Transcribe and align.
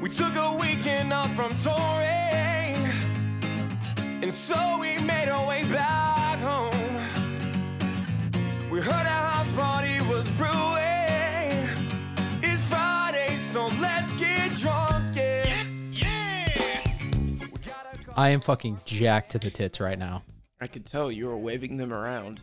We 0.00 0.08
took 0.08 0.34
a 0.34 0.56
weekend 0.58 1.12
off 1.12 1.30
from 1.36 1.50
touring, 1.62 2.74
and 4.22 4.32
so 4.32 4.78
we 4.80 4.98
made 5.02 5.28
our 5.28 5.46
way 5.46 5.62
back 5.64 6.38
home. 6.40 6.70
We 8.70 8.80
heard 8.80 9.06
a 9.06 9.08
house 9.08 9.52
party 9.52 10.00
was 10.08 10.26
brewing. 10.30 11.68
It's 12.42 12.62
Friday, 12.62 13.36
so 13.52 13.66
let's 13.78 14.14
get 14.14 14.56
drunk, 14.56 15.16
yeah. 15.16 15.66
I 18.16 18.30
am 18.30 18.40
fucking 18.40 18.80
jacked 18.86 19.32
to 19.32 19.38
the 19.38 19.50
tits 19.50 19.80
right 19.80 19.98
now. 19.98 20.22
I 20.62 20.66
could 20.66 20.86
tell 20.86 21.12
you 21.12 21.26
were 21.26 21.36
waving 21.36 21.76
them 21.76 21.92
around. 21.92 22.40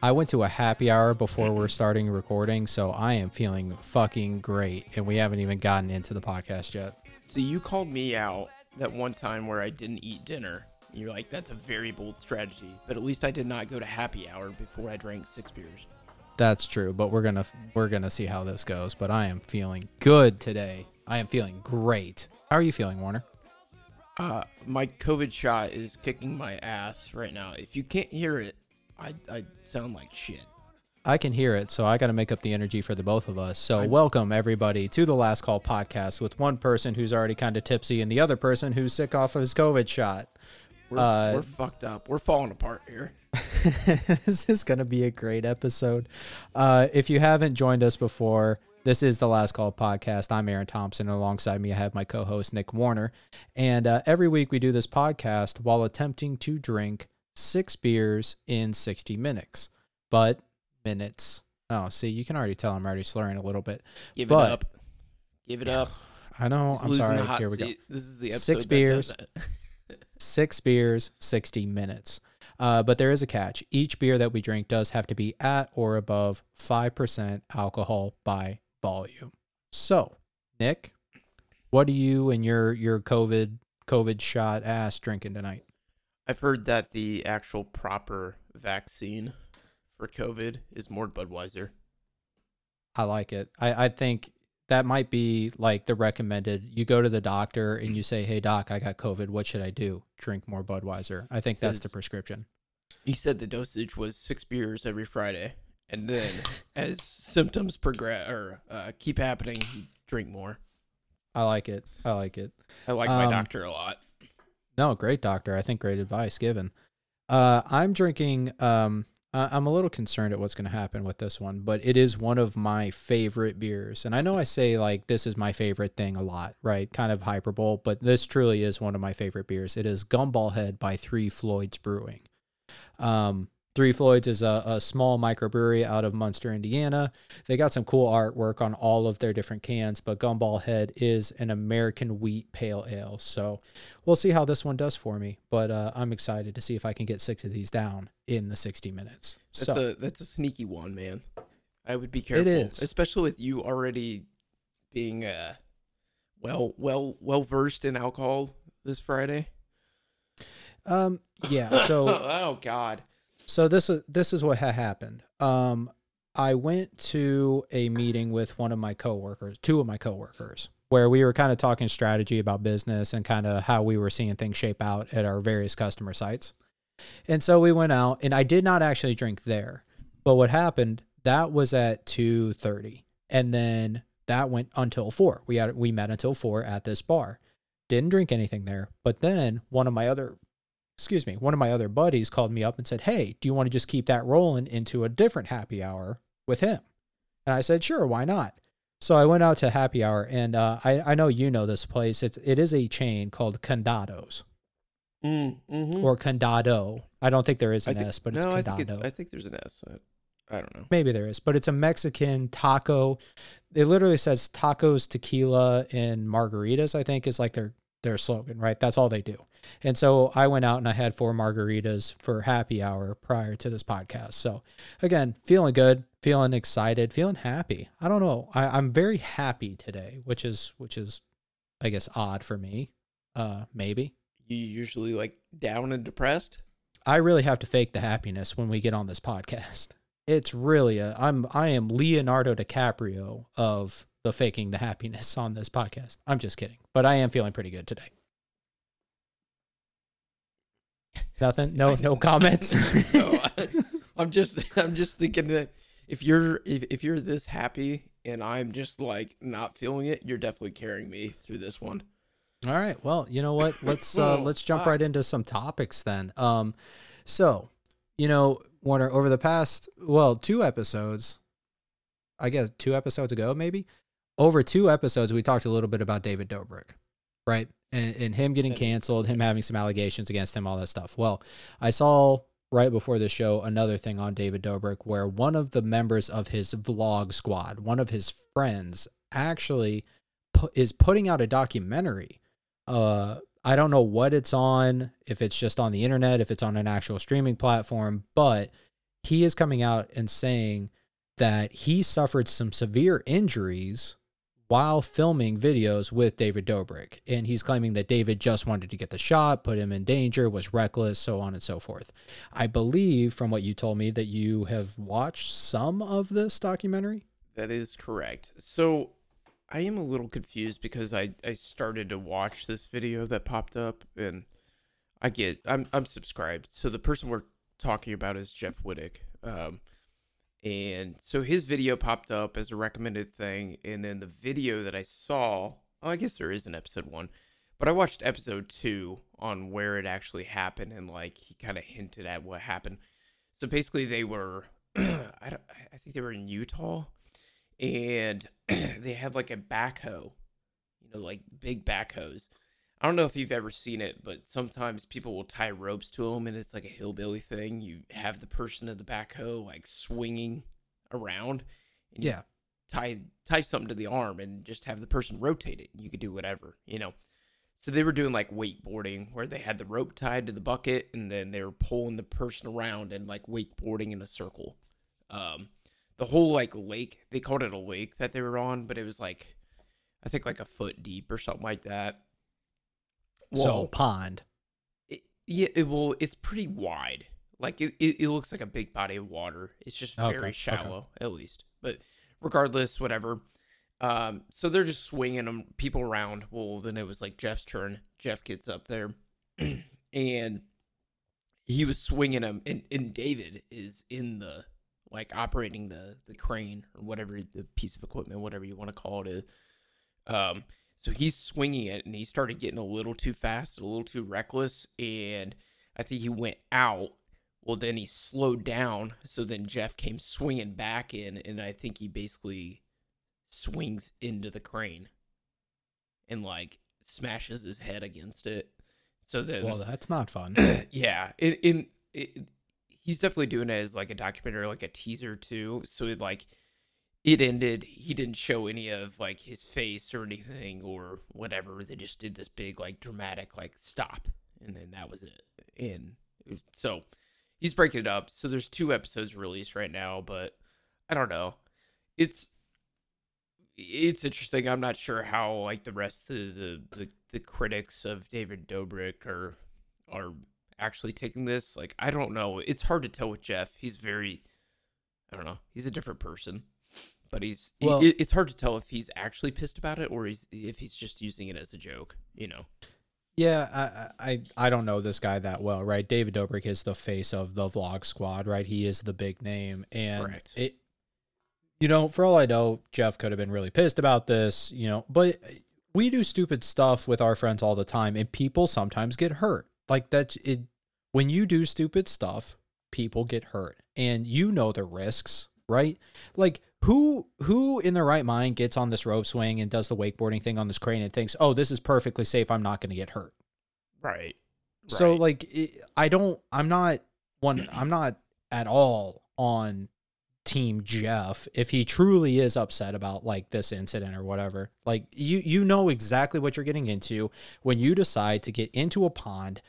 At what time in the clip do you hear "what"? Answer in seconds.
81.70-81.88, 99.28-99.46, 164.44-164.58, 180.34-180.50, 263.54-263.82, 294.02-294.34, 313.50-313.62, 342.42-342.60, 516.40-516.56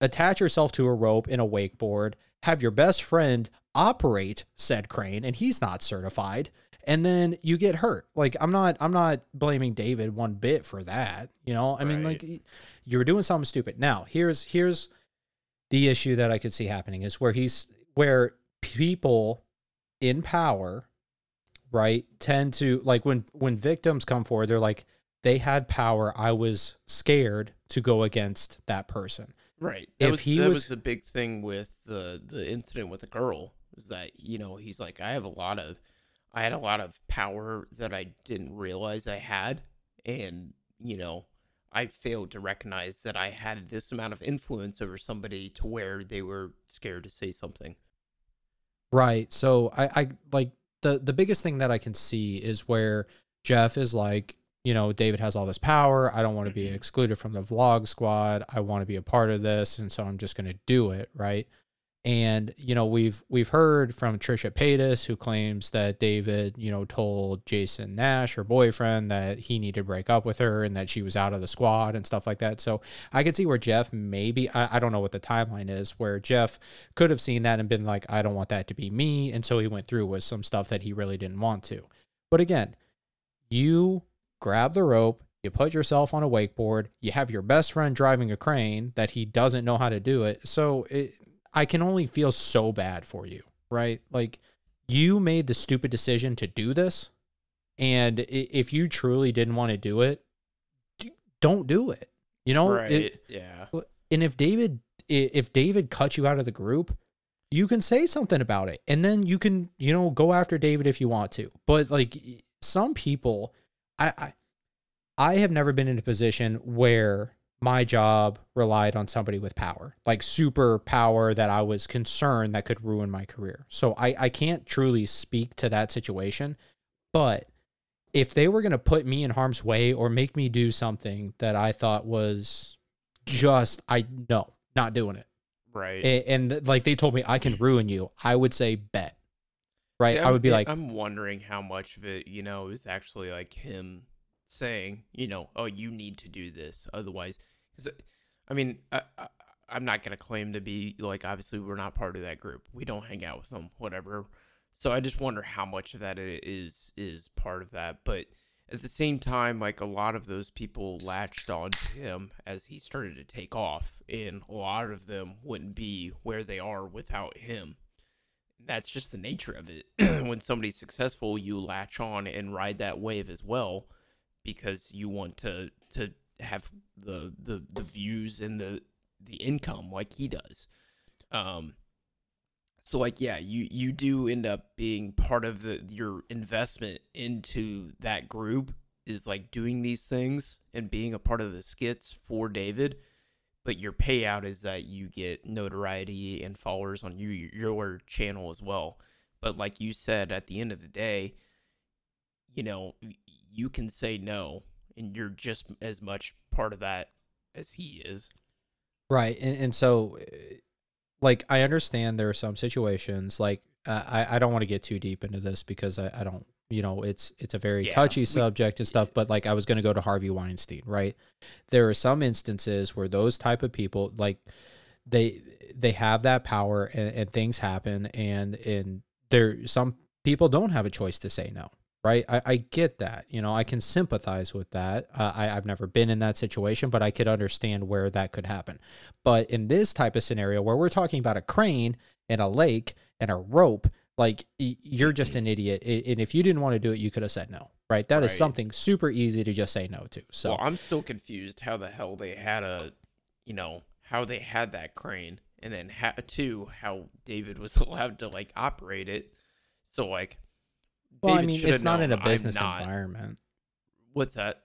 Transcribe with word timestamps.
attach 0.00 0.40
yourself 0.40 0.72
to 0.72 0.86
a 0.86 0.94
rope 0.94 1.28
in 1.28 1.40
a 1.40 1.46
wakeboard, 1.46 2.14
have 2.44 2.62
your 2.62 2.70
best 2.70 3.02
friend 3.02 3.50
operate 3.76 4.44
said 4.56 4.88
crane 4.88 5.24
and 5.24 5.36
he's 5.36 5.60
not 5.60 5.82
certified 5.82 6.50
and 6.88 7.04
then 7.04 7.36
you 7.42 7.56
get 7.56 7.76
hurt. 7.76 8.06
Like 8.14 8.36
I'm 8.40 8.50
not 8.52 8.76
I'm 8.80 8.92
not 8.92 9.20
blaming 9.34 9.74
David 9.74 10.14
one 10.14 10.34
bit 10.34 10.64
for 10.64 10.82
that, 10.84 11.30
you 11.44 11.52
know? 11.54 11.76
I 11.78 11.84
mean 11.84 12.02
like 12.02 12.22
you 12.84 12.98
were 12.98 13.04
doing 13.04 13.22
something 13.22 13.44
stupid. 13.44 13.78
Now, 13.78 14.06
here's 14.08 14.42
here's 14.44 14.88
the 15.70 15.88
issue 15.88 16.14
that 16.16 16.30
I 16.30 16.38
could 16.38 16.52
see 16.54 16.66
happening 16.66 17.02
is 17.02 17.20
where 17.20 17.32
he's 17.32 17.66
where 17.94 18.34
people 18.60 19.42
in 20.00 20.22
power, 20.22 20.88
right, 21.72 22.04
tend 22.20 22.54
to 22.54 22.80
like 22.84 23.04
when 23.04 23.24
when 23.32 23.56
victims 23.56 24.04
come 24.04 24.22
forward, 24.24 24.46
they're 24.48 24.58
like 24.60 24.86
they 25.22 25.38
had 25.38 25.66
power. 25.68 26.12
I 26.16 26.30
was 26.32 26.76
scared 26.86 27.52
to 27.70 27.80
go 27.80 28.04
against 28.04 28.58
that 28.66 28.86
person. 28.86 29.32
Right. 29.58 29.88
That 29.98 30.06
If 30.06 30.10
was 30.12 30.20
he 30.20 30.38
that 30.38 30.48
was- 30.48 30.56
was 30.58 30.68
the 30.68 30.76
big 30.76 31.02
thing 31.02 31.42
with 31.42 31.70
the 31.84 32.22
the 32.24 32.48
incident 32.48 32.90
with 32.90 33.00
the 33.00 33.06
girl 33.08 33.54
was 33.76 33.88
that 33.88 34.12
you 34.16 34.38
know 34.38 34.56
he's 34.56 34.80
like 34.80 35.00
I 35.00 35.12
have 35.12 35.24
a 35.24 35.28
lot 35.28 35.58
of 35.58 35.76
I 36.34 36.42
had 36.42 36.52
a 36.52 36.58
lot 36.58 36.80
of 36.80 37.00
power 37.08 37.68
that 37.78 37.94
I 37.94 38.08
didn't 38.24 38.56
realize 38.56 39.06
I 39.06 39.18
had, 39.18 39.62
and 40.04 40.52
you 40.78 40.96
know 40.96 41.26
I 41.72 41.86
failed 41.86 42.30
to 42.30 42.40
recognize 42.40 43.02
that 43.02 43.16
I 43.16 43.30
had 43.30 43.68
this 43.68 43.92
amount 43.92 44.12
of 44.12 44.22
influence 44.22 44.80
over 44.80 44.96
somebody 44.96 45.50
to 45.50 45.66
where 45.66 46.02
they 46.02 46.22
were 46.22 46.52
scared 46.66 47.04
to 47.04 47.10
say 47.10 47.32
something. 47.32 47.76
Right. 48.90 49.30
So 49.32 49.72
I, 49.76 49.84
I 49.94 50.08
like 50.32 50.52
the 50.82 50.98
the 50.98 51.12
biggest 51.12 51.42
thing 51.42 51.58
that 51.58 51.70
I 51.70 51.78
can 51.78 51.92
see 51.94 52.36
is 52.36 52.68
where 52.68 53.06
Jeff 53.44 53.76
is 53.76 53.94
like, 53.94 54.36
you 54.64 54.74
know, 54.74 54.92
David 54.92 55.20
has 55.20 55.36
all 55.36 55.46
this 55.46 55.58
power. 55.58 56.14
I 56.14 56.22
don't 56.22 56.34
want 56.34 56.48
to 56.48 56.54
be 56.54 56.66
mm-hmm. 56.66 56.74
excluded 56.74 57.16
from 57.16 57.32
the 57.32 57.42
vlog 57.42 57.88
squad. 57.88 58.44
I 58.48 58.60
want 58.60 58.82
to 58.82 58.86
be 58.86 58.96
a 58.96 59.02
part 59.02 59.30
of 59.30 59.42
this, 59.42 59.78
and 59.78 59.90
so 59.90 60.04
I'm 60.04 60.18
just 60.18 60.36
going 60.36 60.48
to 60.48 60.58
do 60.66 60.90
it, 60.92 61.10
right? 61.14 61.46
And 62.06 62.54
you 62.56 62.76
know, 62.76 62.86
we've 62.86 63.20
we've 63.28 63.48
heard 63.48 63.92
from 63.92 64.20
Trisha 64.20 64.52
Paytas 64.52 65.06
who 65.06 65.16
claims 65.16 65.70
that 65.70 65.98
David, 65.98 66.54
you 66.56 66.70
know, 66.70 66.84
told 66.84 67.44
Jason 67.46 67.96
Nash, 67.96 68.36
her 68.36 68.44
boyfriend, 68.44 69.10
that 69.10 69.40
he 69.40 69.58
needed 69.58 69.80
to 69.80 69.84
break 69.84 70.08
up 70.08 70.24
with 70.24 70.38
her 70.38 70.62
and 70.62 70.76
that 70.76 70.88
she 70.88 71.02
was 71.02 71.16
out 71.16 71.32
of 71.32 71.40
the 71.40 71.48
squad 71.48 71.96
and 71.96 72.06
stuff 72.06 72.24
like 72.24 72.38
that. 72.38 72.60
So 72.60 72.80
I 73.12 73.24
could 73.24 73.34
see 73.34 73.44
where 73.44 73.58
Jeff 73.58 73.92
maybe 73.92 74.48
I, 74.50 74.76
I 74.76 74.78
don't 74.78 74.92
know 74.92 75.00
what 75.00 75.10
the 75.10 75.18
timeline 75.18 75.68
is, 75.68 75.98
where 75.98 76.20
Jeff 76.20 76.60
could 76.94 77.10
have 77.10 77.20
seen 77.20 77.42
that 77.42 77.58
and 77.58 77.68
been 77.68 77.84
like, 77.84 78.06
I 78.08 78.22
don't 78.22 78.36
want 78.36 78.50
that 78.50 78.68
to 78.68 78.74
be 78.74 78.88
me. 78.88 79.32
And 79.32 79.44
so 79.44 79.58
he 79.58 79.66
went 79.66 79.88
through 79.88 80.06
with 80.06 80.22
some 80.22 80.44
stuff 80.44 80.68
that 80.68 80.82
he 80.82 80.92
really 80.92 81.18
didn't 81.18 81.40
want 81.40 81.64
to. 81.64 81.82
But 82.30 82.40
again, 82.40 82.76
you 83.50 84.04
grab 84.40 84.74
the 84.74 84.84
rope, 84.84 85.24
you 85.42 85.50
put 85.50 85.74
yourself 85.74 86.14
on 86.14 86.22
a 86.22 86.30
wakeboard, 86.30 86.86
you 87.00 87.10
have 87.10 87.32
your 87.32 87.42
best 87.42 87.72
friend 87.72 87.96
driving 87.96 88.30
a 88.30 88.36
crane 88.36 88.92
that 88.94 89.10
he 89.10 89.24
doesn't 89.24 89.64
know 89.64 89.76
how 89.76 89.88
to 89.88 89.98
do 89.98 90.22
it. 90.22 90.46
So 90.46 90.86
it, 90.88 91.14
I 91.56 91.64
can 91.64 91.82
only 91.82 92.06
feel 92.06 92.30
so 92.30 92.70
bad 92.70 93.06
for 93.06 93.26
you, 93.26 93.42
right? 93.70 94.00
Like 94.12 94.38
you 94.86 95.18
made 95.18 95.46
the 95.46 95.54
stupid 95.54 95.90
decision 95.90 96.36
to 96.36 96.46
do 96.46 96.74
this. 96.74 97.10
And 97.78 98.20
if 98.20 98.72
you 98.72 98.88
truly 98.88 99.32
didn't 99.32 99.56
want 99.56 99.70
to 99.70 99.78
do 99.78 100.02
it, 100.02 100.22
don't 101.40 101.66
do 101.66 101.90
it. 101.90 102.10
You 102.44 102.54
know, 102.54 102.70
right? 102.70 102.90
It, 102.90 103.24
yeah. 103.28 103.66
and 104.10 104.22
if 104.22 104.36
David, 104.36 104.80
if 105.08 105.52
David 105.52 105.90
cut 105.90 106.16
you 106.16 106.26
out 106.26 106.38
of 106.38 106.44
the 106.44 106.52
group, 106.52 106.96
you 107.50 107.66
can 107.66 107.80
say 107.80 108.06
something 108.06 108.40
about 108.40 108.68
it, 108.68 108.82
and 108.86 109.04
then 109.04 109.22
you 109.24 109.38
can, 109.38 109.70
you 109.78 109.92
know, 109.92 110.10
go 110.10 110.32
after 110.32 110.58
David 110.58 110.86
if 110.86 111.00
you 111.00 111.08
want 111.08 111.32
to. 111.32 111.50
But 111.66 111.90
like 111.90 112.16
some 112.60 112.94
people, 112.94 113.52
I, 113.98 114.12
I, 114.16 114.32
I 115.18 115.34
have 115.36 115.50
never 115.50 115.72
been 115.72 115.88
in 115.88 115.98
a 115.98 116.02
position 116.02 116.56
where 116.64 117.35
my 117.60 117.84
job 117.84 118.38
relied 118.54 118.96
on 118.96 119.08
somebody 119.08 119.38
with 119.38 119.54
power, 119.54 119.96
like 120.04 120.22
super 120.22 120.78
power 120.78 121.32
that 121.32 121.50
I 121.50 121.62
was 121.62 121.86
concerned 121.86 122.54
that 122.54 122.64
could 122.64 122.84
ruin 122.84 123.10
my 123.10 123.24
career. 123.24 123.66
So 123.68 123.94
I, 123.96 124.14
I 124.18 124.28
can't 124.28 124.66
truly 124.66 125.06
speak 125.06 125.56
to 125.56 125.68
that 125.70 125.90
situation. 125.90 126.56
But 127.12 127.48
if 128.12 128.34
they 128.34 128.48
were 128.48 128.62
going 128.62 128.72
to 128.72 128.78
put 128.78 129.06
me 129.06 129.24
in 129.24 129.30
harm's 129.30 129.64
way 129.64 129.92
or 129.92 130.08
make 130.10 130.36
me 130.36 130.48
do 130.48 130.70
something 130.70 131.32
that 131.38 131.56
I 131.56 131.72
thought 131.72 132.04
was 132.04 132.76
just, 133.24 133.82
I 133.88 134.06
no, 134.28 134.52
not 134.74 134.92
doing 134.92 135.16
it. 135.16 135.26
Right. 135.72 136.04
And, 136.04 136.52
and 136.52 136.68
like 136.68 136.84
they 136.84 136.94
told 136.94 137.14
me, 137.14 137.24
I 137.26 137.38
can 137.38 137.56
ruin 137.56 137.88
you. 137.88 138.10
I 138.22 138.36
would 138.36 138.54
say 138.54 138.74
bet. 138.74 139.16
Right. 139.98 140.16
See, 140.16 140.22
I 140.22 140.30
would 140.30 140.42
be 140.42 140.50
like, 140.50 140.68
I'm 140.68 140.90
wondering 140.90 141.40
how 141.40 141.62
much 141.62 141.96
of 141.96 142.04
it, 142.04 142.28
you 142.28 142.42
know, 142.42 142.68
is 142.68 142.86
actually 142.86 143.30
like 143.30 143.54
him 143.54 144.02
saying, 144.46 145.02
you 145.12 145.28
know, 145.28 145.50
oh, 145.56 145.64
you 145.66 145.90
need 145.90 146.18
to 146.18 146.28
do 146.28 146.50
this, 146.50 146.88
otherwise, 146.92 147.38
because 147.72 147.88
uh, 147.88 148.02
I 148.48 148.54
mean, 148.54 148.78
I, 148.92 149.02
I, 149.18 149.28
I'm 149.68 149.84
not 149.84 150.02
gonna 150.02 150.16
claim 150.16 150.52
to 150.52 150.60
be 150.60 150.96
like, 150.98 151.24
obviously, 151.24 151.58
we're 151.58 151.76
not 151.76 151.94
part 151.94 152.16
of 152.16 152.22
that 152.22 152.40
group. 152.40 152.62
We 152.72 152.84
don't 152.84 153.06
hang 153.06 153.24
out 153.24 153.38
with 153.38 153.50
them, 153.50 153.70
whatever. 153.78 154.26
So 154.72 154.92
I 154.92 155.00
just 155.00 155.20
wonder 155.20 155.42
how 155.42 155.64
much 155.64 155.94
of 155.94 156.00
that 156.00 156.18
is 156.18 156.92
is 156.96 157.28
part 157.36 157.62
of 157.62 157.70
that, 157.72 157.98
but. 158.04 158.26
At 158.68 158.82
the 158.82 158.88
same 158.88 159.20
time, 159.20 159.60
like 159.60 159.80
a 159.80 159.84
lot 159.86 160.16
of 160.16 160.26
those 160.26 160.50
people 160.50 160.98
latched 161.00 161.48
on 161.48 161.70
to 161.70 161.92
him 161.92 162.32
as 162.44 162.64
he 162.64 162.80
started 162.80 163.14
to 163.14 163.22
take 163.22 163.54
off, 163.54 163.94
and 164.08 164.42
a 164.48 164.52
lot 164.52 164.90
of 164.90 165.06
them 165.06 165.34
wouldn't 165.44 165.76
be 165.76 166.10
where 166.24 166.42
they 166.42 166.58
are 166.58 166.84
without 166.84 167.36
him 167.38 167.76
that's 168.66 168.88
just 168.88 169.12
the 169.12 169.18
nature 169.18 169.52
of 169.52 169.68
it. 169.70 169.86
when 170.26 170.40
somebody's 170.40 170.76
successful, 170.76 171.38
you 171.38 171.58
latch 171.60 172.00
on 172.00 172.26
and 172.26 172.54
ride 172.54 172.78
that 172.78 172.98
wave 172.98 173.30
as 173.30 173.42
well 173.42 173.86
because 174.46 174.90
you 174.92 175.08
want 175.08 175.36
to 175.38 175.70
to 175.92 176.12
have 176.40 176.70
the 176.96 177.32
the 177.38 177.62
the 177.72 177.82
views 177.82 178.40
and 178.40 178.60
the 178.60 178.80
the 179.20 179.36
income 179.36 179.90
like 179.92 180.14
he 180.14 180.28
does. 180.28 180.66
Um 181.30 181.74
so 182.82 182.98
like 182.98 183.20
yeah, 183.20 183.36
you 183.36 183.68
you 183.70 183.92
do 183.92 184.28
end 184.28 184.46
up 184.46 184.76
being 184.76 185.12
part 185.12 185.44
of 185.44 185.62
the 185.62 185.82
your 185.90 186.22
investment 186.30 187.00
into 187.12 187.90
that 188.00 188.28
group 188.28 188.74
is 189.04 189.26
like 189.26 189.50
doing 189.50 189.82
these 189.82 190.08
things 190.08 190.58
and 190.72 190.90
being 190.90 191.12
a 191.12 191.18
part 191.18 191.40
of 191.40 191.52
the 191.52 191.62
skits 191.62 192.14
for 192.26 192.48
David 192.48 192.96
but 193.66 193.78
your 193.78 193.92
payout 193.92 194.44
is 194.44 194.62
that 194.62 194.84
you 194.84 195.08
get 195.08 195.44
notoriety 195.44 196.42
and 196.42 196.56
followers 196.56 197.02
on 197.02 197.18
you, 197.18 197.28
your 197.28 198.00
channel 198.06 198.48
as 198.48 198.62
well. 198.62 198.96
But 199.40 199.58
like 199.58 199.80
you 199.80 199.92
said, 199.92 200.30
at 200.30 200.46
the 200.46 200.60
end 200.60 200.70
of 200.70 200.80
the 200.80 200.88
day, 200.88 201.34
you 202.54 202.62
know, 202.62 202.94
you 203.56 203.70
can 203.70 203.88
say 203.90 204.18
no, 204.18 204.62
and 204.96 205.16
you're 205.16 205.28
just 205.30 205.66
as 205.80 206.02
much 206.02 206.34
part 206.50 206.72
of 206.72 206.78
that 206.80 207.08
as 207.54 207.72
he 207.72 208.02
is. 208.04 208.28
Right. 209.08 209.36
And, 209.40 209.56
and 209.56 209.74
so, 209.74 210.18
uh, 210.20 210.54
like, 211.20 211.44
I 211.48 211.62
understand 211.62 212.18
there 212.20 212.28
are 212.28 212.34
some 212.34 212.56
situations, 212.56 213.40
like, 213.40 213.62
uh, 213.86 214.02
I, 214.06 214.36
I 214.36 214.38
don't 214.38 214.52
want 214.52 214.62
to 214.62 214.66
get 214.66 214.82
too 214.82 214.98
deep 214.98 215.24
into 215.24 215.40
this 215.40 215.62
because 215.62 215.98
I, 215.98 216.10
I 216.14 216.24
don't, 216.24 216.44
you 216.68 216.82
know, 216.82 217.02
it's 217.02 217.32
it's 217.38 217.54
a 217.54 217.58
very 217.58 217.86
Yeah, 217.86 217.94
touchy 217.94 218.22
we- 218.22 218.26
subject 218.26 218.80
and 218.80 218.88
stuff. 218.88 219.14
But 219.14 219.30
like, 219.30 219.46
I 219.46 219.52
was 219.54 219.64
going 219.64 219.76
to 219.76 219.82
go 219.82 219.92
to 219.92 220.00
Harvey 220.00 220.30
Weinstein, 220.30 220.82
right? 220.84 221.16
There 221.70 221.88
are 221.88 221.94
some 221.94 222.22
instances 222.22 222.94
where 222.96 223.08
those 223.08 223.38
type 223.38 223.62
of 223.62 223.72
people, 223.72 224.12
like, 224.16 224.38
they 225.06 225.40
they 225.74 225.92
have 225.92 226.22
that 226.22 226.42
power 226.42 226.86
and, 226.92 227.14
and 227.14 227.30
things 227.30 227.58
happen, 227.60 228.06
and 228.06 228.56
and 228.56 229.02
there 229.30 229.66
some 229.66 229.94
people 230.24 230.48
don't 230.48 230.70
have 230.70 230.84
a 230.84 230.90
choice 230.90 231.20
to 231.20 231.30
say 231.30 231.52
no, 231.54 231.70
right? 232.06 232.24
I, 232.28 232.40
I 232.46 232.56
get 232.56 232.98
that, 232.98 233.26
you 233.28 233.42
know, 233.42 233.52
I 233.54 233.64
can 233.64 233.80
sympathize 233.80 234.54
with 234.54 234.70
that. 234.70 235.08
Uh, 235.12 235.32
I 235.34 235.50
I've 235.50 235.66
never 235.66 235.88
been 235.88 236.08
in 236.08 236.20
that 236.20 236.36
situation, 236.36 236.88
but 236.88 237.02
I 237.02 237.10
could 237.10 237.26
understand 237.26 237.88
where 237.88 238.08
that 238.10 238.30
could 238.30 238.46
happen. 238.46 238.78
But 239.24 239.50
in 239.50 239.66
this 239.66 239.92
type 239.92 240.14
of 240.14 240.22
scenario 240.22 240.62
where 240.62 240.76
we're 240.76 240.88
talking 240.88 241.18
about 241.18 241.36
a 241.36 241.40
crane 241.42 241.96
and 242.28 242.40
a 242.40 242.46
lake 242.46 242.94
and 243.18 243.28
a 243.30 243.34
rope, 243.34 243.88
like 244.16 244.46
you're 244.58 245.12
just 245.12 245.34
an 245.34 245.46
idiot. 245.48 245.82
And 245.84 246.20
if 246.20 246.32
you 246.34 246.42
didn't 246.44 246.62
want 246.62 246.74
to 246.74 246.78
do 246.78 246.92
it, 246.92 247.00
you 247.00 247.10
could 247.10 247.22
have 247.24 247.32
said 247.32 247.50
no, 247.50 247.70
right? 247.90 248.06
That 248.08 248.22
is 248.22 248.30
Right. 248.30 248.38
something 248.38 248.70
super 248.70 249.10
easy 249.10 249.42
to 249.42 249.52
just 249.52 249.72
say 249.72 249.88
no 249.88 250.06
to. 250.10 250.22
So 250.30 250.50
well, 250.50 250.58
I'm 250.62 250.76
still 250.76 251.02
confused 251.02 251.60
how 251.60 251.76
the 251.76 251.88
hell 251.88 252.14
they 252.14 252.36
had 252.36 252.62
a, 252.62 252.92
you 253.44 253.52
know, 253.52 253.82
how 254.02 254.24
they 254.24 254.38
had 254.38 254.70
that 254.72 254.94
crane, 254.94 255.40
and 255.58 255.72
then 255.72 255.88
ha- 255.88 256.14
two, 256.26 256.68
how 256.80 257.08
David 257.24 257.58
was 257.58 257.74
allowed 257.86 258.20
to 258.20 258.28
like 258.28 258.52
operate 258.56 259.08
it. 259.08 259.34
So 259.90 260.06
like, 260.06 260.38
well, 261.22 261.38
I 261.38 261.42
mean, 261.42 261.60
it's 261.66 261.82
not 261.82 262.00
in 262.00 262.12
a 262.12 262.16
business 262.16 262.54
not- 262.56 262.80
environment. 262.80 263.38
What's 264.12 264.34
that? 264.34 264.62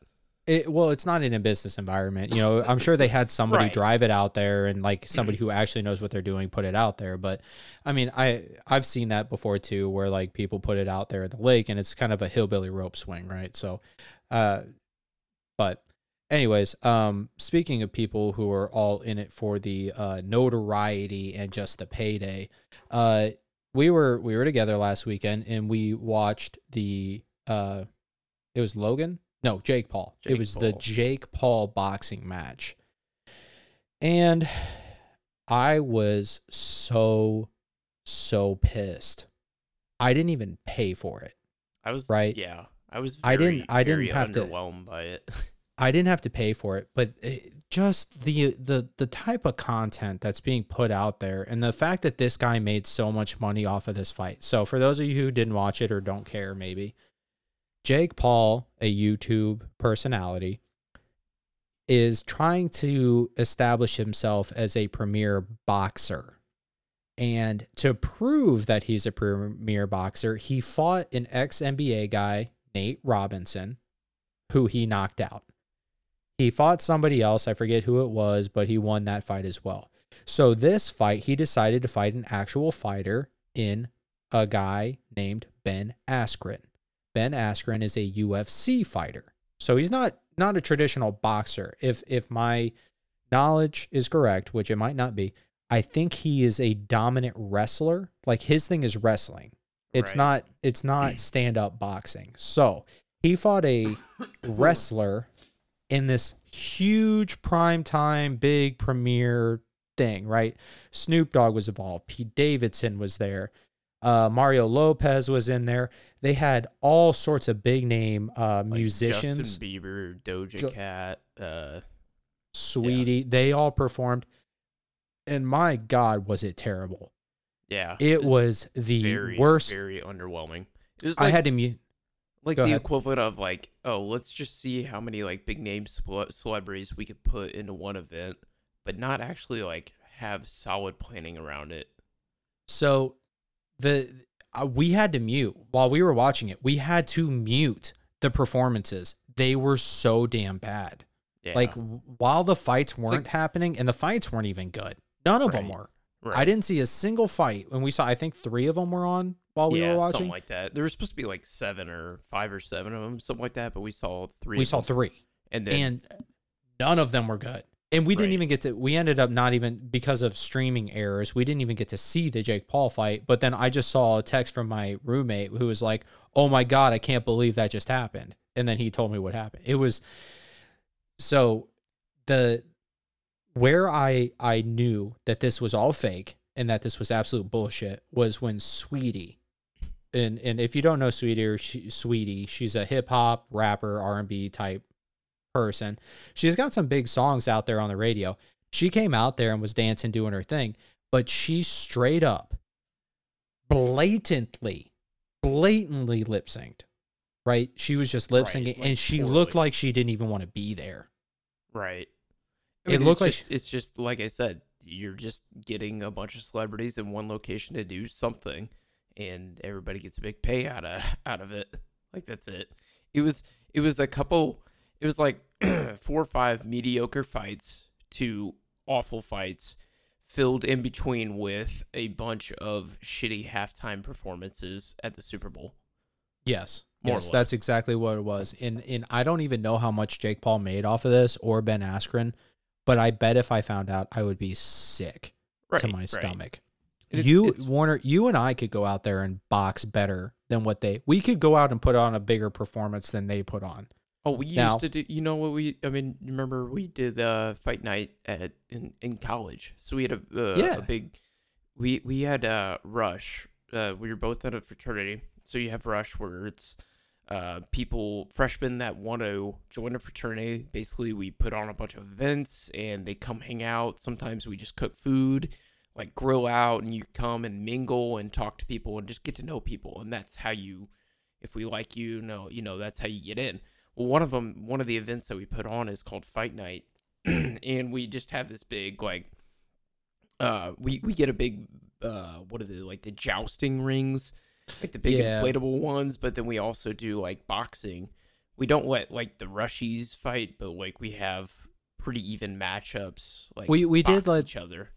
It, 0.47 0.71
well, 0.71 0.89
it's 0.89 1.05
not 1.05 1.21
in 1.21 1.35
a 1.35 1.39
business 1.39 1.77
environment. 1.77 2.33
You 2.33 2.41
know, 2.41 2.63
I'm 2.63 2.79
sure 2.79 2.97
they 2.97 3.07
had 3.09 3.29
somebody 3.29 3.65
Right. 3.65 3.73
drive 3.73 4.01
it 4.01 4.09
out 4.09 4.33
there 4.33 4.65
and 4.65 4.81
like 4.81 5.07
somebody 5.07 5.37
who 5.37 5.51
actually 5.51 5.83
knows 5.83 6.01
what 6.01 6.09
they're 6.09 6.23
doing 6.23 6.49
put 6.49 6.65
it 6.65 6.73
out 6.73 6.97
there. 6.97 7.15
But 7.15 7.41
I 7.85 7.91
mean, 7.91 8.11
I 8.17 8.45
I've 8.65 8.83
seen 8.85 9.09
that 9.09 9.29
before 9.29 9.59
too, 9.59 9.87
where 9.87 10.09
like 10.09 10.33
people 10.33 10.59
put 10.59 10.77
it 10.77 10.87
out 10.87 11.09
there 11.09 11.23
at 11.23 11.31
the 11.31 11.37
lake 11.41 11.69
and 11.69 11.79
it's 11.79 11.93
kind 11.93 12.11
of 12.11 12.23
a 12.23 12.27
hillbilly 12.27 12.71
rope 12.71 12.95
swing, 12.95 13.27
right? 13.27 13.55
So, 13.55 13.81
uh, 14.31 14.61
but 15.59 15.83
anyways, 16.31 16.75
um, 16.81 17.29
speaking 17.37 17.83
of 17.83 17.91
people 17.93 18.31
who 18.33 18.51
are 18.51 18.69
all 18.71 19.01
in 19.01 19.19
it 19.19 19.31
for 19.31 19.59
the 19.59 19.93
uh, 19.95 20.21
notoriety 20.25 21.35
and 21.35 21.51
just 21.51 21.77
the 21.77 21.85
payday, 21.85 22.49
uh, 22.89 23.29
we 23.73 23.89
were 23.89 24.19
we 24.19 24.35
were 24.35 24.45
together 24.45 24.77
last 24.77 25.05
weekend 25.05 25.45
and 25.47 25.69
we 25.69 25.93
watched 25.93 26.57
the 26.71 27.21
uh, 27.47 27.85
it 28.55 28.61
was 28.61 28.75
Logan. 28.75 29.19
No, 29.43 29.59
Jake 29.63 29.89
Paul. 29.89 30.15
it 30.25 30.29
Jake 30.29 30.37
was 30.37 30.53
the 30.55 30.73
Jake 30.73 31.31
Paul 31.31 31.67
boxing 31.67 32.27
match. 32.27 32.75
And 33.99 34.47
I 35.47 35.79
was 35.79 36.41
so, 36.49 37.49
so 38.05 38.55
pissed. 38.55 39.27
I 39.99 40.13
didn't 40.13 40.29
even 40.29 40.57
pay 40.65 40.93
for 40.93 41.21
it. 41.21 41.35
I 41.83 41.91
was 41.91 42.09
Right. 42.09 42.35
Yeah, 42.35 42.65
I 42.89 42.99
was. 42.99 43.19
I 43.23 43.35
didn't- 43.35 43.65
I 43.69 43.83
didn't 43.83 44.07
have 44.07 44.31
to- 44.33 44.45
by 44.85 45.03
it. 45.03 45.29
I 45.81 45.91
didn't 45.91 46.09
have 46.09 46.21
to 46.21 46.29
pay 46.29 46.53
for 46.53 46.77
it, 46.77 46.89
but 46.93 47.13
it, 47.23 47.51
just 47.71 48.23
the 48.23 48.51
the 48.51 48.89
the 48.97 49.07
type 49.07 49.45
of 49.45 49.55
content 49.55 50.21
that's 50.21 50.39
being 50.39 50.63
put 50.63 50.91
out 50.91 51.19
there, 51.19 51.41
and 51.41 51.63
the 51.63 51.73
fact 51.73 52.03
that 52.03 52.19
this 52.19 52.37
guy 52.37 52.59
made 52.59 52.85
so 52.85 53.11
much 53.11 53.39
money 53.39 53.65
off 53.65 53.87
of 53.87 53.95
this 53.95 54.11
fight. 54.11 54.43
So, 54.43 54.63
for 54.63 54.77
those 54.77 54.99
of 54.99 55.07
you 55.07 55.19
who 55.19 55.31
didn't 55.31 55.55
watch 55.55 55.81
it 55.81 55.91
or 55.91 55.99
don't 55.99 56.25
care, 56.25 56.53
maybe 56.53 56.93
Jake 57.83 58.15
Paul, 58.15 58.67
a 58.79 58.95
YouTube 58.95 59.61
personality, 59.79 60.61
is 61.87 62.21
trying 62.21 62.69
to 62.69 63.31
establish 63.37 63.95
himself 63.95 64.53
as 64.55 64.77
a 64.77 64.87
premier 64.89 65.47
boxer. 65.65 66.37
And 67.17 67.65
to 67.77 67.93
prove 67.93 68.67
that 68.67 68.83
he's 68.83 69.05
a 69.07 69.11
premier 69.11 69.87
boxer, 69.87 70.37
he 70.37 70.61
fought 70.61 71.11
an 71.11 71.27
ex 71.31 71.59
NBA 71.59 72.11
guy, 72.11 72.51
Nate 72.75 72.99
Robinson, 73.03 73.77
who 74.51 74.67
he 74.67 74.85
knocked 74.85 75.19
out. 75.19 75.43
He 76.37 76.49
fought 76.49 76.81
somebody 76.81 77.21
else, 77.21 77.47
I 77.47 77.53
forget 77.53 77.83
who 77.83 78.01
it 78.03 78.09
was, 78.09 78.47
but 78.47 78.67
he 78.67 78.77
won 78.77 79.05
that 79.05 79.23
fight 79.23 79.45
as 79.45 79.63
well. 79.63 79.91
So 80.25 80.53
this 80.53 80.89
fight, 80.89 81.25
he 81.25 81.35
decided 81.35 81.81
to 81.81 81.87
fight 81.87 82.13
an 82.13 82.25
actual 82.29 82.71
fighter 82.71 83.29
in 83.53 83.89
a 84.31 84.47
guy 84.47 84.97
named 85.15 85.47
Ben 85.63 85.93
Askren. 86.07 86.61
Ben 87.13 87.31
Askren 87.33 87.83
is 87.83 87.97
a 87.97 88.11
UFC 88.11 88.85
fighter. 88.85 89.33
So 89.59 89.75
he's 89.77 89.91
not 89.91 90.13
not 90.37 90.57
a 90.57 90.61
traditional 90.61 91.11
boxer. 91.11 91.75
If 91.81 92.01
if 92.07 92.31
my 92.31 92.71
knowledge 93.31 93.87
is 93.91 94.07
correct, 94.09 94.53
which 94.53 94.71
it 94.71 94.77
might 94.77 94.95
not 94.95 95.15
be, 95.15 95.33
I 95.69 95.81
think 95.81 96.13
he 96.13 96.43
is 96.43 96.59
a 96.59 96.73
dominant 96.73 97.35
wrestler. 97.37 98.09
Like 98.25 98.43
his 98.43 98.67
thing 98.67 98.83
is 98.83 98.97
wrestling. 98.97 99.51
It's 99.93 100.11
Right. 100.11 100.17
not 100.17 100.45
it's 100.63 100.83
not 100.83 101.19
stand 101.19 101.57
up 101.57 101.77
boxing. 101.77 102.33
So 102.37 102.85
he 103.21 103.35
fought 103.35 103.65
a 103.65 103.95
wrestler 104.47 105.27
in 105.91 106.07
this 106.07 106.33
huge 106.51 107.41
prime 107.43 107.83
time 107.83 108.37
big 108.37 108.79
premiere 108.79 109.61
thing, 109.97 110.25
right? 110.25 110.55
Snoop 110.89 111.31
Dogg 111.33 111.53
was 111.53 111.67
involved. 111.67 112.07
Pete 112.07 112.33
Davidson 112.33 112.97
was 112.97 113.17
there. 113.17 113.51
Uh, 114.01 114.29
Mario 114.31 114.65
Lopez 114.65 115.29
was 115.29 115.47
in 115.49 115.65
there. 115.65 115.91
They 116.21 116.33
had 116.33 116.65
all 116.79 117.13
sorts 117.13 117.47
of 117.47 117.61
big 117.61 117.85
name 117.85 118.31
uh, 118.35 118.63
Like 118.65 118.79
musicians. 118.79 119.37
Justin 119.37 119.67
Bieber, 119.67 120.19
Doja 120.21 120.55
Jo- 120.57 120.71
Cat. 120.71 121.21
Uh, 121.39 121.81
Saweetie, 122.55 123.29
they 123.29 123.51
all 123.51 123.71
performed. 123.71 124.25
And 125.27 125.47
my 125.47 125.75
God, 125.75 126.27
was 126.27 126.43
it 126.43 126.57
terrible! 126.57 127.11
yeah, 127.69 127.95
It 127.99 128.23
was 128.23 128.67
the 128.73 129.03
very, 129.03 129.37
worst. 129.37 129.69
very 129.71 130.01
underwhelming. 130.01 130.65
It 131.03 131.07
was 131.07 131.17
I 131.19 131.29
had 131.29 131.45
to 131.45 131.51
mute. 131.51 131.79
Like 132.43 132.57
go 132.57 132.63
the 132.63 132.69
ahead. 132.71 132.81
equivalent 132.81 133.19
of 133.19 133.37
like, 133.37 133.69
oh, 133.85 134.01
let's 134.01 134.31
just 134.31 134.59
see 134.59 134.83
how 134.83 134.99
many 134.99 135.23
like 135.23 135.45
big 135.45 135.59
name 135.59 135.85
cele- 135.85 136.31
celebrities 136.31 136.95
we 136.95 137.05
could 137.05 137.23
put 137.23 137.51
into 137.51 137.73
one 137.73 137.95
event, 137.95 138.37
but 138.85 138.97
not 138.97 139.21
actually 139.21 139.61
like 139.63 139.93
have 140.17 140.47
solid 140.47 140.99
planning 140.99 141.37
around 141.37 141.71
it. 141.71 141.87
So 142.67 143.15
the 143.79 144.09
uh, 144.53 144.65
we 144.65 144.91
had 144.91 145.13
to 145.13 145.19
mute 145.19 145.55
while 145.71 145.89
we 145.89 146.01
were 146.03 146.13
watching 146.13 146.49
it. 146.49 146.59
We 146.63 146.77
had 146.77 147.07
to 147.09 147.29
mute 147.29 147.93
the 148.19 148.29
performances. 148.29 149.15
They 149.35 149.55
were 149.55 149.77
so 149.77 150.27
damn 150.27 150.57
bad. 150.57 151.05
Yeah, 151.43 151.53
Like 151.55 151.73
while 151.73 152.43
the 152.43 152.55
fights 152.55 152.97
weren't 152.97 153.23
like- 153.23 153.27
happening 153.27 153.77
and 153.79 153.87
the 153.87 153.93
fights 153.93 154.31
weren't 154.31 154.45
even 154.47 154.69
good. 154.69 154.97
None 155.25 155.41
of 155.41 155.51
them 155.51 155.69
were. 155.69 155.89
Right. 156.23 156.37
I 156.37 156.45
didn't 156.45 156.65
see 156.65 156.79
a 156.79 156.87
single 156.87 157.27
fight 157.27 157.67
when 157.69 157.81
we 157.81 157.91
saw. 157.91 158.05
I 158.05 158.15
think 158.15 158.35
three 158.37 158.67
of 158.67 158.75
them 158.75 158.91
were 158.91 159.05
on 159.05 159.35
while 159.53 159.69
we 159.69 159.81
yeah, 159.81 159.95
were 159.95 160.01
something 160.01 160.13
watching. 160.13 160.29
like 160.29 160.45
that. 160.47 160.73
There 160.73 160.83
was 160.83 160.91
supposed 160.93 161.11
to 161.11 161.15
be 161.15 161.23
like 161.25 161.45
seven 161.45 161.89
or 161.89 162.19
five 162.29 162.51
or 162.51 162.59
seven 162.59 162.93
of 162.93 163.01
them, 163.01 163.19
something 163.19 163.41
like 163.41 163.53
that. 163.53 163.73
But 163.73 163.81
we 163.81 163.91
saw 163.91 164.27
three. 164.41 164.57
we 164.57 164.65
saw 164.65 164.81
three, 164.81 165.11
and 165.51 165.65
then 165.67 165.81
and 165.81 166.07
none 166.79 166.99
of 166.99 167.11
them 167.11 167.27
were 167.27 167.37
good. 167.37 167.63
And 167.93 168.07
we 168.07 168.15
didn't 168.15 168.29
Right. 168.29 168.33
even 168.35 168.47
get 168.47 168.61
to. 168.61 168.71
We 168.71 168.95
ended 168.95 169.19
up 169.19 169.29
not 169.29 169.53
even 169.53 169.75
because 169.89 170.21
of 170.21 170.37
streaming 170.37 170.93
errors. 170.93 171.35
We 171.35 171.43
didn't 171.43 171.59
even 171.59 171.75
get 171.75 171.89
to 171.89 171.97
see 171.97 172.29
the 172.29 172.41
Jake 172.41 172.69
Paul 172.69 172.89
fight. 172.89 173.27
But 173.27 173.41
then 173.41 173.53
I 173.53 173.69
just 173.69 173.91
saw 173.91 174.19
a 174.19 174.23
text 174.23 174.53
from 174.53 174.69
my 174.69 174.95
roommate 175.03 175.51
who 175.51 175.67
was 175.67 175.81
like, 175.81 176.05
"Oh 176.33 176.47
my 176.47 176.63
god, 176.63 176.93
I 176.93 176.99
can't 176.99 177.25
believe 177.25 177.55
that 177.55 177.69
just 177.69 177.89
happened." 177.89 178.35
And 178.55 178.65
then 178.65 178.77
he 178.77 178.89
told 178.91 179.11
me 179.11 179.19
what 179.19 179.33
happened. 179.33 179.63
It 179.65 179.75
was 179.75 180.01
so 181.19 181.67
the 182.27 182.63
where 183.53 183.89
I 183.89 184.31
I 184.39 184.61
knew 184.61 185.15
that 185.25 185.39
this 185.39 185.59
was 185.61 185.73
all 185.73 185.93
fake 185.93 186.35
and 186.55 186.69
that 186.69 186.81
this 186.81 186.99
was 186.99 187.11
absolute 187.11 187.49
bullshit 187.49 188.03
was 188.11 188.41
when 188.41 188.57
Saweetie 188.57 189.37
and 190.13 190.39
and 190.39 190.59
if 190.59 190.75
you 190.75 190.81
don't 190.81 190.99
know 190.99 191.07
Saweetie 191.07 191.45
or 191.45 191.57
she, 191.57 191.83
Saweetie, 191.83 192.47
she's 192.47 192.75
a 192.75 192.85
hip 192.85 193.09
hop 193.09 193.45
rapper, 193.49 193.99
R 193.99 194.19
and 194.19 194.27
B 194.27 194.49
type 194.49 194.83
person. 195.53 195.99
She's 196.33 196.55
got 196.55 196.73
some 196.73 196.87
big 196.87 197.07
songs 197.07 197.47
out 197.47 197.65
there 197.65 197.79
on 197.79 197.89
the 197.89 197.97
radio. 197.97 198.37
She 198.71 198.89
came 198.89 199.13
out 199.13 199.37
there 199.37 199.51
and 199.51 199.61
was 199.61 199.73
dancing, 199.73 200.11
doing 200.11 200.33
her 200.33 200.43
thing, 200.43 200.75
but 201.11 201.27
she 201.27 201.61
straight 201.61 202.23
up, 202.23 202.55
blatantly, 203.69 204.93
blatantly 205.41 206.23
lip 206.23 206.47
synced. 206.47 206.81
Right? 207.45 207.71
She 207.75 207.95
was 207.95 208.11
just 208.11 208.31
lip 208.31 208.45
Right, 208.45 208.55
syncing, 208.55 208.77
like 208.77 208.87
and 208.87 208.97
she 208.97 209.23
looked 209.23 209.55
like 209.55 209.73
she 209.73 209.91
didn't 209.91 210.11
even 210.11 210.29
want 210.29 210.41
to 210.41 210.47
be 210.47 210.73
there. 210.73 211.09
Right. 211.73 212.07
It 212.85 213.01
looked 213.01 213.21
like 213.21 213.29
it's 213.29 213.39
just, 213.39 213.51
it's 213.51 213.69
just 213.69 213.99
like 213.99 214.19
I 214.19 214.27
said, 214.27 214.61
you're 214.83 215.13
just 215.13 215.43
getting 215.65 216.01
a 216.01 216.11
bunch 216.11 216.35
of 216.35 216.41
celebrities 216.41 216.97
in 216.97 217.11
one 217.11 217.27
location 217.27 217.75
to 217.75 217.83
do 217.83 218.07
something, 218.07 218.69
and 219.15 219.59
everybody 219.63 219.99
gets 219.99 220.17
a 220.17 220.21
big 220.21 220.41
pay 220.41 220.67
out 220.67 220.85
of 220.85 221.03
out 221.25 221.41
of 221.41 221.51
it. 221.51 221.75
Like 222.13 222.25
that's 222.25 222.47
it. 222.47 222.71
It 223.13 223.21
was 223.21 223.43
it 223.73 223.81
was 223.81 223.99
a 223.99 224.07
couple. 224.07 224.61
It 224.99 225.05
was 225.05 225.19
like 225.19 225.41
four 225.99 226.21
or 226.21 226.25
five 226.25 226.65
mediocre 226.65 227.23
fights 227.23 227.87
to 228.11 228.55
awful 228.87 229.21
fights, 229.21 229.75
filled 230.27 230.63
in 230.63 230.81
between 230.81 231.37
with 231.37 231.83
a 231.93 232.09
bunch 232.09 232.51
of 232.53 232.97
shitty 233.03 233.49
halftime 233.49 234.03
performances 234.03 234.95
at 235.03 235.15
the 235.15 235.21
Super 235.21 235.49
Bowl. 235.49 235.75
Yes. 236.45 236.83
More 237.03 237.15
yes, 237.15 237.31
that's 237.31 237.51
exactly 237.51 237.95
what 237.95 238.17
it 238.17 238.23
was. 238.23 238.55
And 238.61 238.83
and 238.87 239.05
I 239.09 239.23
don't 239.23 239.41
even 239.41 239.61
know 239.61 239.77
how 239.77 239.91
much 239.91 240.19
Jake 240.19 240.41
Paul 240.41 240.59
made 240.59 240.85
off 240.85 241.03
of 241.03 241.11
this 241.11 241.35
or 241.37 241.61
Ben 241.61 241.81
Askren, 241.81 242.33
but 242.85 242.97
I 242.97 243.11
bet 243.11 243.37
if 243.37 243.51
I 243.51 243.61
found 243.61 243.89
out, 243.89 244.07
I 244.11 244.23
would 244.23 244.37
be 244.37 244.53
sick 244.53 245.33
to 245.77 245.87
my 245.87 245.99
right. 245.99 246.09
stomach. 246.09 246.59
It's- 247.09 247.25
you 247.25 247.47
it's- 247.49 247.65
Warner, 247.65 247.99
you 248.03 248.27
and 248.27 248.37
I 248.37 248.53
could 248.53 248.71
go 248.71 248.85
out 248.85 249.03
there 249.03 249.21
and 249.21 249.39
box 249.49 249.83
better 249.85 250.33
than 250.49 250.63
what 250.63 250.81
they. 250.81 251.01
We 251.05 251.19
could 251.21 251.39
go 251.39 251.55
out 251.57 251.71
and 251.71 251.81
put 251.81 251.95
on 251.95 252.15
a 252.15 252.19
bigger 252.19 252.49
performance 252.49 253.11
than 253.11 253.27
they 253.27 253.43
put 253.43 253.63
on. 253.63 253.87
Oh, 254.23 254.31
we 254.31 254.45
used 254.45 254.79
to 254.81 254.89
do. 254.89 255.03
You 255.07 255.21
know 255.21 255.35
what 255.35 255.51
we? 255.51 255.77
I 255.83 255.89
mean, 255.89 256.15
remember 256.23 256.65
we 256.65 256.85
did 256.87 257.19
uh, 257.19 257.55
fight 257.55 257.83
night 257.83 258.11
at 258.25 258.51
in 258.69 258.93
in 259.01 259.17
college. 259.17 259.73
So 259.79 259.95
we 259.95 260.03
had 260.03 260.11
a 260.11 260.21
uh, 260.35 260.55
Yeah. 260.57 260.77
a 260.77 260.81
big. 260.83 261.17
We 261.75 262.01
we 262.05 262.21
had 262.21 262.45
uh, 262.45 262.77
rush. 262.83 263.47
Uh, 263.73 263.93
we 263.97 264.09
were 264.09 264.15
both 264.15 264.45
at 264.45 264.53
a 264.53 264.61
fraternity, 264.61 265.23
so 265.43 265.57
you 265.57 265.71
have 265.71 265.85
rush 265.87 266.19
where 266.19 266.45
it's 266.45 266.77
uh, 267.31 267.61
people 267.71 268.27
freshmen 268.33 268.79
that 268.79 268.97
want 268.97 269.21
to 269.21 269.55
join 269.69 269.95
a 269.95 269.99
fraternity. 269.99 270.67
Basically, 270.73 271.13
we 271.13 271.31
put 271.31 271.53
on 271.53 271.69
a 271.69 271.73
bunch 271.73 271.95
of 271.95 272.03
events 272.03 272.69
and 272.73 273.05
they 273.05 273.15
come 273.15 273.39
hang 273.39 273.63
out. 273.63 274.01
Sometimes 274.01 274.45
we 274.45 274.57
just 274.57 274.75
cook 274.75 274.97
food, 274.97 275.47
like 275.95 276.13
grill 276.13 276.45
out, 276.45 276.83
and 276.83 276.93
you 276.93 277.03
come 277.13 277.45
and 277.45 277.63
mingle 277.63 278.17
and 278.17 278.33
talk 278.33 278.57
to 278.57 278.65
people 278.65 278.97
and 278.97 279.07
just 279.07 279.23
get 279.23 279.33
to 279.35 279.43
know 279.43 279.61
people. 279.61 280.01
And 280.01 280.11
that's 280.11 280.37
how 280.37 280.49
you, 280.49 280.89
if 281.41 281.55
we 281.55 281.63
like 281.63 281.95
you, 281.95 282.21
know, 282.21 282.49
you 282.51 282.61
know, 282.61 282.77
that's 282.77 282.99
how 282.99 283.07
you 283.07 283.23
get 283.23 283.39
in. 283.39 283.61
Well, 283.95 284.07
one 284.07 284.21
of 284.21 284.31
them, 284.31 284.65
one 284.65 284.81
of 284.81 284.87
the 284.87 284.97
events 284.97 285.29
that 285.29 285.37
we 285.37 285.45
put 285.45 285.65
on 285.65 285.87
is 285.87 286.03
called 286.03 286.25
Fight 286.25 286.53
Night, 286.53 286.83
and 287.25 287.93
we 287.93 288.07
just 288.07 288.31
have 288.31 288.49
this 288.49 288.63
big 288.63 289.01
like, 289.01 289.31
uh, 290.41 290.73
we 290.77 290.99
we 291.01 291.13
get 291.13 291.29
a 291.29 291.33
big, 291.33 291.67
uh, 292.01 292.39
what 292.49 292.61
are 292.61 292.65
they 292.65 292.75
like 292.75 293.03
the 293.03 293.11
jousting 293.11 293.81
rings, 293.81 294.33
like 294.81 294.91
the 294.91 294.99
big 294.99 295.17
Yeah. 295.17 295.41
inflatable 295.41 295.79
ones, 295.79 296.17
but 296.17 296.35
then 296.35 296.45
we 296.45 296.57
also 296.57 296.93
do 296.93 297.19
like 297.19 297.47
boxing. 297.47 298.09
We 298.57 298.67
don't 298.67 298.85
let 298.85 299.11
like 299.11 299.37
the 299.37 299.45
rushies 299.45 300.15
fight, 300.15 300.55
but 300.59 300.69
like 300.69 300.99
we 300.99 301.11
have 301.11 301.51
pretty 301.97 302.31
even 302.33 302.57
matchups. 302.59 303.45
Like 303.55 303.69
We- 303.69 303.85
we 303.85 304.03
did 304.03 304.27
let- 304.27 304.45
each 304.45 304.55
other. 304.55 304.89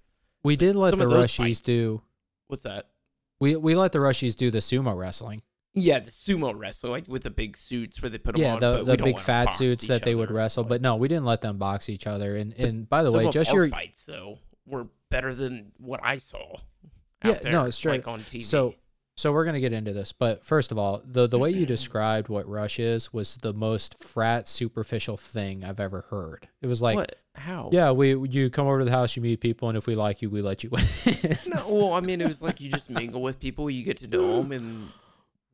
We 0.42 0.56
did 0.56 0.76
let 0.76 0.98
the 0.98 1.06
Rushies 1.06 1.36
fights. 1.38 1.60
do. 1.62 2.02
What's 2.48 2.64
that? 2.64 2.90
We 3.40 3.56
we 3.56 3.74
let 3.74 3.92
the 3.92 3.98
Rushies 3.98 4.36
do 4.36 4.50
the 4.50 4.58
sumo 4.58 4.96
wrestling. 4.96 5.42
Yeah, 5.72 5.98
the 5.98 6.10
sumo 6.10 6.52
wrestler, 6.56 6.90
like 6.90 7.08
with 7.08 7.22
the 7.24 7.30
big 7.30 7.56
suits 7.56 8.00
where 8.00 8.08
they 8.10 8.18
put 8.18 8.34
them 8.36 8.42
yeah, 8.42 8.54
on. 8.54 8.60
the 8.60 8.84
the 8.84 8.96
big 8.98 9.18
fat 9.18 9.54
suits 9.54 9.86
that 9.88 10.02
they 10.04 10.14
would 10.14 10.30
wrestle. 10.30 10.62
like- 10.62 10.68
But 10.68 10.82
no, 10.82 10.96
we 10.96 11.08
didn't 11.08 11.24
let 11.24 11.40
them 11.40 11.56
box 11.58 11.88
each 11.88 12.06
other. 12.06 12.36
And 12.36 12.52
and 12.54 12.88
by 12.88 13.02
the 13.02 13.10
way, 13.10 13.28
just 13.30 13.50
our 13.50 13.56
your 13.56 13.68
fights 13.70 14.04
though 14.04 14.38
were 14.66 14.86
better 15.10 15.34
than 15.34 15.72
what 15.78 16.00
I 16.02 16.18
saw. 16.18 16.58
Yeah, 17.24 17.32
there, 17.34 17.52
no, 17.52 17.64
it's 17.64 17.76
straight- 17.78 17.98
like 18.04 18.08
on 18.08 18.20
TV. 18.20 18.42
So 18.42 18.74
so 19.16 19.32
we're 19.32 19.44
gonna 19.44 19.60
get 19.60 19.72
into 19.72 19.92
this, 19.92 20.12
but 20.12 20.44
first 20.44 20.72
of 20.72 20.78
all, 20.78 21.02
the 21.04 21.26
the 21.26 21.38
way 21.38 21.50
you 21.50 21.66
described 21.76 22.28
what 22.28 22.48
Rush 22.48 22.78
is 22.78 23.12
was 23.12 23.36
the 23.36 23.52
most 23.52 24.02
frat 24.02 24.48
superficial 24.48 25.16
thing 25.16 25.64
I've 25.64 25.80
ever 25.80 26.06
heard. 26.10 26.48
It 26.60 26.66
was 26.66 26.82
like, 26.82 26.96
what? 26.96 27.16
How? 27.36 27.68
yeah, 27.72 27.90
we 27.90 28.16
you 28.28 28.48
come 28.48 28.66
over 28.66 28.78
to 28.78 28.84
the 28.84 28.92
house, 28.92 29.16
you 29.16 29.22
meet 29.22 29.40
people, 29.40 29.68
and 29.68 29.76
if 29.76 29.86
we 29.86 29.94
like 29.94 30.22
you, 30.22 30.30
we 30.30 30.40
let 30.40 30.62
you 30.62 30.70
in. 30.70 31.38
No, 31.46 31.72
well, 31.72 31.92
I 31.94 32.00
mean, 32.00 32.20
it 32.20 32.28
was 32.28 32.42
like 32.42 32.60
you 32.60 32.70
just 32.72 32.90
mingle 32.90 33.22
with 33.22 33.40
people, 33.40 33.68
you 33.68 33.82
get 33.82 33.98
to 33.98 34.06
know 34.06 34.42
them, 34.42 34.52
and 34.52 34.88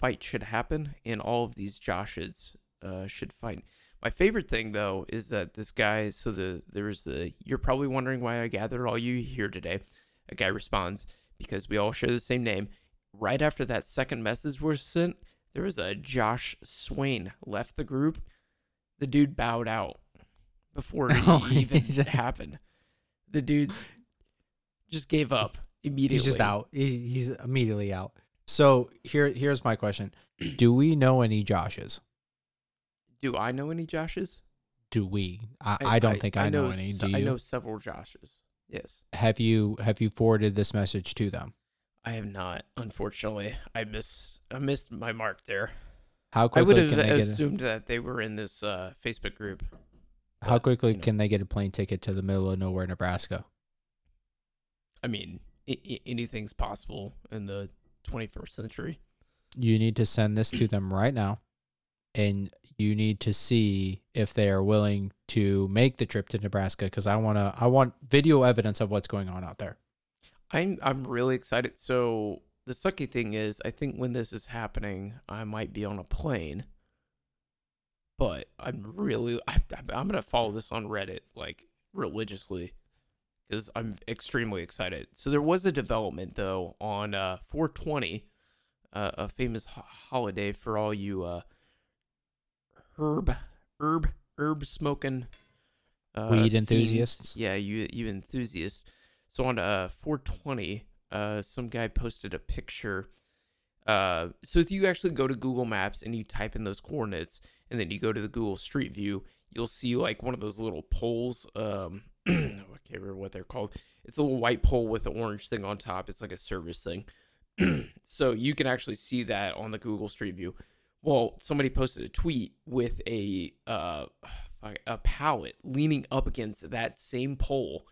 fight 0.00 0.22
should 0.22 0.44
happen, 0.44 0.94
and 1.04 1.20
all 1.20 1.44
of 1.44 1.54
these 1.54 1.78
Joshes 1.78 2.56
uh, 2.82 3.06
should 3.06 3.32
fight. 3.32 3.64
My 4.02 4.10
favorite 4.10 4.48
thing 4.48 4.72
though 4.72 5.04
is 5.08 5.28
that 5.28 5.54
this 5.54 5.70
guy. 5.70 6.08
So 6.08 6.30
the 6.32 6.62
there's 6.70 7.04
the. 7.04 7.32
You're 7.44 7.58
probably 7.58 7.86
wondering 7.86 8.20
why 8.20 8.40
I 8.40 8.48
gathered 8.48 8.86
all 8.86 8.98
you 8.98 9.22
here 9.22 9.48
today. 9.48 9.80
A 10.28 10.34
guy 10.34 10.46
responds 10.46 11.06
because 11.38 11.68
we 11.68 11.76
all 11.76 11.92
share 11.92 12.10
the 12.10 12.20
same 12.20 12.42
name. 12.42 12.68
Right 13.12 13.42
after 13.42 13.64
that 13.64 13.86
second 13.86 14.22
message 14.22 14.60
was 14.60 14.80
sent, 14.82 15.16
there 15.52 15.64
was 15.64 15.78
a 15.78 15.94
Josh 15.94 16.56
Swain 16.62 17.32
left 17.44 17.76
the 17.76 17.84
group. 17.84 18.22
The 19.00 19.06
dude 19.06 19.36
bowed 19.36 19.68
out 19.68 19.98
before 20.74 21.10
it 21.10 21.16
Oh, 21.26 21.46
even 21.50 21.82
happened. 22.06 22.58
The 23.30 23.42
dude 23.42 23.72
just 24.90 25.08
gave 25.08 25.32
up 25.32 25.58
immediately. 25.82 26.16
He's 26.16 26.24
just 26.24 26.40
out. 26.40 26.68
He's 26.72 27.30
immediately 27.30 27.92
out. 27.92 28.12
So 28.50 28.90
here 29.04 29.28
here's 29.28 29.62
my 29.62 29.76
question: 29.76 30.12
Do 30.56 30.74
we 30.74 30.96
know 30.96 31.22
any 31.22 31.44
Joshes? 31.44 32.00
Do 33.22 33.36
I 33.36 33.52
know 33.52 33.70
any 33.70 33.86
Joshes? 33.86 34.38
Do 34.90 35.06
we? 35.06 35.40
I, 35.60 35.76
I, 35.86 35.98
don't 36.00 36.20
think 36.20 36.36
I, 36.36 36.48
know, 36.48 36.70
any. 36.70 36.90
se- 36.90 37.06
Do 37.06 37.12
you? 37.12 37.16
I 37.16 37.20
know 37.20 37.36
several 37.36 37.78
Joshes. 37.78 38.38
Yes. 38.68 39.02
Have 39.12 39.38
you 39.38 39.76
have 39.80 40.00
you 40.00 40.10
forwarded 40.10 40.56
this 40.56 40.74
message 40.74 41.14
to 41.14 41.30
them? 41.30 41.54
I 42.04 42.12
have 42.12 42.26
not, 42.26 42.64
unfortunately. 42.76 43.54
I 43.72 43.84
miss 43.84 44.40
I 44.50 44.58
missed 44.58 44.90
my 44.90 45.12
mark 45.12 45.44
there. 45.44 45.70
How 46.32 46.50
I 46.52 46.62
would 46.62 46.74
quickly 46.74 46.80
have 46.82 46.90
can 46.90 46.98
they 46.98 47.04
get? 47.04 47.18
A, 47.18 47.22
assumed 47.22 47.60
that 47.60 47.86
they 47.86 48.00
were 48.00 48.20
in 48.20 48.34
this 48.34 48.64
uh, 48.64 48.94
Facebook 49.04 49.36
group. 49.36 49.62
how 50.42 50.54
but, 50.56 50.64
quickly 50.64 50.90
you 50.90 50.96
know. 50.96 51.02
can 51.02 51.18
they 51.18 51.28
get 51.28 51.40
a 51.40 51.46
plane 51.46 51.70
ticket 51.70 52.02
to 52.02 52.12
the 52.12 52.22
middle 52.22 52.50
of 52.50 52.58
nowhere, 52.58 52.86
Nebraska? 52.88 53.44
I 55.04 55.06
mean, 55.06 55.38
I- 55.68 55.78
I- 55.88 56.00
anything's 56.04 56.52
possible 56.52 57.14
in 57.30 57.46
the 57.46 57.68
21st 58.10 58.50
century. 58.50 59.00
You 59.56 59.78
need 59.78 59.96
to 59.96 60.06
send 60.06 60.36
this 60.36 60.50
to 60.50 60.66
them 60.66 60.92
right 60.92 61.14
now, 61.14 61.40
and 62.14 62.50
you 62.78 62.94
need 62.94 63.20
to 63.20 63.34
see 63.34 64.02
if 64.14 64.32
they 64.32 64.48
are 64.48 64.62
willing 64.62 65.12
to 65.28 65.68
make 65.68 65.96
the 65.96 66.06
trip 66.06 66.28
to 66.30 66.38
Nebraska 66.38 66.86
because 66.86 67.06
I 67.06 67.16
want 67.16 67.38
to. 67.38 67.54
I 67.56 67.66
want 67.66 67.94
video 68.08 68.42
evidence 68.42 68.80
of 68.80 68.90
what's 68.90 69.08
going 69.08 69.28
on 69.28 69.44
out 69.44 69.58
there. 69.58 69.76
I'm 70.52 70.78
I'm 70.82 71.04
really 71.04 71.34
excited. 71.34 71.78
So 71.78 72.42
the 72.66 72.72
sucky 72.72 73.10
thing 73.10 73.34
is, 73.34 73.60
I 73.64 73.70
think 73.70 73.96
when 73.96 74.12
this 74.12 74.32
is 74.32 74.46
happening, 74.46 75.14
I 75.28 75.44
might 75.44 75.72
be 75.72 75.84
on 75.84 75.98
a 75.98 76.04
plane. 76.04 76.64
But 78.18 78.48
I'm 78.58 78.92
really 78.94 79.40
I, 79.48 79.56
I'm 79.92 80.06
gonna 80.08 80.22
follow 80.22 80.52
this 80.52 80.72
on 80.72 80.86
Reddit 80.86 81.20
like 81.34 81.64
religiously 81.92 82.74
because 83.50 83.68
I'm 83.74 83.94
extremely 84.06 84.62
excited. 84.62 85.08
So 85.14 85.28
there 85.28 85.42
was 85.42 85.66
a 85.66 85.72
development 85.72 86.36
though 86.36 86.76
on 86.80 87.14
uh, 87.14 87.38
420, 87.44 88.24
uh, 88.92 89.10
a 89.18 89.28
famous 89.28 89.64
ho- 89.64 89.84
holiday 90.10 90.52
for 90.52 90.78
all 90.78 90.94
you 90.94 91.24
uh, 91.24 91.40
herb 92.98 93.34
herb 93.80 94.08
herb 94.38 94.64
smoking 94.66 95.26
uh, 96.14 96.28
Weed 96.30 96.52
fiends. 96.52 96.70
enthusiasts? 96.70 97.36
Yeah, 97.36 97.54
you 97.54 97.88
you 97.92 98.08
enthusiasts. 98.08 98.84
So 99.28 99.44
on 99.44 99.58
uh 99.58 99.88
420, 99.88 100.84
uh, 101.10 101.42
some 101.42 101.68
guy 101.68 101.88
posted 101.88 102.34
a 102.34 102.38
picture. 102.38 103.08
Uh, 103.86 104.28
so 104.44 104.60
if 104.60 104.70
you 104.70 104.86
actually 104.86 105.10
go 105.10 105.26
to 105.26 105.34
Google 105.34 105.64
Maps 105.64 106.02
and 106.02 106.14
you 106.14 106.22
type 106.22 106.54
in 106.54 106.62
those 106.64 106.80
coordinates, 106.80 107.40
and 107.70 107.80
then 107.80 107.90
you 107.90 107.98
go 107.98 108.12
to 108.12 108.20
the 108.20 108.28
Google 108.28 108.56
Street 108.56 108.92
View, 108.92 109.24
you'll 109.50 109.66
see 109.66 109.96
like 109.96 110.22
one 110.22 110.34
of 110.34 110.40
those 110.40 110.58
little 110.58 110.82
poles. 110.82 111.46
Um, 111.54 112.02
I 112.28 112.32
can't 112.32 113.00
remember 113.00 113.16
what 113.16 113.32
they're 113.32 113.44
called. 113.44 113.74
It's 114.04 114.18
a 114.18 114.22
little 114.22 114.38
white 114.40 114.62
pole 114.62 114.86
with 114.86 115.06
an 115.06 115.18
orange 115.18 115.48
thing 115.48 115.64
on 115.64 115.78
top. 115.78 116.08
It's 116.08 116.20
like 116.20 116.32
a 116.32 116.36
service 116.36 116.82
thing. 116.82 117.04
so 118.02 118.32
you 118.32 118.54
can 118.54 118.66
actually 118.66 118.94
see 118.94 119.22
that 119.24 119.54
on 119.56 119.70
the 119.70 119.78
Google 119.78 120.08
Street 120.08 120.34
View. 120.34 120.54
Well, 121.02 121.36
somebody 121.38 121.70
posted 121.70 122.04
a 122.04 122.08
tweet 122.08 122.54
with 122.66 123.00
a 123.06 123.54
uh, 123.66 124.06
a 124.86 124.98
pallet 124.98 125.56
leaning 125.62 126.06
up 126.10 126.26
against 126.26 126.70
that 126.70 126.98
same 126.98 127.36
pole, 127.36 127.86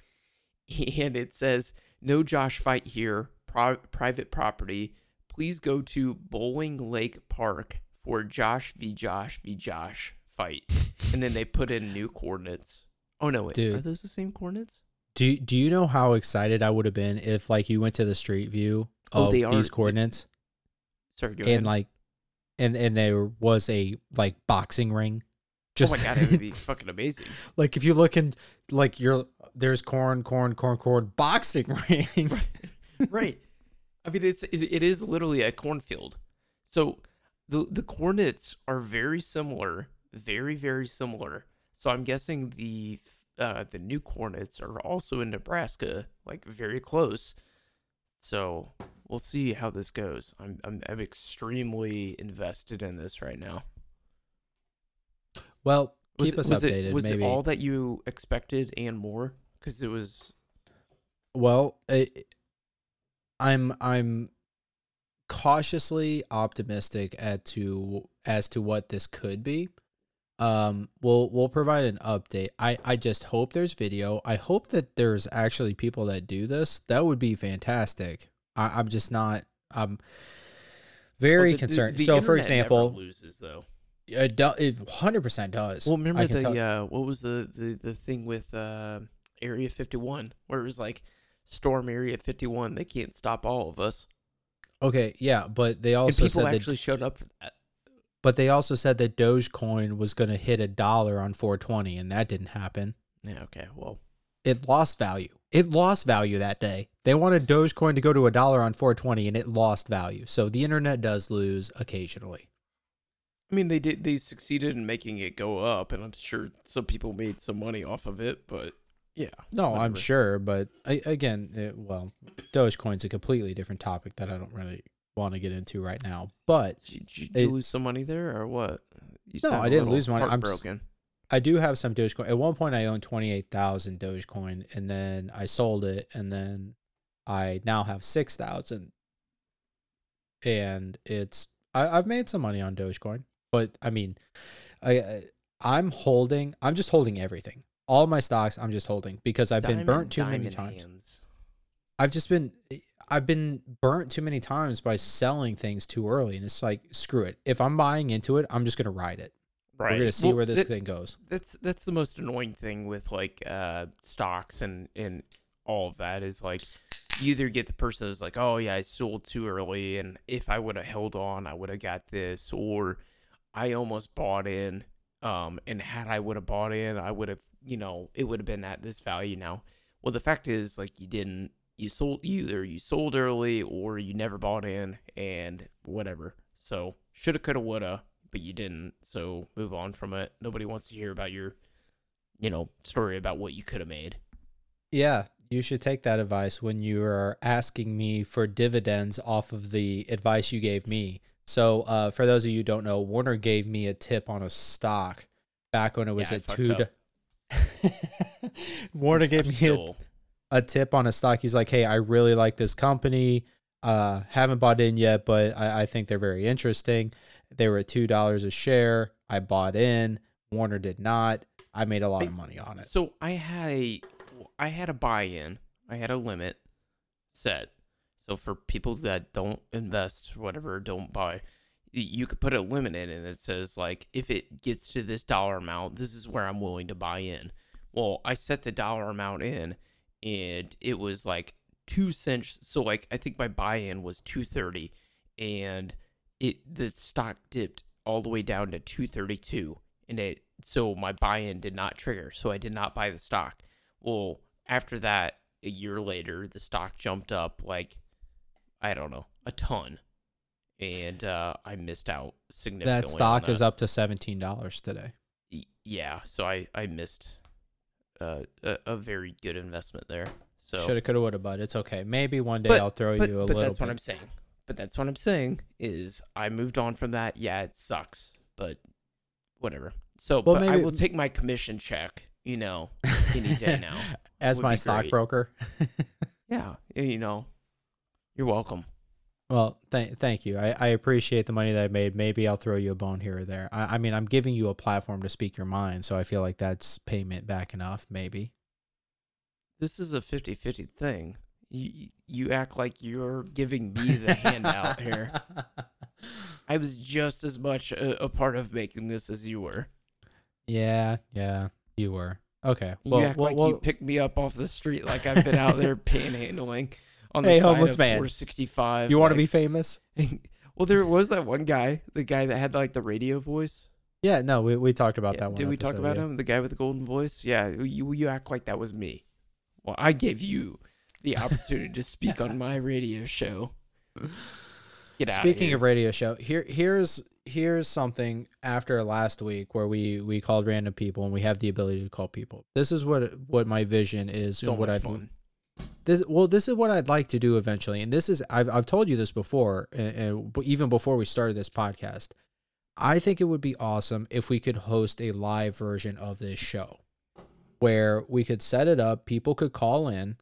and 0.96 1.16
it 1.16 1.34
says, 1.34 1.72
"No 2.02 2.22
Josh 2.22 2.58
fight 2.58 2.88
here. 2.88 3.30
Pri- 3.46 3.76
private 3.90 4.30
property. 4.30 4.94
Please 5.28 5.58
go 5.58 5.80
to 5.80 6.14
Bowling 6.14 6.76
Lake 6.76 7.28
Park 7.28 7.80
for 8.04 8.22
Josh 8.24 8.74
v 8.76 8.92
Josh 8.92 9.40
v 9.42 9.54
Josh 9.54 10.14
fight." 10.36 10.87
And 11.12 11.22
then 11.22 11.32
they 11.32 11.44
put 11.44 11.70
in 11.70 11.92
new 11.92 12.08
coordinates. 12.08 12.84
Oh 13.20 13.30
no, 13.30 13.44
wait, 13.44 13.58
are 13.58 13.80
those 13.80 14.02
the 14.02 14.08
same 14.08 14.30
coordinates? 14.32 14.80
Do 15.14 15.36
Do 15.36 15.56
you 15.56 15.70
know 15.70 15.86
how 15.86 16.12
excited 16.12 16.62
I 16.62 16.70
would 16.70 16.84
have 16.84 16.94
been 16.94 17.18
if 17.18 17.50
like 17.50 17.68
you 17.68 17.80
went 17.80 17.94
to 17.94 18.04
the 18.04 18.14
Street 18.14 18.50
View 18.50 18.88
Oh, 19.12 19.26
of 19.26 19.32
they 19.32 19.42
are- 19.42 19.54
these 19.54 19.70
coordinates 19.70 20.26
Sorry, 21.16 21.34
go 21.34 21.42
ahead. 21.44 21.56
and 21.56 21.66
like, 21.66 21.88
and 22.58 22.76
and 22.76 22.96
there 22.96 23.24
was 23.40 23.68
a 23.70 23.96
like 24.16 24.34
boxing 24.46 24.92
ring. 24.92 25.22
Oh 25.24 25.28
Just 25.74 25.94
oh 25.94 25.96
my 25.96 26.02
god, 26.14 26.22
it 26.22 26.30
would 26.30 26.40
be 26.40 26.50
fucking 26.50 26.88
amazing. 26.88 27.26
like 27.56 27.76
if 27.76 27.82
you 27.84 27.94
look 27.94 28.16
in 28.16 28.34
like 28.70 29.00
you're 29.00 29.24
there's 29.54 29.82
corn, 29.82 30.22
corn, 30.22 30.54
corn, 30.54 30.76
corn, 30.76 31.12
boxing 31.16 31.66
ring. 31.88 32.30
right. 33.10 33.40
I 34.04 34.10
mean, 34.10 34.24
it's 34.24 34.42
it, 34.44 34.62
it 34.62 34.82
is 34.84 35.02
literally 35.02 35.42
a 35.42 35.50
cornfield. 35.50 36.18
So 36.68 36.98
the 37.48 37.66
the 37.70 37.82
coordinates 37.82 38.56
are 38.68 38.78
very 38.78 39.20
similar, 39.20 39.88
very 40.12 40.54
very 40.54 40.86
similar. 40.86 41.46
So 41.76 41.90
I'm 41.90 42.04
guessing 42.04 42.50
the 42.56 43.00
uh, 43.38 43.64
the 43.70 43.78
new 43.78 44.00
coordinates 44.00 44.60
are 44.60 44.80
also 44.80 45.20
in 45.20 45.30
Nebraska, 45.30 46.06
like 46.26 46.44
very 46.44 46.80
close. 46.80 47.34
So 48.20 48.72
we'll 49.08 49.20
see 49.20 49.52
how 49.52 49.70
this 49.70 49.90
goes. 49.90 50.34
I'm 50.40 50.58
I'm, 50.64 50.82
I'm 50.88 51.00
extremely 51.00 52.16
invested 52.18 52.82
in 52.82 52.96
this 52.96 53.22
right 53.22 53.38
now. 53.38 53.62
well, 55.64 55.94
Was 56.18 56.30
keep 56.30 56.34
it, 56.34 56.40
us 56.40 56.50
was 56.50 56.62
updated. 56.62 56.84
It, 56.86 56.94
was 56.94 57.04
maybe. 57.04 57.22
it 57.22 57.26
all 57.26 57.42
that 57.44 57.58
you 57.58 58.02
expected 58.06 58.74
and 58.76 58.98
more? 58.98 59.34
Because 59.58 59.82
it 59.82 59.88
was 59.88 60.32
Well, 61.34 61.78
it, 61.88 62.26
I'm 63.38 63.72
I'm 63.80 64.30
cautiously 65.28 66.24
optimistic 66.30 67.14
as 67.18 67.40
to 67.44 68.08
as 68.24 68.48
to 68.50 68.60
what 68.60 68.88
this 68.88 69.06
could 69.06 69.42
be. 69.44 69.68
Um, 70.38 70.88
we'll 71.02 71.30
we'll 71.30 71.48
provide 71.48 71.84
an 71.84 71.98
update. 72.04 72.48
I 72.58 72.78
I 72.84 72.96
just 72.96 73.24
hope 73.24 73.52
there's 73.52 73.74
video. 73.74 74.20
I 74.24 74.36
hope 74.36 74.68
that 74.68 74.94
there's 74.96 75.26
actually 75.32 75.74
people 75.74 76.06
that 76.06 76.26
do 76.26 76.46
this. 76.46 76.80
That 76.86 77.04
would 77.04 77.18
be 77.18 77.34
fantastic. 77.34 78.30
I, 78.54 78.68
I'm 78.78 78.88
just 78.88 79.10
not. 79.10 79.42
I'm 79.72 79.98
very 81.18 81.50
Well, 81.50 81.52
the- 81.52 81.56
the- 81.56 81.66
concerned. 81.66 81.96
the 81.96 82.04
so, 82.04 82.20
for 82.20 82.36
example, 82.36 82.92
loses 82.92 83.38
though. 83.38 83.64
it 84.06 84.36
do, 84.36 84.52
it 84.58 84.76
100% 84.76 85.50
does. 85.50 85.86
Well, 85.86 85.96
remember 85.96 86.26
the 86.26 86.40
tell- 86.42 86.58
uh, 86.58 86.86
what 86.86 87.04
was 87.04 87.20
the, 87.20 87.50
the 87.54 87.74
the 87.74 87.94
thing 87.94 88.24
with 88.24 88.54
uh, 88.54 89.00
Area 89.42 89.68
51 89.68 90.32
where 90.46 90.60
it 90.60 90.64
was 90.64 90.78
like 90.78 91.02
storm 91.46 91.88
Area 91.88 92.16
51, 92.16 92.74
they 92.76 92.84
can't 92.84 93.14
stop 93.14 93.44
all 93.44 93.68
of 93.68 93.78
us. 93.80 94.06
okay, 94.82 95.14
yeah, 95.18 95.48
but 95.48 95.82
they 95.82 95.94
And 95.94 96.02
also 96.02 96.24
people 96.24 96.42
said 96.42 96.52
that 96.52 96.54
actually 96.56 96.76
showed 96.76 97.02
up 97.02 97.18
for 97.18 97.26
that. 97.40 97.54
But 98.28 98.36
they 98.36 98.50
also 98.50 98.74
said 98.74 98.98
that 98.98 99.16
Dogecoin 99.16 99.96
was 99.96 100.12
going 100.12 100.28
to 100.28 100.36
hit 100.36 100.60
a 100.60 100.68
dollar 100.68 101.18
on 101.18 101.32
420, 101.32 101.96
and 101.96 102.12
that 102.12 102.28
didn't 102.28 102.48
happen. 102.48 102.94
Yeah, 103.24 103.44
okay. 103.44 103.68
Well, 103.74 104.00
It 104.44 104.68
lost 104.68 104.98
value. 104.98 105.30
It 105.50 105.70
lost 105.70 106.04
value 106.04 106.36
that 106.36 106.60
day. 106.60 106.90
They 107.04 107.14
wanted 107.14 107.46
Dogecoin 107.46 107.94
to 107.94 108.02
go 108.02 108.12
to 108.12 108.26
a 108.26 108.30
dollar 108.30 108.60
on 108.60 108.74
420, 108.74 109.28
and 109.28 109.34
it 109.34 109.46
lost 109.48 109.88
value. 109.88 110.26
So 110.26 110.50
the 110.50 110.62
internet 110.62 111.00
does 111.00 111.30
lose 111.30 111.72
occasionally. 111.76 112.50
I 113.50 113.54
mean 113.54 113.68
they 113.68 113.78
did 113.78 114.04
they 114.04 114.18
succeeded 114.18 114.76
in 114.76 114.84
making 114.84 115.16
it 115.16 115.34
go 115.34 115.60
up 115.60 115.90
and 115.90 116.04
I'm 116.04 116.12
sure 116.14 116.50
some 116.64 116.84
people 116.84 117.14
made 117.14 117.40
some 117.40 117.58
money 117.58 117.82
off 117.82 118.04
of 118.04 118.20
it, 118.20 118.46
but 118.46 118.74
yeah. 119.16 119.30
No, 119.50 119.74
I'm 119.74 119.94
sure, 119.94 120.38
but 120.38 120.68
I, 120.86 121.00
again, 121.06 121.48
it, 121.54 121.78
well, 121.78 122.12
Dogecoin's 122.52 123.04
a 123.04 123.08
completely 123.08 123.54
different 123.54 123.80
topic 123.80 124.16
that 124.16 124.28
I 124.28 124.36
don't 124.36 124.52
really 124.52 124.82
want 125.18 125.34
to 125.34 125.40
get 125.40 125.52
into 125.52 125.82
right 125.82 126.02
now. 126.02 126.28
But 126.46 126.82
Did, 126.84 127.16
you- 127.16 127.28
did 127.28 127.42
you 127.42 127.50
lose 127.50 127.66
some 127.66 127.82
money 127.82 128.04
there 128.04 128.36
or 128.36 128.46
what? 128.46 128.80
You 129.26 129.40
No, 129.42 129.60
I 129.60 129.68
didn't 129.68 129.90
lose 129.90 130.08
money. 130.08 130.24
I'm 130.24 130.40
broken. 130.40 130.80
I 131.30 131.40
do 131.40 131.56
have 131.56 131.78
some 131.78 131.94
Dogecoin. 131.94 132.28
At 132.28 132.38
one 132.38 132.54
point, 132.54 132.74
I 132.74 132.86
owned 132.86 133.02
28,000 133.02 134.00
Dogecoin, 134.00 134.64
and 134.74 134.88
then 134.88 135.30
I 135.36 135.44
sold 135.44 135.84
it, 135.84 136.08
and 136.14 136.32
then 136.32 136.74
I 137.26 137.60
now 137.66 137.84
have 137.84 138.02
6,000. 138.02 138.92
And 140.44 140.96
it's, 141.04 141.48
I, 141.74 141.88
I've 141.88 142.06
made 142.06 142.28
some 142.28 142.40
money 142.40 142.62
on 142.62 142.74
Dogecoin, 142.74 143.24
but 143.52 143.76
I 143.82 143.90
mean, 143.90 144.16
I, 144.82 145.24
I'm 145.60 145.90
holding, 145.90 146.54
I'm 146.62 146.74
just 146.74 146.90
holding 146.90 147.20
everything. 147.20 147.64
All 147.86 148.06
my 148.06 148.20
stocks, 148.20 148.56
I'm 148.58 148.70
just 148.70 148.86
holding 148.86 149.20
because 149.24 149.50
I've 149.50 149.62
been 149.62 149.84
burnt 149.84 150.12
too 150.12 150.24
many 150.24 150.36
diamond 150.50 150.54
times. 150.54 150.82
hands. 150.82 151.20
I've 151.98 152.10
just 152.10 152.28
been, 152.28 152.52
I've 153.10 153.26
been 153.26 153.62
burnt 153.80 154.10
too 154.10 154.22
many 154.22 154.40
times 154.40 154.80
by 154.80 154.96
selling 154.96 155.56
things 155.56 155.86
too 155.86 156.08
early. 156.08 156.36
And 156.36 156.44
it's 156.44 156.62
like, 156.62 156.80
screw 156.92 157.24
it. 157.24 157.38
If 157.44 157.60
I'm 157.60 157.76
buying 157.76 158.10
into 158.10 158.36
it, 158.38 158.46
I'm 158.50 158.64
just 158.64 158.76
going 158.78 158.84
to 158.84 158.90
ride 158.90 159.18
it. 159.20 159.32
Right. 159.78 159.92
We're 159.92 159.96
going 159.98 160.08
to 160.08 160.12
see 160.12 160.26
Well, 160.28 160.36
where 160.36 160.46
this 160.46 160.58
that- 160.60 160.68
thing 160.68 160.84
goes. 160.84 161.16
that's 161.28 161.56
that's 161.62 161.84
the 161.84 161.92
most 161.92 162.18
annoying 162.18 162.52
thing 162.54 162.86
with 162.86 163.12
like 163.12 163.42
uh 163.46 163.86
stocks 164.02 164.60
and 164.60 164.88
and 164.96 165.22
all 165.64 165.86
of 165.88 165.98
that 165.98 166.22
is 166.24 166.42
like 166.42 166.62
you 167.20 167.30
either 167.32 167.48
get 167.48 167.66
the 167.66 167.72
person 167.72 168.08
that's 168.08 168.20
like 168.20 168.36
oh 168.36 168.56
yeah 168.56 168.74
i 168.74 168.80
sold 168.80 169.22
too 169.24 169.46
early 169.46 169.98
and 169.98 170.18
if 170.26 170.48
i 170.48 170.58
would 170.58 170.74
have 170.76 170.84
held 170.86 171.14
on 171.14 171.46
i 171.46 171.52
would 171.54 171.68
have 171.68 171.78
got 171.80 172.08
this 172.08 172.52
or 172.52 172.96
i 173.54 173.72
almost 173.72 174.14
bought 174.14 174.46
in 174.48 174.82
um 175.22 175.60
and 175.66 175.80
had 175.82 176.08
i 176.08 176.18
would 176.18 176.36
have 176.36 176.46
bought 176.46 176.72
in 176.72 176.96
i 176.96 177.10
would 177.12 177.28
have 177.28 177.40
you 177.64 177.76
know 177.76 178.08
it 178.14 178.24
would 178.24 178.40
have 178.40 178.46
been 178.46 178.64
at 178.64 178.82
this 178.82 178.98
value 179.00 179.36
now 179.36 179.62
well 180.02 180.10
the 180.12 180.18
fact 180.20 180.48
is 180.48 180.76
like 180.78 180.98
you 180.98 181.06
didn't 181.06 181.50
you 181.78 181.88
sold 181.88 182.20
either 182.24 182.64
you 182.64 182.78
sold 182.78 183.14
early 183.14 183.62
or 183.62 183.98
you 183.98 184.12
never 184.12 184.36
bought 184.36 184.64
in 184.64 184.98
and 185.16 185.68
whatever. 185.82 186.34
So 186.58 186.96
shoulda 187.12 187.38
coulda 187.38 187.60
woulda 187.60 188.02
but 188.30 188.40
you 188.42 188.52
didn't. 188.52 188.92
So 189.02 189.48
move 189.56 189.72
on 189.72 189.92
from 189.94 190.12
it. 190.12 190.32
Nobody 190.40 190.64
wants 190.66 190.88
to 190.88 190.94
hear 190.94 191.10
about 191.10 191.32
your 191.32 191.56
you 192.38 192.50
know 192.50 192.68
story 192.84 193.16
about 193.16 193.38
what 193.38 193.54
you 193.54 193.62
could 193.64 193.80
have 193.80 193.88
made. 193.88 194.16
Yeah, 194.90 195.24
you 195.50 195.62
should 195.62 195.82
take 195.82 196.02
that 196.02 196.18
advice 196.20 196.62
when 196.62 196.82
you 196.82 197.02
are 197.02 197.38
asking 197.42 197.96
me 197.96 198.22
for 198.22 198.46
dividends 198.46 199.18
off 199.24 199.52
of 199.52 199.70
the 199.70 200.06
advice 200.08 200.52
you 200.52 200.60
gave 200.60 200.86
me. 200.86 201.20
So, 201.46 201.82
uh, 201.82 202.10
for 202.10 202.26
those 202.26 202.44
of 202.44 202.50
you 202.50 202.58
who 202.58 202.62
don't 202.64 202.84
know, 202.84 203.00
Warner 203.00 203.36
gave 203.36 203.66
me 203.66 203.86
a 203.86 203.94
tip 203.94 204.28
on 204.28 204.42
a 204.42 204.50
stock 204.50 205.26
back 205.72 205.96
when 205.96 206.08
it 206.08 206.12
was 206.12 206.30
Yeah, 206.30 206.36
at 206.36 206.48
two. 206.48 206.74
To- 206.74 206.90
Warner 208.92 209.26
gave 209.26 209.46
me 209.60 209.68
a, 209.68 209.86
a 210.50 210.62
tip 210.62 210.94
on 210.94 211.06
a 211.06 211.12
stock. 211.12 211.40
He's 211.42 211.54
like, 211.54 211.68
"Hey, 211.68 211.84
I 211.84 211.96
really 211.96 212.34
like 212.34 212.56
this 212.56 212.74
company. 212.74 213.44
Uh, 213.82 214.22
haven't 214.30 214.58
bought 214.58 214.80
in 214.80 214.96
yet, 214.96 215.24
but 215.24 215.56
I, 215.56 215.82
I 215.82 215.86
think 215.86 216.08
they're 216.08 216.18
very 216.18 216.46
interesting. 216.46 217.12
They 217.56 217.68
were 217.68 217.78
at 217.78 217.88
two 217.88 218.06
dollars 218.06 218.44
a 218.44 218.50
share. 218.50 219.12
I 219.28 219.40
bought 219.40 219.76
in. 219.76 220.20
Warner 220.50 220.78
did 220.78 220.98
not. 220.98 221.44
I 221.74 221.84
made 221.84 222.02
a 222.02 222.08
lot 222.08 222.24
of 222.24 222.32
money 222.32 222.58
on 222.58 222.78
it. 222.78 222.86
So 222.86 223.12
I 223.20 223.32
had 223.32 223.70
a 223.70 224.00
I 224.58 224.68
had 224.68 224.88
a 224.88 224.94
buy-in. 224.94 225.58
I 225.88 225.96
had 225.96 226.10
a 226.10 226.16
limit 226.16 226.56
set. 227.30 227.68
So 228.26 228.36
for 228.36 228.54
people 228.54 228.94
that 228.96 229.32
don't 229.32 229.60
invest, 229.72 230.36
whatever, 230.36 230.80
don't 230.80 231.12
buy, 231.12 231.40
you 231.92 232.26
could 232.26 232.40
put 232.40 232.52
a 232.52 232.60
limit 232.60 232.94
in 232.94 233.08
and 233.08 233.26
it 233.26 233.40
says 233.40 233.76
like 233.76 234.06
if 234.12 234.30
it 234.30 234.62
gets 234.62 234.88
to 234.88 235.02
this 235.02 235.22
dollar 235.22 235.56
amount, 235.56 235.96
this 235.96 236.14
is 236.14 236.28
where 236.28 236.46
I'm 236.46 236.60
willing 236.60 236.88
to 236.88 236.94
buy 236.94 237.20
in. 237.20 237.52
Well, 237.92 238.20
I 238.24 238.34
set 238.34 238.62
the 238.62 238.72
dollar 238.72 239.08
amount 239.08 239.42
in 239.42 239.76
and 240.22 240.76
it 240.80 240.98
was 240.98 241.24
like 241.24 241.54
2 241.86 242.12
cents 242.12 242.58
so 242.62 242.82
like 242.82 243.06
I 243.10 243.16
think 243.16 243.38
my 243.38 243.48
buy-in 243.48 244.02
was 244.02 244.20
230 244.20 244.92
and 245.38 245.94
it 246.40 246.74
the 246.74 246.90
stock 246.90 247.36
dipped 247.50 247.84
all 248.04 248.22
the 248.22 248.28
way 248.28 248.42
down 248.42 248.70
to 248.70 248.78
232 248.78 249.78
and 250.08 250.18
it 250.18 250.42
so 250.62 250.94
my 250.94 251.12
buy-in 251.12 251.60
did 251.60 251.74
not 251.74 251.96
trigger 251.96 252.30
so 252.32 252.50
i 252.50 252.58
did 252.58 252.74
not 252.74 252.94
buy 252.94 253.10
the 253.10 253.18
stock 253.18 253.58
well 254.00 254.40
after 254.66 254.98
that 254.98 255.38
a 255.62 255.68
year 255.68 256.00
later 256.00 256.46
the 256.46 256.60
stock 256.60 256.96
jumped 256.96 257.32
up 257.32 257.60
like 257.64 257.96
i 258.80 258.94
don't 258.94 259.10
know 259.10 259.26
a 259.46 259.52
ton 259.52 259.98
and 260.80 261.24
uh, 261.24 261.54
i 261.64 261.76
missed 261.76 262.08
out 262.08 262.34
significantly 262.50 263.02
That 263.02 263.10
stock 263.10 263.44
on 263.44 263.50
is 263.50 263.62
up 263.62 263.76
to 263.78 263.88
seventeen 263.88 264.38
dollars 264.38 264.80
today. 264.80 265.12
Yeah 265.84 266.20
so 266.24 266.44
i 266.44 266.66
i 266.74 266.86
missed 266.86 267.37
uh, 268.20 268.40
a, 268.62 268.78
a 268.86 268.96
very 268.96 269.34
good 269.42 269.56
investment 269.56 270.06
there 270.08 270.26
so 270.60 270.78
Shoulda, 270.78 271.00
coulda, 271.00 271.20
woulda, 271.20 271.38
but 271.38 271.60
it's 271.60 271.74
okay. 271.76 272.04
Maybe 272.04 272.42
one 272.42 272.62
day 272.62 272.68
But- 272.68 272.80
I'll 272.80 272.90
throw 272.90 273.16
but, 273.16 273.28
you 273.28 273.40
a 273.40 273.46
but 273.46 273.54
little. 273.54 273.62
that's 273.62 273.80
what 273.80 273.86
bit. 273.86 273.92
i'm 273.92 273.98
saying 273.98 274.18
but 274.66 274.76
that's 274.76 274.98
what 274.98 275.08
i'm 275.08 275.16
saying 275.16 275.60
is 275.78 276.20
i 276.36 276.48
moved 276.50 276.76
on 276.78 276.94
from 276.94 277.12
that 277.12 277.36
yeah 277.38 277.62
it 277.62 277.76
sucks 277.78 278.32
but 278.56 278.78
whatever 279.60 279.92
so 280.18 280.40
Well, 280.40 280.56
but 280.56 280.64
i 280.64 280.70
maybe- 280.72 280.84
will 280.84 280.90
take 280.90 281.14
my 281.14 281.28
commission 281.28 281.78
check 281.78 282.24
you 282.44 282.56
know 282.56 282.90
any 283.34 283.54
day 283.56 283.78
now 283.80 283.98
As 284.40 284.58
would 284.58 284.62
my 284.64 284.68
be 284.68 284.72
great. 284.72 284.78
stockbroker. 284.80 285.50
yeah 286.48 286.74
you 286.94 287.18
know 287.18 287.46
you're 288.36 288.46
welcome 288.46 288.84
Well, 289.50 289.78
th- 289.90 290.10
thank 290.14 290.44
you. 290.44 290.58
I, 290.58 290.74
I 290.78 290.86
appreciate 290.88 291.46
the 291.46 291.52
money 291.54 291.72
that 291.72 291.84
I 291.84 291.88
made. 291.88 292.14
Maybe 292.14 292.46
I'll 292.46 292.56
throw 292.56 292.76
you 292.76 292.92
a 292.92 292.94
bone 292.94 293.20
here 293.20 293.38
or 293.38 293.44
there. 293.46 293.68
I, 293.72 293.94
I 293.94 293.98
mean, 293.98 294.12
I'm 294.12 294.26
giving 294.26 294.52
you 294.54 294.68
a 294.68 294.74
platform 294.74 295.22
to 295.22 295.28
speak 295.30 295.56
your 295.56 295.64
mind, 295.66 296.04
so 296.04 296.16
I 296.18 296.24
feel 296.24 296.42
like 296.42 296.58
that's 296.58 296.98
payment 296.98 297.46
back 297.46 297.72
enough. 297.72 298.06
Maybe. 298.10 298.52
this 299.80 299.98
is 299.98 300.12
a 300.12 300.20
50-50 300.20 300.88
thing 300.90 301.36
you 301.70 302.08
you 302.26 302.50
act 302.50 302.78
like 302.78 302.94
you're 303.00 303.42
giving 303.42 303.92
me 303.92 304.14
the 304.16 304.32
handout 304.34 305.00
here 305.00 305.30
i 306.66 306.76
was 306.78 306.96
just 306.96 307.44
as 307.44 307.58
much 307.58 307.92
a, 307.92 308.22
a 308.24 308.28
part 308.28 308.56
of 308.56 308.72
making 308.72 309.08
this 309.08 309.28
as 309.30 309.46
you 309.46 309.60
were 309.60 309.86
Yeah, 310.66 311.16
yeah, 311.32 311.68
you 311.96 312.12
were. 312.12 312.40
Okay. 312.64 312.94
you 313.04 313.10
Well, 313.12 313.24
act 313.26 313.36
well, 313.36 313.44
like 313.50 313.56
well, 313.58 313.68
you 313.68 313.78
picked 313.80 314.02
me 314.02 314.18
up 314.18 314.38
off 314.38 314.54
the 314.54 314.66
street 314.68 315.04
like 315.04 315.26
i've 315.26 315.44
been 315.44 315.56
out 315.56 315.76
there 315.76 315.94
panhandling 316.12 316.92
on 317.34 317.42
the 317.42 317.50
Hey, 317.50 317.60
side 317.60 317.66
homeless 317.66 317.92
of 317.92 317.98
man. 317.98 318.16
465 318.18 319.10
you 319.10 319.18
want 319.18 319.32
to 319.32 319.36
be 319.36 319.46
famous? 319.46 320.00
well 320.76 320.86
there 320.86 321.04
was 321.04 321.28
that 321.28 321.44
one 321.46 321.64
guy 321.64 322.02
the 322.14 322.24
guy 322.24 322.46
that 322.46 322.58
had 322.58 322.74
like 322.74 322.92
the 322.92 323.02
radio 323.02 323.38
voice 323.38 323.88
Yeah. 324.22 324.40
No, 324.42 324.62
we, 324.62 324.76
we 324.76 324.92
talked 324.92 325.18
about 325.18 325.34
Yeah, 325.34 325.40
that 325.40 325.46
one. 325.50 325.54
Did 325.56 325.68
we 325.68 325.76
talk 325.76 325.90
episode, 325.90 326.00
about 326.00 326.16
yeah. 326.16 326.24
him? 326.24 326.36
The 326.36 326.44
guy 326.44 326.60
with 326.60 326.70
the 326.70 326.76
golden 326.76 327.04
voice? 327.04 327.44
Yeah, 327.44 327.68
you 327.68 328.12
you 328.12 328.28
act 328.28 328.50
like 328.50 328.64
that 328.64 328.78
was 328.78 328.92
me. 328.92 329.24
Well, 329.84 329.94
I 329.98 330.12
gave 330.12 330.40
you 330.40 330.80
the 331.22 331.38
opportunity 331.44 331.92
to 331.92 332.02
speak 332.02 332.40
on 332.40 332.58
my 332.58 332.76
radio 332.76 333.24
show. 333.24 333.70
Get 335.18 335.30
out 335.30 335.40
Speaking 335.40 335.72
of 335.72 335.82
radio 335.82 336.12
show, 336.12 336.36
here 336.36 336.64
here's 336.68 337.20
here's 337.44 337.88
something 337.88 338.46
after 338.62 339.02
last 339.02 339.42
week 339.42 339.74
where 339.74 339.88
we 339.88 340.20
we 340.20 340.40
called 340.40 340.66
random 340.66 340.94
people 340.94 341.24
and 341.24 341.32
we 341.32 341.40
have 341.40 341.58
the 341.58 341.68
ability 341.68 342.04
to 342.04 342.08
call 342.10 342.28
people. 342.28 342.66
This 342.74 342.92
is 342.92 343.04
what 343.04 343.36
what 343.48 343.66
my 343.66 343.82
vision 343.82 344.28
is 344.28 344.58
so 344.58 344.70
and 344.70 344.78
what 344.78 344.88
much 344.88 344.96
I'd 344.96 345.02
fun. 345.02 345.30
This 346.08 346.22
well 346.26 346.48
this 346.48 346.68
is 346.68 346.74
what 346.74 346.90
I'd 346.90 347.08
like 347.08 347.28
to 347.28 347.38
do 347.38 347.56
eventually. 347.58 348.00
And 348.00 348.10
this 348.10 348.28
is 348.30 348.42
I've 348.48 348.68
I've 348.68 348.86
told 348.86 349.08
you 349.08 349.16
this 349.16 349.30
before 349.30 349.88
and, 349.92 350.16
and 350.16 350.58
even 350.64 350.88
before 350.88 351.16
we 351.16 351.26
started 351.26 351.54
this 351.54 351.68
podcast. 351.68 352.28
I 352.96 353.20
think 353.20 353.40
it 353.40 353.44
would 353.44 353.60
be 353.60 353.76
awesome 353.76 354.26
if 354.28 354.50
we 354.50 354.58
could 354.58 354.76
host 354.76 355.20
a 355.20 355.30
live 355.30 355.76
version 355.76 356.16
of 356.16 356.38
this 356.38 356.58
show 356.58 356.98
where 357.78 358.24
we 358.26 358.42
could 358.42 358.60
set 358.60 358.88
it 358.88 358.98
up, 358.98 359.24
people 359.24 359.54
could 359.54 359.72
call 359.72 360.08
in 360.08 360.36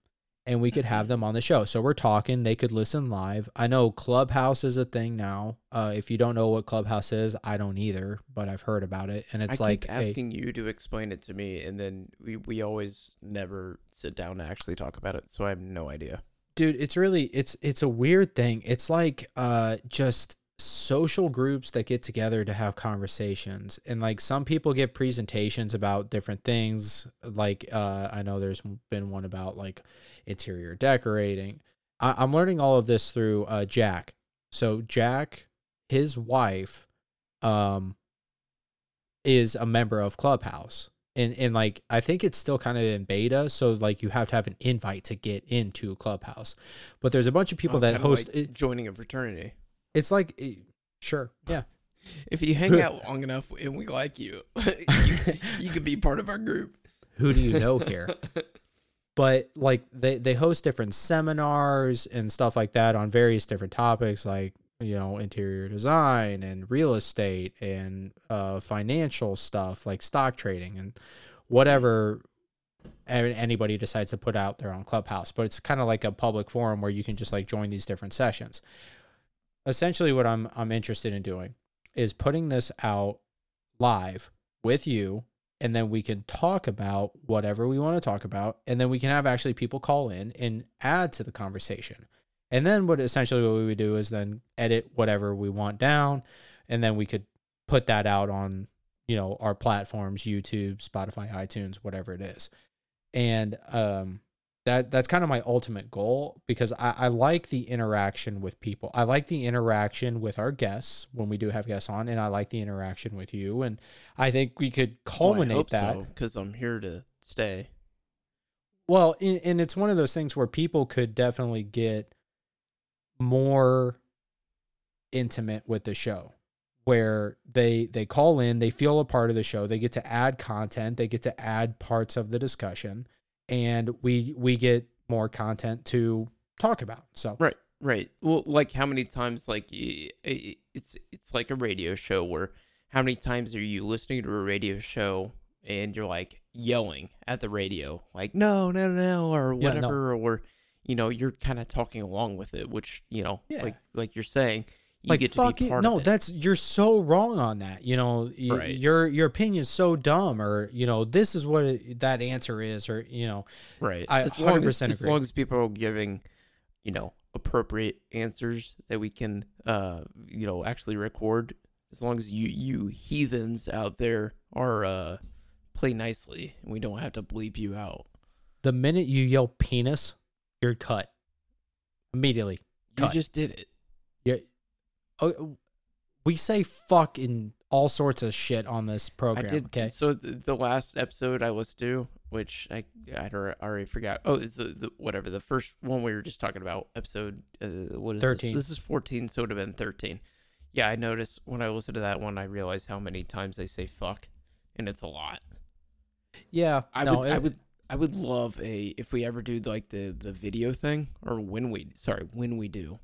and 0.46 0.60
we 0.60 0.70
could 0.70 0.84
have 0.84 1.08
them 1.08 1.24
on 1.24 1.34
the 1.34 1.40
show. 1.40 1.64
So 1.64 1.80
we're 1.80 1.94
talking, 1.94 2.42
they 2.44 2.54
could 2.54 2.72
listen 2.72 3.10
live. 3.10 3.48
I 3.56 3.66
know 3.66 3.90
Clubhouse 3.90 4.62
is 4.64 4.76
a 4.76 4.84
thing 4.84 5.16
now. 5.16 5.56
Uh, 5.72 5.92
if 5.96 6.10
you 6.10 6.16
don't 6.16 6.34
know 6.34 6.48
what 6.48 6.66
Clubhouse 6.66 7.12
is, 7.12 7.34
I 7.42 7.56
don't 7.56 7.78
either, 7.78 8.20
but 8.32 8.48
I've 8.48 8.62
heard 8.62 8.82
about 8.82 9.10
it. 9.10 9.26
And 9.32 9.42
it's 9.42 9.60
I 9.60 9.64
like 9.64 9.86
asking 9.88 10.30
you 10.30 10.52
to 10.52 10.68
explain 10.68 11.10
it 11.12 11.22
to 11.22 11.34
me, 11.34 11.62
and 11.62 11.78
then 11.80 12.08
we 12.20 12.36
we 12.36 12.62
always 12.62 13.16
never 13.20 13.80
sit 13.90 14.14
down 14.14 14.38
to 14.38 14.44
actually 14.44 14.76
talk 14.76 14.96
about 14.96 15.14
it. 15.16 15.30
So 15.30 15.44
I 15.44 15.48
have 15.50 15.60
no 15.60 15.90
idea. 15.90 16.22
dude 16.54 16.76
it's 16.76 16.96
really 16.96 17.24
it's 17.24 17.56
it's 17.60 17.82
a 17.82 17.88
weird 17.88 18.34
thing 18.34 18.62
it's 18.64 18.88
like 18.88 19.28
uh 19.36 19.76
just 19.86 20.36
social 20.58 21.28
groups 21.28 21.70
that 21.72 21.84
get 21.86 22.02
together 22.02 22.44
to 22.44 22.52
have 22.54 22.74
conversations 22.74 23.78
and 23.86 24.00
like 24.00 24.20
some 24.20 24.44
people 24.44 24.72
give 24.72 24.94
presentations 24.94 25.74
about 25.74 26.08
different 26.08 26.42
things 26.44 27.06
like 27.22 27.66
uh 27.72 28.08
i 28.10 28.22
know 28.22 28.40
there's 28.40 28.62
been 28.90 29.10
one 29.10 29.26
about 29.26 29.56
like 29.58 29.82
interior 30.24 30.74
decorating 30.74 31.60
I, 32.00 32.14
i'm 32.16 32.32
learning 32.32 32.58
all 32.58 32.76
of 32.78 32.86
this 32.86 33.10
through 33.10 33.44
uh 33.44 33.66
jack 33.66 34.14
so 34.50 34.80
jack 34.80 35.46
his 35.90 36.16
wife 36.16 36.88
um 37.42 37.96
is 39.24 39.54
a 39.56 39.66
member 39.66 40.00
of 40.00 40.16
clubhouse 40.16 40.88
and 41.16 41.34
and 41.38 41.54
like 41.54 41.82
I 41.88 42.00
think 42.00 42.22
it's 42.24 42.36
still 42.36 42.58
kind 42.58 42.76
of 42.76 42.84
in 42.84 43.04
beta, 43.04 43.48
so 43.48 43.72
like 43.72 44.02
you 44.02 44.10
have 44.10 44.28
to 44.28 44.36
have 44.36 44.46
an 44.46 44.56
invite 44.60 45.04
to 45.04 45.14
get 45.14 45.44
into 45.48 45.96
Clubhouse. 45.96 46.54
But 47.00 47.10
there's 47.10 47.26
a 47.26 47.32
bunch 47.32 47.52
of 47.52 47.58
people 47.58 47.78
Oh, 47.78 47.80
that 47.80 48.02
host. 48.02 48.28
like 48.28 48.36
it, 48.36 48.52
joining 48.52 48.86
a 48.86 48.92
fraternity. 48.92 49.54
It's 49.96 50.10
like, 50.10 50.34
eh, 50.38 50.54
sure, 51.00 51.32
yeah, 51.48 51.62
If 52.30 52.42
you 52.42 52.54
hang 52.54 52.80
out 52.80 53.04
long 53.04 53.22
enough 53.22 53.50
and 53.60 53.76
we 53.76 53.86
like 53.86 54.18
you, 54.18 54.42
you, 54.56 55.16
you 55.58 55.70
could 55.70 55.84
be 55.84 55.96
part 55.96 56.18
of 56.20 56.28
our 56.28 56.38
group. 56.38 56.76
who 57.18 57.32
do 57.32 57.40
you 57.40 57.58
know 57.58 57.78
here? 57.86 58.08
but 59.14 59.50
like 59.56 59.82
they 59.92 60.18
they 60.18 60.34
host 60.34 60.64
different 60.64 60.94
seminars 60.94 62.06
and 62.06 62.30
stuff 62.30 62.56
like 62.56 62.72
that 62.72 62.94
on 62.94 63.08
various 63.08 63.46
different 63.46 63.72
topics, 63.72 64.26
like 64.26 64.54
you 64.80 64.94
know 64.94 65.18
interior 65.18 65.68
design 65.68 66.42
and 66.42 66.70
real 66.70 66.94
estate 66.94 67.54
and 67.60 68.12
uh, 68.28 68.60
financial 68.60 69.36
stuff 69.36 69.86
like 69.86 70.02
stock 70.02 70.36
trading 70.36 70.78
and 70.78 70.98
whatever 71.48 72.20
anybody 73.08 73.78
decides 73.78 74.10
to 74.10 74.18
put 74.18 74.34
out 74.34 74.58
their 74.58 74.72
own 74.72 74.84
Clubhouse. 74.84 75.32
But 75.32 75.46
it's 75.46 75.60
kind 75.60 75.80
of 75.80 75.86
like 75.86 76.04
a 76.04 76.12
public 76.12 76.50
forum 76.50 76.80
where 76.80 76.90
you 76.90 77.04
can 77.04 77.16
just 77.16 77.32
like 77.32 77.46
join 77.46 77.70
these 77.70 77.86
different 77.86 78.12
sessions. 78.12 78.62
Essentially, 79.66 80.12
what 80.12 80.26
I'm 80.26 80.48
I'm 80.54 80.72
interested 80.72 81.12
in 81.12 81.22
doing 81.22 81.54
is 81.94 82.12
putting 82.12 82.48
this 82.48 82.70
out 82.82 83.18
live 83.78 84.30
with 84.62 84.86
you 84.86 85.24
and 85.60 85.74
then 85.74 85.88
we 85.90 86.02
can 86.02 86.22
talk 86.26 86.66
about 86.66 87.12
whatever 87.24 87.66
we 87.66 87.78
want 87.78 87.96
to 87.96 88.00
talk 88.00 88.24
about 88.24 88.58
and 88.66 88.80
then 88.80 88.90
we 88.90 88.98
can 88.98 89.08
have 89.10 89.26
actually 89.26 89.54
people 89.54 89.80
call 89.80 90.10
in 90.10 90.32
and 90.38 90.64
add 90.80 91.12
to 91.14 91.24
the 91.24 91.32
conversation. 91.32 92.06
And 92.50 92.64
then 92.64 92.86
what 92.86 93.00
essentially 93.00 93.42
what 93.42 93.56
we 93.56 93.66
would 93.66 93.78
do 93.78 93.96
is 93.96 94.10
then 94.10 94.40
edit 94.56 94.90
whatever 94.94 95.34
we 95.34 95.48
want 95.48 95.78
down 95.78 96.22
and 96.68 96.82
then 96.82 96.96
we 96.96 97.06
could 97.06 97.24
put 97.66 97.86
that 97.86 98.06
out 98.06 98.30
on 98.30 98.68
you 99.08 99.16
know 99.16 99.36
our 99.40 99.54
platforms 99.54 100.22
youtube 100.22 100.76
spotify 100.78 101.32
itunes 101.32 101.76
whatever 101.76 102.12
it 102.12 102.20
is. 102.20 102.50
And 103.14 103.58
um 103.68 104.20
that 104.66 104.90
that's 104.90 105.06
kind 105.06 105.22
of 105.22 105.30
my 105.30 105.40
ultimate 105.46 105.92
goal 105.92 106.42
because 106.48 106.72
I, 106.72 106.94
I 106.98 107.08
like 107.08 107.48
the 107.48 107.62
interaction 107.70 108.40
with 108.40 108.60
people. 108.60 108.90
I 108.92 109.04
like 109.04 109.28
the 109.28 109.46
interaction 109.46 110.20
with 110.20 110.40
our 110.40 110.50
guests 110.50 111.06
when 111.12 111.28
we 111.28 111.38
do 111.38 111.50
have 111.50 111.68
guests 111.68 111.88
on, 111.88 112.08
and 112.08 112.18
I 112.20 112.26
like 112.26 112.50
the 112.50 112.60
interaction 112.60 113.16
with 113.16 113.32
you. 113.32 113.62
And 113.62 113.80
I 114.18 114.32
think 114.32 114.58
we 114.58 114.72
could 114.72 115.02
culminate 115.04 115.68
that. 115.68 116.08
because 116.12 116.34
I'm 116.34 116.52
here 116.54 116.80
to 116.80 117.04
stay. 117.20 117.68
Well, 118.88 119.14
and, 119.20 119.40
and 119.44 119.60
it's 119.60 119.76
one 119.76 119.88
of 119.88 119.96
those 119.96 120.12
things 120.12 120.36
where 120.36 120.48
people 120.48 120.84
could 120.84 121.14
definitely 121.14 121.62
get 121.62 122.12
more 123.20 124.00
intimate 125.12 125.62
with 125.68 125.84
the 125.84 125.94
show 125.94 126.32
where 126.82 127.36
they 127.50 127.86
they 127.86 128.04
call 128.04 128.40
in, 128.40 128.58
they 128.58 128.70
feel 128.70 128.98
a 128.98 129.04
part 129.04 129.30
of 129.30 129.36
the 129.36 129.44
show, 129.44 129.68
they 129.68 129.78
get 129.78 129.92
to 129.92 130.04
add 130.04 130.38
content, 130.38 130.96
they 130.96 131.06
get 131.06 131.22
to 131.22 131.40
add 131.40 131.78
parts 131.78 132.16
of 132.16 132.32
the 132.32 132.38
discussion 132.38 133.06
and 133.48 133.90
we 134.02 134.34
we 134.36 134.56
get 134.56 134.88
more 135.08 135.28
content 135.28 135.84
to 135.86 136.28
talk 136.58 136.82
about. 136.82 137.04
So 137.14 137.36
Right, 137.38 137.56
right. 137.80 138.10
Well, 138.20 138.42
like 138.46 138.72
how 138.72 138.86
many 138.86 139.04
times, 139.04 139.46
like 139.48 139.66
it's 139.70 140.96
it's 141.12 141.34
like 141.34 141.50
a 141.50 141.54
radio 141.54 141.94
show 141.94 142.24
where 142.24 142.50
how 142.88 143.02
many 143.02 143.16
times 143.16 143.54
are 143.54 143.60
you 143.60 143.86
listening 143.86 144.22
to 144.22 144.28
a 144.30 144.42
radio 144.42 144.78
show 144.78 145.32
and 145.64 145.94
you're 145.96 146.06
like 146.06 146.40
yelling 146.52 147.10
at 147.26 147.40
the 147.40 147.48
radio, 147.48 148.02
like 148.14 148.34
no, 148.34 148.70
no, 148.70 148.88
no, 148.88 149.02
no, 149.02 149.34
or 149.34 149.52
Yeah, 149.54 149.58
no. 149.58 149.74
whatever, 149.74 150.14
or 150.14 150.42
you 150.84 150.94
know 150.94 151.08
you're 151.08 151.32
kind 151.32 151.58
of 151.58 151.68
talking 151.68 152.02
along 152.02 152.36
with 152.36 152.54
it, 152.54 152.70
which 152.70 153.02
you 153.10 153.22
know, 153.22 153.40
Yeah. 153.48 153.62
like 153.64 153.76
like 153.94 154.14
you're 154.14 154.22
saying, 154.24 154.66
you 155.06 155.10
like 155.10 155.20
get 155.20 155.32
to 155.32 155.36
fuck 155.36 155.58
be 155.58 155.68
it. 155.70 155.80
no 155.82 155.94
of 155.96 156.02
it. 156.02 156.04
that's 156.04 156.30
you're 156.32 156.56
so 156.56 157.00
wrong 157.00 157.38
on 157.38 157.60
that 157.60 157.84
you 157.84 157.96
know 157.96 158.30
y- 158.38 158.48
Right. 158.56 158.76
your 158.76 159.06
your 159.06 159.26
opinion's 159.28 159.68
so 159.68 159.96
dumb 159.96 160.42
or 160.42 160.68
you 160.72 160.84
know 160.86 161.04
this 161.04 161.34
is 161.34 161.46
what 161.46 161.64
it, 161.64 162.00
that 162.00 162.20
answer 162.20 162.60
is 162.60 162.88
or 162.88 163.06
you 163.08 163.26
know 163.26 163.44
right. 163.80 164.04
I 164.08 164.22
as 164.22 164.38
long 164.38 164.62
as, 164.64 164.78
100% 164.78 164.88
as 164.90 165.00
agree. 165.00 165.10
long 165.10 165.22
as 165.22 165.32
people 165.32 165.58
are 165.58 165.68
giving, 165.68 166.20
you 166.84 166.92
know, 166.92 167.12
appropriate 167.34 168.00
answers 168.12 168.76
that 168.88 168.98
we 168.98 169.10
can, 169.10 169.44
uh, 169.66 170.00
you 170.26 170.46
know, 170.46 170.64
actually 170.64 170.96
record. 170.96 171.54
As 171.92 172.02
long 172.02 172.18
as 172.18 172.30
you 172.32 172.48
you 172.48 172.88
heathens 172.88 173.68
out 173.68 173.98
there 173.98 174.34
are 174.52 174.84
uh, 174.84 175.16
play 175.74 175.92
nicely, 175.94 176.56
and 176.62 176.72
we 176.72 176.80
don't 176.80 176.98
have 176.98 177.12
to 177.12 177.22
bleep 177.22 177.56
you 177.56 177.74
out. 177.76 178.06
The 178.62 178.72
minute 178.72 179.06
you 179.06 179.22
yell 179.24 179.46
penis, 179.48 180.16
you're 180.60 180.74
cut 180.74 181.12
immediately. 182.12 182.58
You 182.98 183.08
just 183.10 183.32
did 183.32 183.50
it. 183.52 183.68
Oh, 185.20 185.56
we 186.24 186.36
say 186.36 186.62
fuck 186.62 187.18
in 187.18 187.52
all 187.70 187.88
sorts 187.88 188.22
of 188.22 188.34
shit 188.34 188.66
on 188.66 188.86
this 188.86 189.08
program. 189.08 189.46
I 189.46 189.48
did. 189.48 189.66
Okay. 189.66 189.88
So 189.88 190.12
the, 190.12 190.32
the 190.32 190.56
last 190.56 190.96
episode 190.96 191.42
I 191.42 191.50
listened 191.50 191.78
to, 191.80 192.08
which 192.30 192.68
I 192.70 192.84
I 193.16 193.28
alre- 193.28 193.54
already 193.62 193.84
forgot. 193.86 194.20
Oh, 194.24 194.34
is 194.34 194.56
the, 194.56 194.64
the 194.64 194.90
whatever 194.96 195.30
the 195.30 195.40
first 195.40 195.74
one 195.80 196.02
we 196.02 196.12
were 196.12 196.22
just 196.22 196.40
talking 196.40 196.62
about 196.62 196.88
episode 196.96 197.42
uh, 197.62 197.66
what 197.98 198.16
is 198.16 198.22
13. 198.22 198.54
This? 198.54 198.68
this 198.68 198.78
is 198.78 198.82
fourteen, 198.82 199.28
so 199.28 199.40
it 199.40 199.42
would 199.44 199.50
have 199.56 199.66
been 199.66 199.72
thirteen. 199.74 200.20
Yeah, 200.72 200.88
I 200.88 200.96
noticed 200.96 201.40
when 201.44 201.62
I 201.62 201.68
listened 201.68 201.94
to 201.94 202.02
that 202.02 202.20
one, 202.20 202.36
I 202.36 202.44
realized 202.44 202.88
how 202.88 202.98
many 202.98 203.24
times 203.24 203.56
they 203.56 203.66
say 203.66 203.86
fuck, 203.86 204.28
and 204.76 204.88
it's 204.88 205.02
a 205.02 205.06
lot. 205.06 205.40
Yeah. 206.50 206.82
I 206.92 207.04
no, 207.04 207.20
would 207.20 207.32
I 207.32 207.38
would 207.38 207.56
I 207.88 207.96
would 207.96 208.14
love 208.14 208.60
a 208.60 208.94
if 208.98 209.12
we 209.12 209.24
ever 209.24 209.42
do 209.42 209.60
like 209.60 209.88
the 209.88 210.10
the 210.10 210.32
video 210.32 210.72
thing 210.72 211.08
or 211.22 211.40
when 211.40 211.70
we 211.70 211.92
sorry 211.96 212.28
when 212.32 212.56
we 212.56 212.68
do 212.68 212.98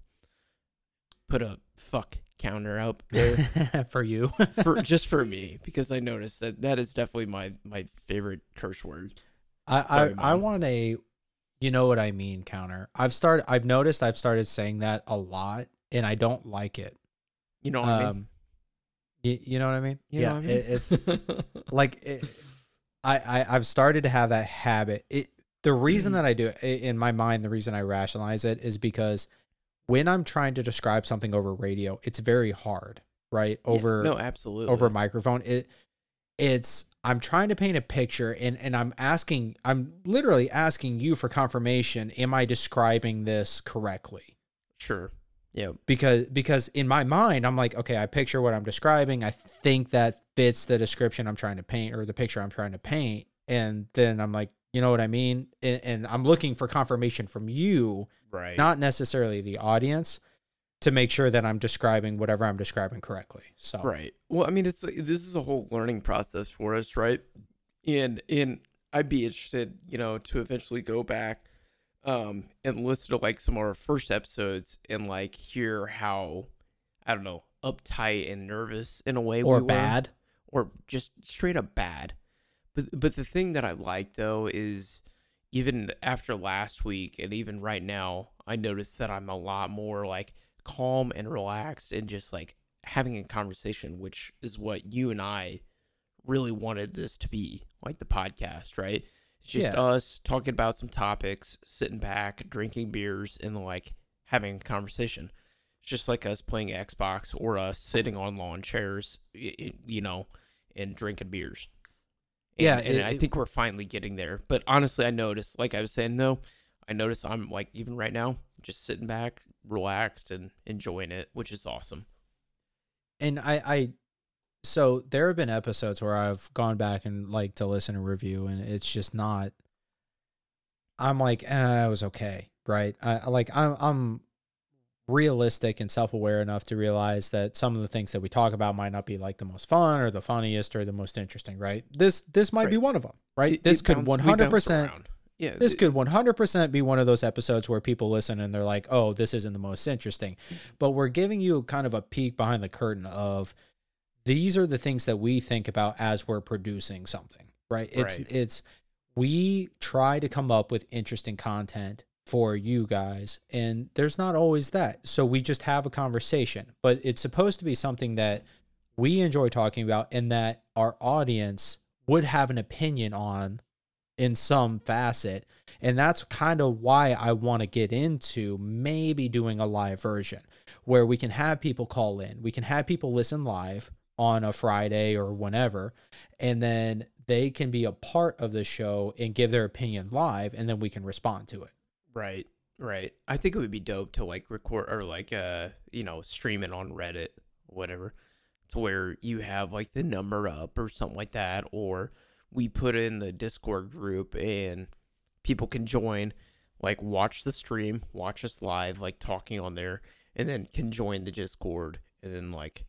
put 1.33 1.43
a 1.43 1.59
fuck 1.77 2.19
counter 2.39 2.79
up 2.79 3.03
there 3.11 3.37
for 3.91 4.03
you. 4.03 4.29
for 4.63 4.83
just 4.83 5.07
for 5.07 5.25
me 5.25 5.59
because 5.65 5.91
I 5.91 6.01
noticed 6.01 6.41
that 6.41 6.63
that 6.63 6.79
is 6.79 6.93
definitely 6.93 7.27
my 7.27 7.53
my 7.65 7.87
favorite 8.07 8.41
curse 8.55 8.85
word. 8.85 9.23
I 9.67 9.83
Sorry, 9.83 10.15
I, 10.19 10.33
I 10.33 10.35
want 10.35 10.63
a 10.65 10.97
you 11.61 11.71
know 11.71 11.87
what 11.87 11.99
I 11.99 12.11
mean 12.13 12.43
counter. 12.43 12.89
I've 12.95 13.13
started 13.13 13.45
I've 13.51 13.65
noticed 13.65 14.03
I've 14.03 14.17
started 14.19 14.47
saying 14.47 14.79
that 14.79 15.05
a 15.07 15.17
lot 15.17 15.69
and 15.91 16.05
I 16.05 16.15
don't 16.17 16.47
like 16.47 16.79
it. 16.79 16.97
You 17.63 17.71
know 17.71 17.81
what 17.81 17.89
I 17.91 17.99
mean? 17.99 18.09
Um 18.09 18.29
you, 19.23 19.39
you 19.43 19.59
know 19.61 19.69
what 19.71 19.77
I 19.77 19.81
mean? 19.81 19.99
You 20.11 20.23
know 20.23 20.27
yeah, 20.27 20.33
what 20.35 20.39
I 20.45 20.47
mean? 20.47 20.51
it, 20.57 20.65
it's 20.69 20.93
like 21.73 22.05
it, 22.05 22.25
I, 23.05 23.19
I 23.19 23.47
I've 23.51 23.67
started 23.67 24.03
to 24.03 24.09
have 24.09 24.31
that 24.31 24.47
habit. 24.47 25.05
It 25.11 25.29
the 25.63 25.73
reason 25.73 26.11
Mhm. 26.13 26.17
that 26.17 26.25
I 26.25 26.33
do 26.35 26.49
it 26.49 26.83
in 26.83 26.99
my 26.99 27.13
mind, 27.13 27.45
the 27.45 27.49
reason 27.51 27.73
I 27.75 27.83
rationalize 27.83 28.45
it 28.45 28.61
is 28.63 28.79
because 28.79 29.29
when 29.87 30.09
I'm 30.09 30.25
trying 30.25 30.55
to 30.55 30.63
describe 30.63 31.07
something 31.07 31.35
over 31.35 31.55
radio, 31.55 32.01
it's 32.03 32.19
very 32.19 32.53
hard, 32.53 33.03
right? 33.31 33.59
Yeah, 33.65 33.71
Over 33.71 34.03
no, 34.03 34.19
absolutely 34.19 34.73
over 34.73 34.87
a 34.87 34.91
microphone. 34.91 35.43
It 35.45 35.69
it's 36.39 36.87
I'm 37.05 37.21
trying 37.21 37.49
to 37.49 37.57
paint 37.57 37.77
a 37.77 37.81
picture 37.81 38.33
and 38.33 38.57
and 38.59 38.77
I'm 38.77 38.95
asking 38.99 39.57
I'm 39.65 39.93
literally 40.05 40.51
asking 40.51 41.01
you 41.01 41.15
for 41.15 41.29
confirmation. 41.29 42.11
Am 42.13 42.33
I 42.35 42.45
describing 42.45 43.25
this 43.25 43.61
correctly? 43.61 44.39
sure. 44.79 45.13
Yeah, 45.55 45.73
because 45.85 46.25
because 46.27 46.69
in 46.69 46.89
my 46.89 47.05
mind 47.05 47.47
I'm 47.47 47.57
like 47.57 47.75
okay 47.75 47.99
I 47.99 48.07
picture 48.07 48.41
what 48.41 48.55
I'm 48.55 48.65
describing 48.65 49.23
I 49.23 49.31
think 49.31 49.91
that 49.91 50.23
fits 50.35 50.65
the 50.65 50.79
description 50.79 51.27
I'm 51.27 51.37
trying 51.37 51.59
to 51.59 51.63
paint 51.63 51.95
or 51.95 52.07
the 52.07 52.15
picture 52.15 52.41
I'm 52.41 52.51
trying 52.51 52.73
to 52.73 52.79
paint 52.79 53.27
and 53.47 53.87
then 53.93 54.19
I'm 54.19 54.33
like 54.33 54.51
you 54.73 54.81
know 54.81 54.91
what 54.91 55.01
I 55.03 55.09
mean 55.09 55.49
and, 55.63 55.81
and 55.85 56.07
I'm 56.07 56.25
looking 56.25 56.55
for 56.55 56.67
confirmation 56.67 57.27
from 57.27 57.51
you 57.51 58.09
right. 58.33 58.57
not 58.57 58.79
necessarily 58.79 59.41
the 59.41 59.59
audience 59.59 60.21
to 60.83 60.91
make 60.91 61.11
sure 61.11 61.31
that 61.31 61.47
I'm 61.47 61.59
describing 61.59 62.19
whatever 62.19 62.45
I'm 62.45 62.57
describing 62.57 63.01
correctly 63.01 63.45
so 63.57 63.81
Right. 63.83 64.13
Well, 64.29 64.47
I 64.47 64.51
mean, 64.51 64.67
it's 64.67 64.81
this 64.81 65.27
is 65.27 65.37
a 65.37 65.43
whole 65.43 65.69
learning 65.71 66.01
process 66.01 66.51
for 66.51 66.75
us, 66.75 66.97
right? 66.97 67.21
And 67.87 68.21
and 68.29 68.61
I'd 68.93 69.09
be 69.09 69.25
interested, 69.25 69.79
you 69.89 69.97
know, 69.99 70.19
to 70.19 70.41
eventually 70.41 70.83
go 70.83 71.03
back 71.03 71.47
um 72.05 72.45
and 72.65 72.85
listen 72.85 73.17
to 73.17 73.23
like 73.25 73.39
some 73.39 73.57
of 73.57 73.61
our 73.63 73.75
first 73.75 74.11
episodes 74.11 74.79
and 74.91 75.07
like 75.07 75.37
hear 75.37 75.87
how 75.87 76.47
I 77.07 77.15
don't 77.15 77.25
know, 77.25 77.45
uptight 77.65 78.31
and 78.31 78.47
nervous 78.49 79.03
in 79.07 79.17
a 79.17 79.21
way 79.21 79.43
or 79.43 79.57
we 79.57 79.63
were. 79.63 79.67
bad 79.69 80.09
or 80.49 80.71
just 80.89 81.13
straight 81.23 81.57
up 81.57 81.75
bad. 81.75 82.15
But 82.75 82.87
but 82.93 83.15
the 83.15 83.25
thing 83.25 83.53
that 83.53 83.65
I 83.65 83.73
like 83.73 84.15
though 84.15 84.49
is 84.53 85.01
even 85.53 85.93
after 86.03 86.35
last 86.35 86.85
week 86.85 87.17
and 87.19 87.33
even 87.33 87.61
right 87.61 87.83
now, 87.83 88.31
I 88.47 88.57
noticed 88.57 88.99
that 88.99 89.11
I'm 89.11 89.29
a 89.29 89.37
lot 89.37 89.71
more 89.71 90.07
like 90.07 90.33
calm 90.65 91.13
and 91.15 91.31
relaxed 91.31 91.93
and 91.93 92.09
just 92.09 92.33
like 92.33 92.57
having 92.85 93.17
a 93.19 93.25
conversation, 93.25 93.99
which 93.99 94.33
is 94.43 94.59
what 94.59 94.93
you 94.93 95.11
and 95.11 95.21
I 95.21 95.61
really 96.27 96.51
wanted 96.53 96.95
this 96.95 97.17
to 97.19 97.29
be, 97.29 97.65
like 97.85 97.99
the 97.99 98.05
podcast, 98.05 98.79
right? 98.79 99.05
It's 99.43 99.53
just 99.53 99.73
Yeah. 99.75 99.81
us 99.81 100.21
talking 100.25 100.55
about 100.55 100.79
some 100.79 100.89
topics, 100.89 101.59
sitting 101.65 101.99
back, 101.99 102.49
drinking 102.49 102.91
beers, 102.91 103.37
and 103.43 103.63
like 103.65 103.93
having 104.27 104.57
a 104.57 104.61
conversation. 104.61 105.31
It's 105.83 105.91
just 105.91 106.09
like 106.09 106.25
us 106.25 106.41
playing 106.41 106.69
Xbox 106.69 107.35
or 107.37 107.59
us 107.59 107.79
sitting 107.79 108.17
on 108.17 108.37
lawn 108.37 108.63
chairs, 108.63 109.19
you 109.35 110.01
know, 110.01 110.29
and 110.77 110.95
drinking 110.95 111.29
beers. 111.31 111.69
And, 112.59 112.65
Yeah, 112.65 112.79
and 112.79 112.99
it- 112.99 113.05
I 113.05 113.17
think 113.19 113.35
we're 113.37 113.47
finally 113.47 113.85
getting 113.85 114.17
there. 114.17 114.43
But 114.49 114.63
honestly, 114.67 115.05
I 115.07 115.11
noticed, 115.11 115.59
like 115.59 115.75
I 115.75 115.81
was 115.81 115.91
saying, 115.93 116.17
though, 116.17 116.41
I 116.89 116.93
notice 116.93 117.25
I'm 117.25 117.49
like 117.51 117.69
even 117.73 117.97
right 117.97 118.13
now, 118.13 118.39
just 118.61 118.85
sitting 118.85 119.07
back, 119.07 119.43
relaxed, 119.67 120.31
and 120.31 120.51
enjoying 120.67 121.13
it, 121.13 121.31
which 121.33 121.51
is 121.53 121.65
awesome. 121.67 122.07
and 123.21 123.39
I, 123.39 123.63
I 123.65 123.93
so 124.65 125.01
there 125.01 125.29
have 125.29 125.37
been 125.37 125.49
episodes 125.51 126.01
where 126.03 126.17
I've 126.17 126.53
gone 126.55 126.77
back 126.77 127.05
and 127.05 127.29
like 127.31 127.55
to 127.57 127.67
listen 127.67 127.95
and 127.97 128.05
review, 128.05 128.47
and 128.47 128.61
it's 128.61 128.91
just 128.93 129.15
not. 129.15 129.53
I'm 130.99 131.19
like, 131.19 131.43
eh, 131.47 131.87
it 131.87 131.89
was 131.89 132.03
okay, 132.05 132.51
right? 132.67 132.95
I 133.03 133.19
I- 133.19 133.29
like 133.29 133.55
I'm 133.57 133.77
I'm 133.81 134.21
realistic 135.13 135.81
and 135.81 135.91
self 135.91 136.13
aware 136.13 136.41
enough 136.43 136.65
to 136.65 136.77
realize 136.77 137.31
that 137.31 137.57
some 137.57 137.77
of 137.77 137.83
the 137.83 137.89
things 137.89 138.13
that 138.13 138.21
we 138.21 138.29
talk 138.29 138.53
about 138.53 138.75
might 138.75 138.93
not 138.93 139.07
be 139.07 139.19
like 139.19 139.39
the 139.39 139.45
most 139.45 139.69
fun 139.69 140.01
or 140.01 140.11
the 140.11 140.23
funniest 140.23 140.75
or 140.75 140.85
the 140.85 140.93
most 140.93 141.17
interesting, 141.19 141.59
right? 141.59 141.85
This 141.93 142.23
this 142.23 142.53
might 142.53 142.71
be 142.71 142.77
one 142.79 142.97
of 142.97 143.03
them, 143.03 143.13
right? 143.37 143.55
It- 143.55 143.63
this 143.63 143.81
it 143.81 143.85
could 143.85 144.07
one 144.07 144.21
hundred 144.21 144.51
percent. 144.51 144.91
Yeah, 145.39 145.57
this 145.59 145.75
th- 145.75 145.79
could 145.93 145.93
100% 145.93 146.71
be 146.71 146.83
one 146.83 147.01
of 147.01 147.07
those 147.07 147.25
episodes 147.25 147.69
where 147.69 147.81
people 147.81 148.09
listen 148.11 148.39
and 148.39 148.55
they're 148.55 148.63
like, 148.63 148.87
oh, 148.91 149.13
this 149.13 149.35
isn't 149.35 149.53
the 149.53 149.59
most 149.59 149.89
interesting. 149.89 150.37
But 150.79 150.91
we're 150.91 151.09
giving 151.09 151.41
you 151.41 151.65
kind 151.65 151.85
of 151.85 151.95
a 151.95 152.03
peek 152.03 152.37
behind 152.37 152.63
the 152.63 152.69
curtain 152.69 153.07
of 153.07 153.53
these 154.25 154.57
are 154.57 154.69
the 154.69 154.79
things 154.79 155.05
that 155.07 155.17
we 155.17 155.41
think 155.41 155.67
about 155.67 155.97
as 155.99 156.29
we're 156.29 156.43
producing 156.43 157.07
something, 157.07 157.47
right? 157.69 157.89
It's, 157.93 158.19
Right. 158.19 158.31
it's, 158.31 158.63
we 159.17 159.71
try 159.81 160.21
to 160.21 160.29
come 160.29 160.53
up 160.53 160.71
with 160.71 160.87
interesting 160.93 161.37
content 161.37 162.05
for 162.33 162.57
you 162.57 162.87
guys, 162.87 163.41
and 163.51 163.91
there's 163.93 164.17
not 164.17 164.35
always 164.35 164.71
that. 164.71 165.07
So 165.07 165.23
we 165.23 165.43
just 165.43 165.65
have 165.65 165.85
a 165.85 165.91
conversation, 165.91 166.73
but 166.81 166.99
it's 167.05 167.21
supposed 167.21 167.59
to 167.59 167.65
be 167.67 167.75
something 167.75 168.15
that 168.15 168.45
we 168.97 169.21
enjoy 169.21 169.51
talking 169.51 169.85
about 169.85 170.09
and 170.13 170.33
that 170.33 170.63
our 170.75 170.97
audience 170.99 171.77
would 172.07 172.25
have 172.25 172.49
an 172.49 172.57
opinion 172.57 173.13
on 173.13 173.61
in 174.17 174.35
some 174.35 174.81
facet. 174.81 175.45
And 175.83 175.99
that's 175.99 176.25
kind 176.25 176.63
of 176.63 176.81
why 176.81 177.11
I 177.11 177.33
want 177.33 177.61
to 177.61 177.67
get 177.67 177.93
into 177.93 178.57
maybe 178.57 179.29
doing 179.29 179.61
a 179.61 179.67
live 179.67 180.01
version 180.01 180.41
where 180.85 181.05
we 181.05 181.19
can 181.19 181.33
have 181.33 181.61
people 181.61 181.85
call 181.85 182.19
in. 182.21 182.41
We 182.41 182.51
can 182.51 182.65
have 182.65 182.87
people 182.87 183.13
listen 183.13 183.45
live 183.45 183.91
on 184.17 184.43
a 184.43 184.55
Friday 184.55 185.19
or 185.19 185.35
whenever, 185.35 185.93
and 186.41 186.63
then 186.63 187.05
they 187.27 187.51
can 187.51 187.71
be 187.71 187.85
a 187.85 187.93
part 187.93 188.41
of 188.41 188.53
the 188.53 188.65
show 188.65 189.13
and 189.19 189.35
give 189.35 189.51
their 189.51 189.67
opinion 189.67 190.09
live, 190.11 190.55
and 190.55 190.67
then 190.67 190.81
we 190.81 190.89
can 190.89 191.05
respond 191.05 191.49
to 191.49 191.65
it. 191.65 191.73
Right, 192.15 192.47
right. 192.79 193.13
I 193.27 193.37
think 193.37 193.55
it 193.55 193.59
would 193.59 193.71
be 193.71 193.81
dope 193.81 194.13
to 194.13 194.25
like 194.25 194.51
record 194.51 194.87
or 194.89 195.05
like 195.05 195.33
uh 195.33 195.69
you 195.91 196.05
know 196.05 196.23
stream 196.23 196.63
it 196.63 196.73
on 196.73 196.91
Reddit, 196.93 197.29
whatever, 197.67 198.15
to 198.73 198.79
where 198.79 199.17
you 199.23 199.41
have 199.41 199.73
like 199.73 199.93
the 199.93 200.03
number 200.03 200.49
up 200.49 200.79
or 200.79 200.89
something 200.89 201.17
like 201.17 201.33
that, 201.33 201.65
or 201.73 202.13
we 202.51 202.69
put 202.69 202.97
in 202.97 203.19
the 203.19 203.33
Discord 203.33 203.91
group 203.91 204.35
and 204.35 204.89
people 205.43 205.67
can 205.67 205.87
join, 205.87 206.33
like 206.81 207.01
watch 207.03 207.45
the 207.45 207.53
stream, 207.53 208.03
watch 208.13 208.45
us 208.45 208.61
live, 208.63 209.01
like 209.01 209.19
talking 209.19 209.59
on 209.59 209.75
there, 209.75 210.03
and 210.37 210.49
then 210.49 210.67
can 210.73 210.91
join 210.91 211.25
the 211.25 211.31
Discord 211.31 212.01
and 212.23 212.35
then 212.35 212.53
like 212.53 212.85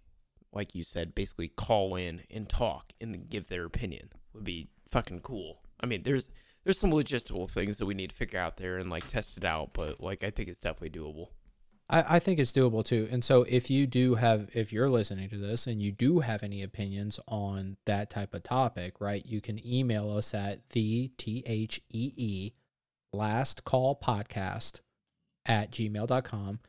like 0.52 0.76
you 0.76 0.84
said, 0.84 1.16
basically 1.16 1.48
call 1.48 1.96
in 1.96 2.22
and 2.30 2.48
talk 2.48 2.94
and 3.02 3.30
give 3.30 3.48
their 3.48 3.66
opinion 3.66 4.10
would 4.34 4.44
be 4.44 4.70
fucking 4.90 5.22
cool. 5.22 5.62
I 5.80 5.86
mean, 5.86 6.04
there's 6.04 6.30
there's 6.64 6.80
some 6.80 6.92
logistical 6.92 7.50
things 7.50 7.78
that 7.78 7.86
we 7.86 7.94
need 7.94 8.10
to 8.12 8.16
figure 8.16 8.40
out 8.40 8.58
there 8.58 8.78
and 8.78 8.90
like 8.90 9.08
test 9.08 9.38
it 9.38 9.46
out, 9.46 9.72
but 9.74 10.02
like 10.02 10.24
I 10.24 10.30
think 10.30 10.50
it's 10.50 10.60
definitely 10.60 10.98
doable. 11.00 11.28
I, 11.90 12.16
I 12.16 12.20
think 12.20 12.40
it's 12.40 12.54
doable 12.54 12.84
too. 12.84 13.08
And 13.12 13.24
so 13.24 13.46
if 13.50 13.70
you 13.70 13.86
do 13.86 14.16
have, 14.16 14.50
if 14.54 14.72
you're 14.72 14.90
listening 14.90 15.30
to 15.30 15.38
this 15.38 15.68
and 15.68 15.82
you 15.82 15.92
do 15.92 16.20
have 16.20 16.44
any 16.44 16.64
opinions 16.64 17.20
on 17.28 17.78
that 17.86 18.10
type 18.10 18.34
of 18.34 18.44
topic, 18.44 19.02
right, 19.02 19.26
you 19.26 19.42
can 19.42 19.66
email 19.66 20.10
us 20.16 20.34
at 20.34 20.70
the 20.70 21.10
T 21.18 21.44
H 21.46 21.82
E 21.90 22.14
E 22.16 22.52
last 23.12 23.64
call 23.64 24.00
podcast 24.02 24.82
at 25.46 25.72
gmail.com. 25.72 26.60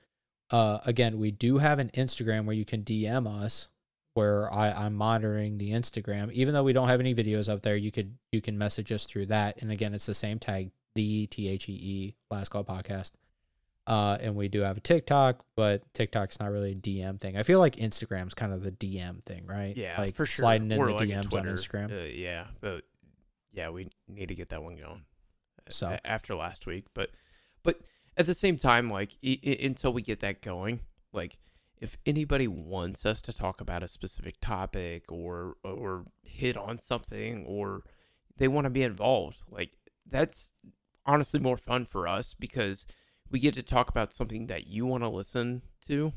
Uh, 0.51 0.78
again, 0.84 1.18
we 1.18 1.30
do 1.30 1.59
have 1.59 1.78
an 1.78 1.90
Instagram 1.95 2.45
where 2.45 2.57
you 2.57 2.64
can 2.64 2.82
DM 2.82 3.26
us 3.26 3.68
where 4.14 4.52
I, 4.52 4.70
I'm 4.70 4.94
monitoring 4.94 5.58
the 5.58 5.72
Instagram. 5.72 6.32
Even 6.32 6.54
though 6.54 6.62
we 6.62 6.72
don't 6.72 6.88
have 6.88 7.00
any 7.00 7.14
videos 7.14 7.52
up 7.52 7.62
there, 7.62 7.76
you 7.76 7.90
could 7.90 8.16
you 8.32 8.40
can 8.40 8.56
message 8.56 8.90
us 8.92 9.04
through 9.06 9.26
that. 9.26 9.60
And 9.60 9.70
again, 9.70 9.92
it's 9.94 10.06
the 10.06 10.14
same 10.14 10.38
tag, 10.38 10.70
the 10.94 11.26
T 11.26 11.48
H 11.48 11.68
E 11.68 11.72
E 11.72 12.14
last 12.30 12.48
call 12.48 12.64
podcast. 12.64 13.12
Uh, 13.86 14.16
and 14.22 14.34
we 14.34 14.48
do 14.48 14.60
have 14.62 14.78
a 14.78 14.80
TikTok, 14.80 15.44
but 15.56 15.82
TikTok's 15.92 16.40
not 16.40 16.50
really 16.50 16.72
a 16.72 16.74
DM 16.74 17.20
thing. 17.20 17.36
I 17.36 17.42
feel 17.42 17.58
like 17.58 17.76
Instagram's 17.76 18.32
kind 18.32 18.50
of 18.54 18.62
the 18.62 18.72
DM 18.72 19.22
thing, 19.26 19.44
right? 19.46 19.76
Yeah, 19.76 20.00
like 20.00 20.14
for 20.14 20.24
sure. 20.24 20.44
sliding 20.44 20.70
in 20.72 20.78
Or 20.80 20.86
the 20.86 20.94
like 20.94 21.08
DMs 21.08 21.34
on 21.34 21.44
Instagram. 21.44 21.92
Uh, 21.92 22.04
yeah, 22.06 22.46
but 22.62 22.84
yeah, 23.52 23.68
we 23.68 23.88
need 24.08 24.28
to 24.28 24.34
get 24.34 24.48
that 24.50 24.62
one 24.62 24.76
going. 24.76 25.02
So- 25.68 25.88
a- 25.88 26.06
after 26.06 26.34
last 26.34 26.66
week, 26.66 26.86
but 26.94 27.10
but 27.62 27.80
at 28.16 28.24
the 28.26 28.32
same 28.34 28.56
time, 28.56 28.88
like 28.88 29.16
I- 29.22 29.38
I- 29.44 29.58
until 29.62 29.92
we 29.92 30.00
get 30.00 30.20
that 30.20 30.40
going, 30.40 30.80
like 31.12 31.36
if 31.80 31.96
anybody 32.06 32.46
wants 32.48 33.04
us 33.04 33.20
to 33.22 33.32
talk 33.32 33.60
about 33.60 33.82
a 33.82 33.88
specific 33.88 34.36
topic 34.40 35.10
or 35.10 35.56
or 35.64 36.04
hit 36.22 36.56
on 36.56 36.78
something 36.78 37.44
or 37.46 37.82
they 38.36 38.48
want 38.48 38.64
to 38.64 38.70
be 38.70 38.82
involved, 38.82 39.38
like 39.50 39.70
that's 40.08 40.52
honestly 41.06 41.40
more 41.40 41.56
fun 41.56 41.84
for 41.84 42.06
us 42.08 42.34
because 42.34 42.86
we 43.30 43.38
get 43.38 43.54
to 43.54 43.62
talk 43.62 43.88
about 43.88 44.12
something 44.12 44.46
that 44.46 44.66
you 44.66 44.86
want 44.86 45.02
to 45.02 45.08
listen 45.08 45.62
to 45.86 46.12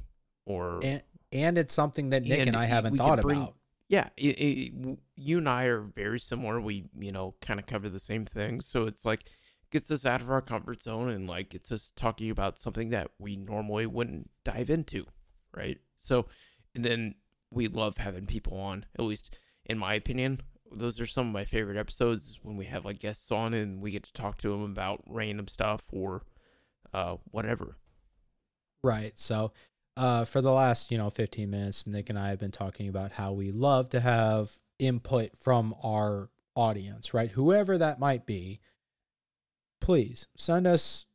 or 0.45 0.79
and 0.83 1.03
and 1.31 1.57
it's 1.57 1.73
something 1.73 2.09
that 2.11 2.23
Nick 2.23 2.39
and, 2.39 2.47
And 2.49 2.57
I 2.57 2.65
haven't 2.65 2.95
thought 2.97 3.21
bring- 3.21 3.41
about. 3.41 3.55
yeah, 3.89 4.09
it, 4.15 4.39
it, 4.39 4.97
you 5.17 5.39
and 5.39 5.49
I 5.49 5.65
are 5.65 5.81
very 5.81 6.19
similar. 6.21 6.61
We, 6.61 6.85
you 6.97 7.11
know, 7.11 7.35
kind 7.41 7.59
of 7.59 7.65
cover 7.65 7.89
the 7.89 7.99
same 7.99 8.25
things. 8.25 8.65
So 8.65 8.85
it's 8.85 9.03
like 9.03 9.25
gets 9.69 9.91
us 9.91 10.05
out 10.05 10.21
of 10.21 10.31
our 10.31 10.41
comfort 10.41 10.81
zone 10.81 11.09
and 11.09 11.27
like 11.27 11.49
gets 11.49 11.69
us 11.69 11.91
talking 11.97 12.29
about 12.29 12.61
something 12.61 12.91
that 12.91 13.11
we 13.19 13.35
normally 13.35 13.85
wouldn't 13.85 14.29
dive 14.45 14.69
into, 14.69 15.05
right? 15.57 15.79
So, 15.97 16.27
and 16.75 16.85
then 16.85 17.15
we 17.51 17.67
love 17.67 17.97
having 17.97 18.25
people 18.25 18.57
on. 18.57 18.85
At 18.97 19.05
least 19.05 19.35
in 19.65 19.77
my 19.77 19.95
opinion, 19.95 20.41
those 20.71 20.99
are 20.99 21.07
some 21.07 21.27
of 21.27 21.33
my 21.33 21.45
favorite 21.45 21.77
episodes 21.77 22.39
when 22.43 22.57
we 22.57 22.65
have 22.65 22.85
like 22.85 22.99
guests 22.99 23.31
on 23.31 23.53
and 23.53 23.81
we 23.81 23.91
get 23.91 24.03
to 24.03 24.13
talk 24.13 24.37
to 24.39 24.49
them 24.49 24.63
about 24.63 25.03
random 25.07 25.47
stuff 25.47 25.85
or 25.91 26.23
uh 26.93 27.15
whatever. 27.31 27.77
Right. 28.83 29.17
So, 29.17 29.51
uh, 29.97 30.25
for 30.25 30.41
the 30.41 30.51
last, 30.51 30.91
you 30.91 30.97
know, 30.97 31.09
15 31.09 31.49
minutes, 31.49 31.87
Nick 31.87 32.09
and 32.09 32.19
I 32.19 32.29
have 32.29 32.39
been 32.39 32.51
talking 32.51 32.87
about 32.87 33.13
how 33.13 33.31
we 33.31 33.51
love 33.51 33.89
to 33.89 33.99
have 33.99 34.59
input 34.77 35.35
from 35.35 35.73
our 35.83 36.29
audience, 36.55 37.13
right? 37.13 37.31
Whoever 37.31 37.79
that 37.79 37.99
might 37.99 38.27
be, 38.27 38.59
please 39.81 40.27
send 40.37 40.67
us 40.67 41.07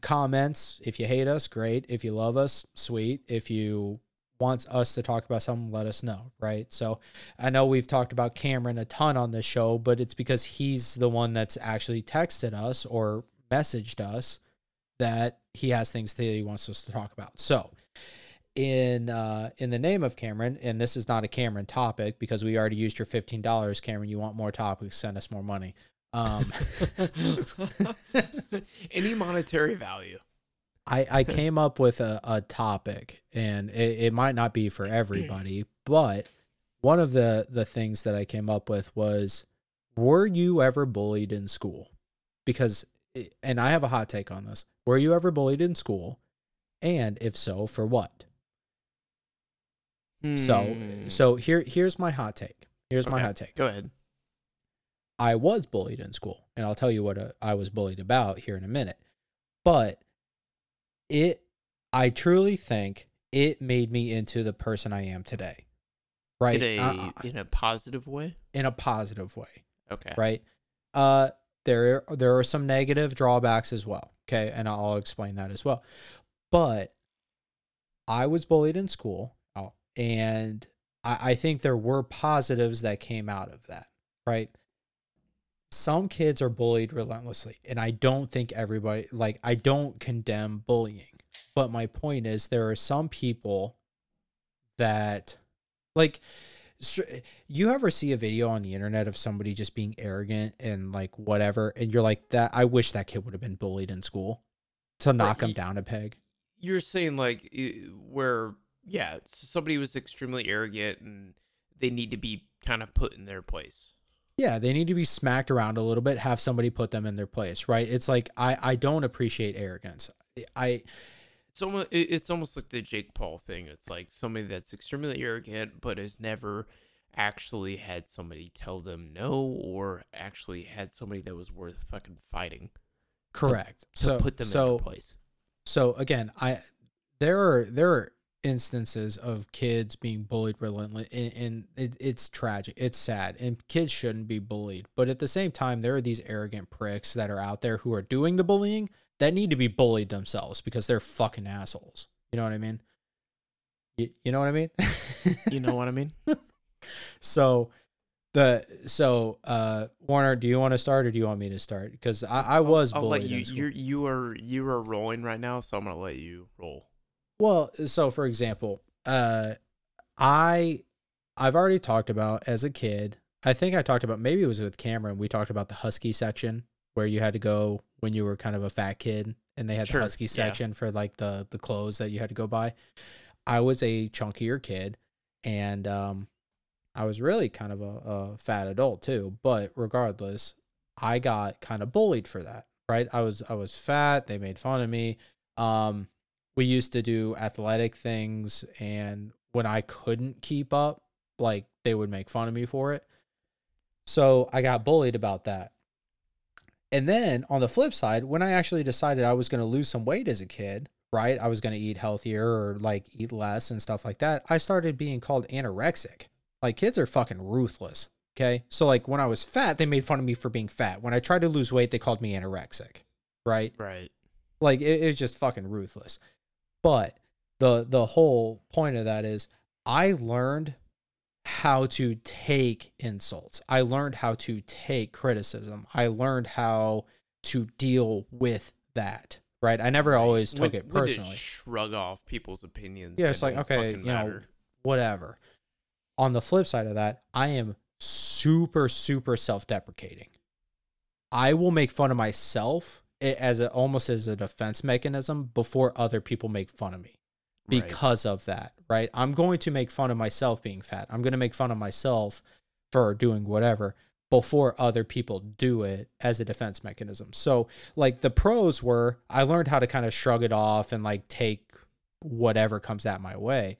comments. 0.00 0.80
If 0.84 0.98
you 0.98 1.06
hate 1.06 1.28
us, 1.28 1.48
great. 1.48 1.86
If 1.88 2.04
you 2.04 2.12
love 2.12 2.36
us, 2.36 2.66
sweet. 2.74 3.22
If 3.28 3.50
you 3.50 4.00
want 4.38 4.66
us 4.68 4.94
to 4.94 5.02
talk 5.02 5.24
about 5.24 5.42
something, 5.42 5.72
let 5.72 5.86
us 5.86 6.02
know, 6.02 6.32
right? 6.40 6.66
So 6.72 7.00
I 7.38 7.50
know 7.50 7.66
we've 7.66 7.86
talked 7.86 8.12
about 8.12 8.34
Cameron 8.34 8.78
a 8.78 8.84
ton 8.84 9.16
on 9.16 9.30
this 9.30 9.46
show, 9.46 9.78
but 9.78 10.00
it's 10.00 10.14
because 10.14 10.44
he's 10.44 10.94
the 10.94 11.08
one 11.08 11.32
that's 11.32 11.56
actually 11.60 12.02
texted 12.02 12.52
us 12.52 12.84
or 12.84 13.24
messaged 13.50 14.00
us 14.00 14.40
that 14.98 15.38
he 15.52 15.70
has 15.70 15.92
things 15.92 16.14
that 16.14 16.22
he 16.22 16.42
wants 16.42 16.68
us 16.68 16.82
to 16.82 16.92
talk 16.92 17.12
about. 17.12 17.38
So, 17.40 17.70
in 18.54 19.10
uh, 19.10 19.50
in 19.58 19.70
the 19.70 19.78
name 19.78 20.04
of 20.04 20.14
Cameron, 20.14 20.58
and 20.62 20.80
this 20.80 20.96
is 20.96 21.08
not 21.08 21.24
a 21.24 21.28
Cameron 21.28 21.66
topic 21.66 22.18
because 22.18 22.44
we 22.44 22.56
already 22.56 22.76
used 22.76 22.98
your 22.98 23.06
fifteen 23.06 23.42
dollars, 23.42 23.80
Cameron. 23.80 24.08
You 24.08 24.18
want 24.18 24.36
more 24.36 24.52
topics? 24.52 24.96
Send 24.96 25.16
us 25.16 25.30
more 25.30 25.42
money. 25.42 25.74
Um, 26.14 26.52
Any 28.90 29.14
monetary 29.14 29.74
value. 29.74 30.18
I 30.86 31.06
I 31.10 31.24
came 31.24 31.58
up 31.58 31.78
with 31.80 32.00
a, 32.00 32.20
a 32.22 32.40
topic, 32.40 33.22
and 33.32 33.68
it, 33.70 33.98
it 34.04 34.12
might 34.12 34.34
not 34.34 34.54
be 34.54 34.68
for 34.68 34.86
everybody, 34.86 35.64
but 35.84 36.30
one 36.82 37.00
of 37.00 37.12
the 37.12 37.46
the 37.48 37.64
things 37.64 38.04
that 38.04 38.14
I 38.14 38.24
came 38.24 38.48
up 38.48 38.68
with 38.68 38.94
was, 38.94 39.44
were 39.96 40.26
you 40.26 40.62
ever 40.62 40.86
bullied 40.86 41.32
in 41.32 41.48
school? 41.48 41.90
Because, 42.44 42.84
and 43.42 43.60
I 43.60 43.70
have 43.70 43.82
a 43.82 43.88
hot 43.88 44.08
take 44.08 44.30
on 44.30 44.44
this. 44.44 44.66
Were 44.86 44.98
you 44.98 45.14
ever 45.14 45.30
bullied 45.30 45.62
in 45.62 45.74
school? 45.74 46.20
And 46.82 47.18
if 47.20 47.36
so, 47.36 47.66
for 47.66 47.86
what? 47.86 48.24
So 50.36 50.74
Hmm. 50.74 51.08
so 51.08 51.36
here 51.36 51.64
here's 51.66 51.98
my 51.98 52.10
hot 52.10 52.36
take. 52.36 52.68
Here's 52.88 53.08
my 53.08 53.20
hot 53.20 53.36
take. 53.36 53.54
Go 53.56 53.66
ahead. 53.66 53.90
I 55.24 55.36
was 55.36 55.64
bullied 55.64 56.00
in 56.00 56.12
school, 56.12 56.46
and 56.54 56.66
I'll 56.66 56.74
tell 56.74 56.90
you 56.90 57.02
what 57.02 57.16
uh, 57.16 57.28
I 57.40 57.54
was 57.54 57.70
bullied 57.70 57.98
about 57.98 58.40
here 58.40 58.56
in 58.58 58.64
a 58.64 58.68
minute. 58.68 58.98
But 59.64 59.98
it, 61.08 61.40
I 61.94 62.10
truly 62.10 62.56
think 62.56 63.08
it 63.32 63.62
made 63.62 63.90
me 63.90 64.12
into 64.12 64.42
the 64.42 64.52
person 64.52 64.92
I 64.92 65.06
am 65.06 65.22
today. 65.22 65.64
Right, 66.40 66.60
In 66.60 66.78
a 66.78 66.82
Uh, 66.82 67.10
in 67.22 67.38
a 67.38 67.44
positive 67.46 68.06
way. 68.06 68.36
in 68.52 68.66
a 68.66 68.70
positive 68.72 69.34
way. 69.34 69.64
Okay. 69.90 70.12
Right. 70.18 70.42
Uh, 70.92 71.30
there 71.64 72.04
there 72.10 72.36
are 72.36 72.44
some 72.44 72.66
negative 72.66 73.14
drawbacks 73.14 73.72
as 73.72 73.86
well. 73.86 74.12
Okay, 74.28 74.52
and 74.54 74.68
I'll 74.68 74.96
explain 74.96 75.36
that 75.36 75.50
as 75.50 75.64
well. 75.64 75.82
But 76.52 76.94
I 78.06 78.26
was 78.26 78.44
bullied 78.44 78.76
in 78.76 78.88
school, 78.90 79.36
oh, 79.56 79.72
and 79.96 80.66
I, 81.02 81.30
I 81.30 81.34
think 81.34 81.62
there 81.62 81.76
were 81.78 82.02
positives 82.02 82.82
that 82.82 83.00
came 83.00 83.30
out 83.30 83.50
of 83.50 83.66
that. 83.68 83.86
Right. 84.26 84.50
Some 85.74 86.08
kids 86.08 86.40
are 86.40 86.48
bullied 86.48 86.92
relentlessly, 86.92 87.56
and 87.68 87.78
I 87.78 87.90
don't 87.90 88.30
think 88.30 88.52
everybody 88.52 89.06
like 89.12 89.40
I 89.42 89.54
don't 89.54 89.98
condemn 90.00 90.64
bullying. 90.66 91.20
But 91.54 91.70
my 91.70 91.86
point 91.86 92.26
is, 92.26 92.48
there 92.48 92.68
are 92.70 92.76
some 92.76 93.08
people 93.08 93.76
that 94.78 95.36
like 95.94 96.20
you 97.46 97.70
ever 97.70 97.90
see 97.90 98.12
a 98.12 98.16
video 98.16 98.48
on 98.48 98.62
the 98.62 98.74
internet 98.74 99.08
of 99.08 99.16
somebody 99.16 99.54
just 99.54 99.74
being 99.74 99.94
arrogant 99.98 100.54
and 100.60 100.92
like 100.92 101.16
whatever 101.18 101.72
and 101.76 101.94
you're 101.94 102.02
like 102.02 102.28
that 102.30 102.50
i 102.52 102.64
wish 102.64 102.90
that 102.92 103.06
kid 103.06 103.24
would 103.24 103.32
have 103.32 103.40
been 103.40 103.54
bullied 103.54 103.90
in 103.90 104.02
school 104.02 104.42
to 104.98 105.12
knock 105.12 105.40
him 105.42 105.52
down 105.52 105.78
a 105.78 105.82
peg 105.82 106.16
You're 106.58 106.80
saying 106.80 107.16
like 107.16 107.48
where 108.10 108.54
yeah, 108.86 109.18
somebody 109.24 109.78
was 109.78 109.96
extremely 109.96 110.48
arrogant 110.48 111.00
and 111.00 111.34
they 111.78 111.90
need 111.90 112.10
to 112.10 112.16
be 112.16 112.46
kind 112.64 112.82
of 112.82 112.94
put 112.94 113.14
in 113.14 113.24
their 113.24 113.42
place. 113.42 113.92
Yeah 114.36 114.58
they 114.58 114.72
need 114.72 114.88
to 114.88 114.94
be 114.94 115.04
smacked 115.04 115.50
around 115.50 115.76
a 115.76 115.82
little 115.82 116.02
bit 116.02 116.18
have 116.18 116.40
somebody 116.40 116.70
put 116.70 116.90
them 116.90 117.06
in 117.06 117.16
their 117.16 117.26
place 117.26 117.68
right 117.68 117.88
it's 117.88 118.08
like 118.08 118.28
i 118.36 118.56
i 118.62 118.74
don't 118.76 119.04
appreciate 119.04 119.54
arrogance 119.56 120.10
i 120.56 120.82
It's 121.50 121.62
almost 121.62 121.88
it's 121.92 122.30
almost 122.30 122.56
like 122.56 122.68
the 122.70 122.82
Jake 122.82 123.14
Paul 123.14 123.38
thing. 123.46 123.68
It's 123.68 123.88
like 123.88 124.08
somebody 124.10 124.46
that's 124.46 124.72
extremely 124.74 125.22
arrogant 125.22 125.80
but 125.80 125.98
has 125.98 126.18
never 126.18 126.66
actually 127.16 127.76
had 127.76 128.10
somebody 128.10 128.50
tell 128.56 128.80
them 128.80 129.10
no 129.14 129.34
or 129.62 130.02
actually 130.12 130.62
had 130.64 130.92
somebody 130.92 131.20
that 131.20 131.36
was 131.36 131.52
worth 131.52 131.84
fucking 131.88 132.16
fighting 132.32 132.70
correct 133.32 133.86
to 133.94 134.02
so 134.02 134.18
put 134.18 134.36
them 134.36 134.44
in 134.44 134.50
so 134.50 134.68
their 134.70 134.78
place. 134.82 135.14
so 135.64 135.92
again 135.92 136.32
i 136.40 136.58
there 137.20 137.38
are 137.40 137.64
there 137.70 137.92
are 137.92 138.12
instances 138.44 139.16
of 139.16 139.50
kids 139.50 139.96
being 139.96 140.22
bullied 140.22 140.54
relentless 140.60 141.08
and, 141.10 141.32
and 141.34 141.64
it, 141.76 141.96
it's 141.98 142.28
tragic 142.28 142.74
it's 142.76 142.98
sad 142.98 143.36
and 143.40 143.66
kids 143.68 143.90
shouldn't 143.90 144.28
be 144.28 144.38
bullied 144.38 144.86
but 144.94 145.08
at 145.08 145.18
the 145.18 145.26
same 145.26 145.50
time 145.50 145.80
there 145.80 145.96
are 145.96 146.00
these 146.00 146.20
arrogant 146.26 146.68
pricks 146.70 147.14
that 147.14 147.30
are 147.30 147.40
out 147.40 147.62
there 147.62 147.78
who 147.78 147.92
are 147.92 148.02
doing 148.02 148.36
the 148.36 148.44
bullying 148.44 148.88
that 149.20 149.34
need 149.34 149.50
to 149.50 149.56
be 149.56 149.68
bullied 149.68 150.08
themselves 150.08 150.60
because 150.60 150.86
they're 150.86 151.00
fucking 151.00 151.46
assholes. 151.46 152.08
You 152.32 152.36
know 152.38 152.44
what 152.44 152.52
i 152.52 152.58
mean? 152.58 152.80
You, 153.96 154.10
you 154.24 154.32
know 154.32 154.40
what 154.40 154.48
i 154.48 154.52
mean? 154.52 154.70
You 155.50 155.60
know 155.60 155.74
what 155.74 155.88
I 155.88 155.90
mean? 155.90 156.12
so 157.18 157.70
the 158.34 158.62
so 158.86 159.38
uh 159.44 159.86
warner 160.00 160.36
do 160.36 160.46
you 160.46 160.60
want 160.60 160.72
to 160.72 160.78
start 160.78 161.06
or 161.06 161.10
do 161.10 161.18
you 161.18 161.26
want 161.26 161.40
me 161.40 161.48
to 161.48 161.58
start? 161.58 161.92
Because 161.92 162.22
i 162.22 162.42
i 162.42 162.60
was 162.60 162.92
I'll 162.92 163.00
bullied 163.00 163.22
let 163.22 163.30
you 163.30 163.38
you 163.38 163.66
you 163.68 164.06
are 164.06 164.36
you 164.36 164.66
are 164.66 164.82
rolling 164.82 165.22
right 165.22 165.40
now, 165.40 165.60
so 165.60 165.78
I'm 165.78 165.84
gonna 165.84 165.98
let 165.98 166.16
you 166.16 166.48
roll. 166.58 166.86
Well, 167.38 167.70
so 167.86 168.10
for 168.10 168.26
example, 168.26 168.82
uh 169.04 169.54
I 170.18 170.80
I've 171.36 171.54
already 171.54 171.78
talked 171.78 172.10
about 172.10 172.44
as 172.46 172.64
a 172.64 172.70
kid. 172.70 173.16
I 173.42 173.52
think 173.52 173.74
I 173.74 173.82
talked 173.82 174.04
about 174.04 174.20
maybe 174.20 174.42
it 174.42 174.46
was 174.46 174.60
with 174.60 174.76
Cameron. 174.76 175.18
We 175.18 175.28
talked 175.28 175.50
about 175.50 175.68
the 175.68 175.74
husky 175.74 176.12
section 176.12 176.64
where 176.94 177.06
you 177.06 177.20
had 177.20 177.32
to 177.32 177.38
go 177.38 177.80
when 178.00 178.14
you 178.14 178.24
were 178.24 178.36
kind 178.36 178.54
of 178.56 178.62
a 178.62 178.70
fat 178.70 178.98
kid 178.98 179.34
and 179.56 179.68
they 179.68 179.74
had 179.74 179.88
Sure, 179.88 180.00
the 180.00 180.04
husky 180.04 180.24
yeah. 180.24 180.28
section 180.28 180.74
for 180.74 180.90
like 180.90 181.16
the 181.16 181.46
the 181.50 181.58
clothes 181.58 181.98
that 181.98 182.10
you 182.10 182.20
had 182.20 182.28
to 182.28 182.34
go 182.34 182.46
buy. 182.46 182.74
I 183.46 183.60
was 183.60 183.82
a 183.82 184.08
chunkier 184.08 184.62
kid 184.62 184.96
and 185.42 185.86
um 185.86 186.28
I 186.94 187.04
was 187.04 187.20
really 187.20 187.48
kind 187.48 187.72
of 187.72 187.80
a, 187.80 187.84
a 187.84 188.38
fat 188.38 188.68
adult 188.68 189.02
too, 189.02 189.36
but 189.42 189.72
regardless, 189.74 190.54
I 191.02 191.18
got 191.18 191.60
kind 191.60 191.82
of 191.82 191.90
bullied 191.90 192.28
for 192.28 192.42
that, 192.44 192.66
right? 192.88 193.08
I 193.12 193.20
was 193.22 193.42
I 193.48 193.54
was 193.54 193.76
fat, 193.76 194.28
they 194.28 194.38
made 194.38 194.58
fun 194.58 194.80
of 194.80 194.88
me. 194.88 195.18
Um 195.56 196.08
we 196.56 196.64
used 196.64 196.92
to 196.92 197.02
do 197.02 197.34
athletic 197.36 197.96
things 197.96 198.64
and 198.78 199.32
when 199.52 199.66
I 199.66 199.80
couldn't 199.82 200.42
keep 200.42 200.72
up, 200.72 201.02
like 201.38 201.66
they 201.84 201.94
would 201.94 202.10
make 202.10 202.28
fun 202.28 202.48
of 202.48 202.54
me 202.54 202.66
for 202.66 202.92
it. 202.92 203.04
So 204.06 204.48
I 204.52 204.62
got 204.62 204.84
bullied 204.84 205.14
about 205.14 205.44
that. 205.44 205.72
And 206.92 207.08
then 207.08 207.44
on 207.48 207.60
the 207.60 207.68
flip 207.68 207.94
side, 207.94 208.24
when 208.24 208.42
I 208.42 208.52
actually 208.52 208.84
decided 208.84 209.24
I 209.24 209.32
was 209.32 209.48
going 209.48 209.60
to 209.60 209.66
lose 209.66 209.88
some 209.88 210.04
weight 210.04 210.28
as 210.28 210.40
a 210.40 210.46
kid, 210.46 210.90
right? 211.12 211.38
I 211.38 211.48
was 211.48 211.60
going 211.60 211.72
to 211.72 211.78
eat 211.78 211.96
healthier 211.96 212.46
or 212.46 212.76
like 212.80 213.06
eat 213.12 213.32
less 213.32 213.70
and 213.70 213.80
stuff 213.80 214.04
like 214.04 214.18
that. 214.18 214.44
I 214.48 214.58
started 214.58 214.98
being 214.98 215.20
called 215.20 215.48
anorexic. 215.48 216.26
Like 216.62 216.76
kids 216.76 216.98
are 216.98 217.06
fucking 217.06 217.42
ruthless. 217.42 218.10
Okay. 218.36 218.64
So 218.68 218.86
like 218.86 219.06
when 219.06 219.20
I 219.20 219.26
was 219.26 219.44
fat, 219.44 219.78
they 219.78 219.86
made 219.86 220.04
fun 220.04 220.18
of 220.18 220.24
me 220.24 220.34
for 220.34 220.48
being 220.48 220.68
fat. 220.68 221.02
When 221.02 221.14
I 221.14 221.20
tried 221.20 221.42
to 221.42 221.48
lose 221.48 221.72
weight, 221.72 221.90
they 221.90 221.98
called 221.98 222.20
me 222.20 222.34
anorexic. 222.34 223.02
Right 223.46 223.72
Right. 223.78 224.10
Like 224.60 224.80
it, 224.80 225.02
it's 225.02 225.18
just 225.18 225.38
fucking 225.38 225.68
ruthless. 225.68 226.18
But 226.84 227.16
the 227.60 227.84
the 227.88 228.06
whole 228.06 228.62
point 228.72 228.94
of 228.96 229.06
that 229.06 229.24
is 229.24 229.48
I 229.86 230.12
learned 230.12 230.74
how 231.46 231.86
to 231.86 232.14
take 232.16 232.92
insults. 232.98 233.60
I 233.68 233.80
learned 233.80 234.16
how 234.16 234.34
to 234.34 234.60
take 234.60 235.12
criticism. 235.12 235.86
I 235.94 236.06
learned 236.06 236.46
how 236.46 237.06
to 237.44 237.66
deal 237.78 238.26
with 238.30 238.72
that. 238.94 239.40
Right? 239.62 239.80
I 239.80 239.88
never 239.88 240.14
always 240.14 240.50
took 240.52 240.72
When- 240.72 240.74
it 240.74 240.90
personally. 240.90 241.36
shrug 241.36 241.94
off 241.94 242.24
people's 242.26 242.62
opinions. 242.62 243.18
Yeah, 243.18 243.30
it's 243.30 243.42
like, 243.42 243.56
okay, 243.56 243.92
you 243.92 243.96
know, 244.04 244.40
whatever. 244.82 245.38
On 246.18 246.34
the 246.34 246.42
flip 246.42 246.66
side 246.66 246.86
of 246.86 246.94
that, 246.96 247.22
I 247.32 247.48
am 247.48 247.76
super, 247.98 248.90
super 248.90 249.36
self 249.38 249.66
deprecating. 249.66 250.28
I 251.32 251.54
will 251.54 251.70
make 251.70 251.90
fun 251.90 252.10
of 252.10 252.16
myself 252.18 253.02
i- 253.24 253.36
as 253.38 253.60
a, 253.60 253.70
almost 253.70 254.08
as 254.10 254.28
a 254.28 254.36
defense 254.36 254.84
mechanism 254.84 255.50
before 255.54 255.92
other 255.96 256.20
people 256.20 256.48
make 256.48 256.68
fun 256.70 256.94
of 256.94 257.00
me 257.02 257.18
Right. 257.66 257.82
because 257.82 258.26
of 258.26 258.44
that, 258.44 258.74
right? 258.88 259.08
I'm 259.14 259.32
going 259.32 259.58
to 259.60 259.70
make 259.70 259.90
fun 259.90 260.10
of 260.10 260.16
myself 260.18 260.62
being 260.62 260.82
fat. 260.82 261.06
I'm 261.10 261.22
going 261.22 261.32
to 261.32 261.38
make 261.38 261.54
fun 261.54 261.70
of 261.70 261.78
myself 261.78 262.42
for 262.92 263.14
doing 263.14 263.44
whatever 263.46 263.94
before 264.30 264.74
other 264.78 265.02
people 265.04 265.40
do 265.40 265.82
it 265.82 266.08
as 266.20 266.40
a 266.40 266.44
defense 266.44 266.84
mechanism. 266.84 267.32
So, 267.32 267.68
like 267.96 268.20
the 268.20 268.30
pros 268.30 268.82
were, 268.82 269.18
I 269.30 269.44
learned 269.44 269.68
how 269.68 269.78
to 269.78 269.86
kind 269.86 270.04
of 270.04 270.12
shrug 270.12 270.42
it 270.42 270.52
off 270.52 270.92
and 270.92 271.02
like 271.02 271.26
take 271.28 271.72
whatever 272.20 272.80
comes 272.80 273.06
at 273.06 273.20
my 273.20 273.36
way. 273.36 273.78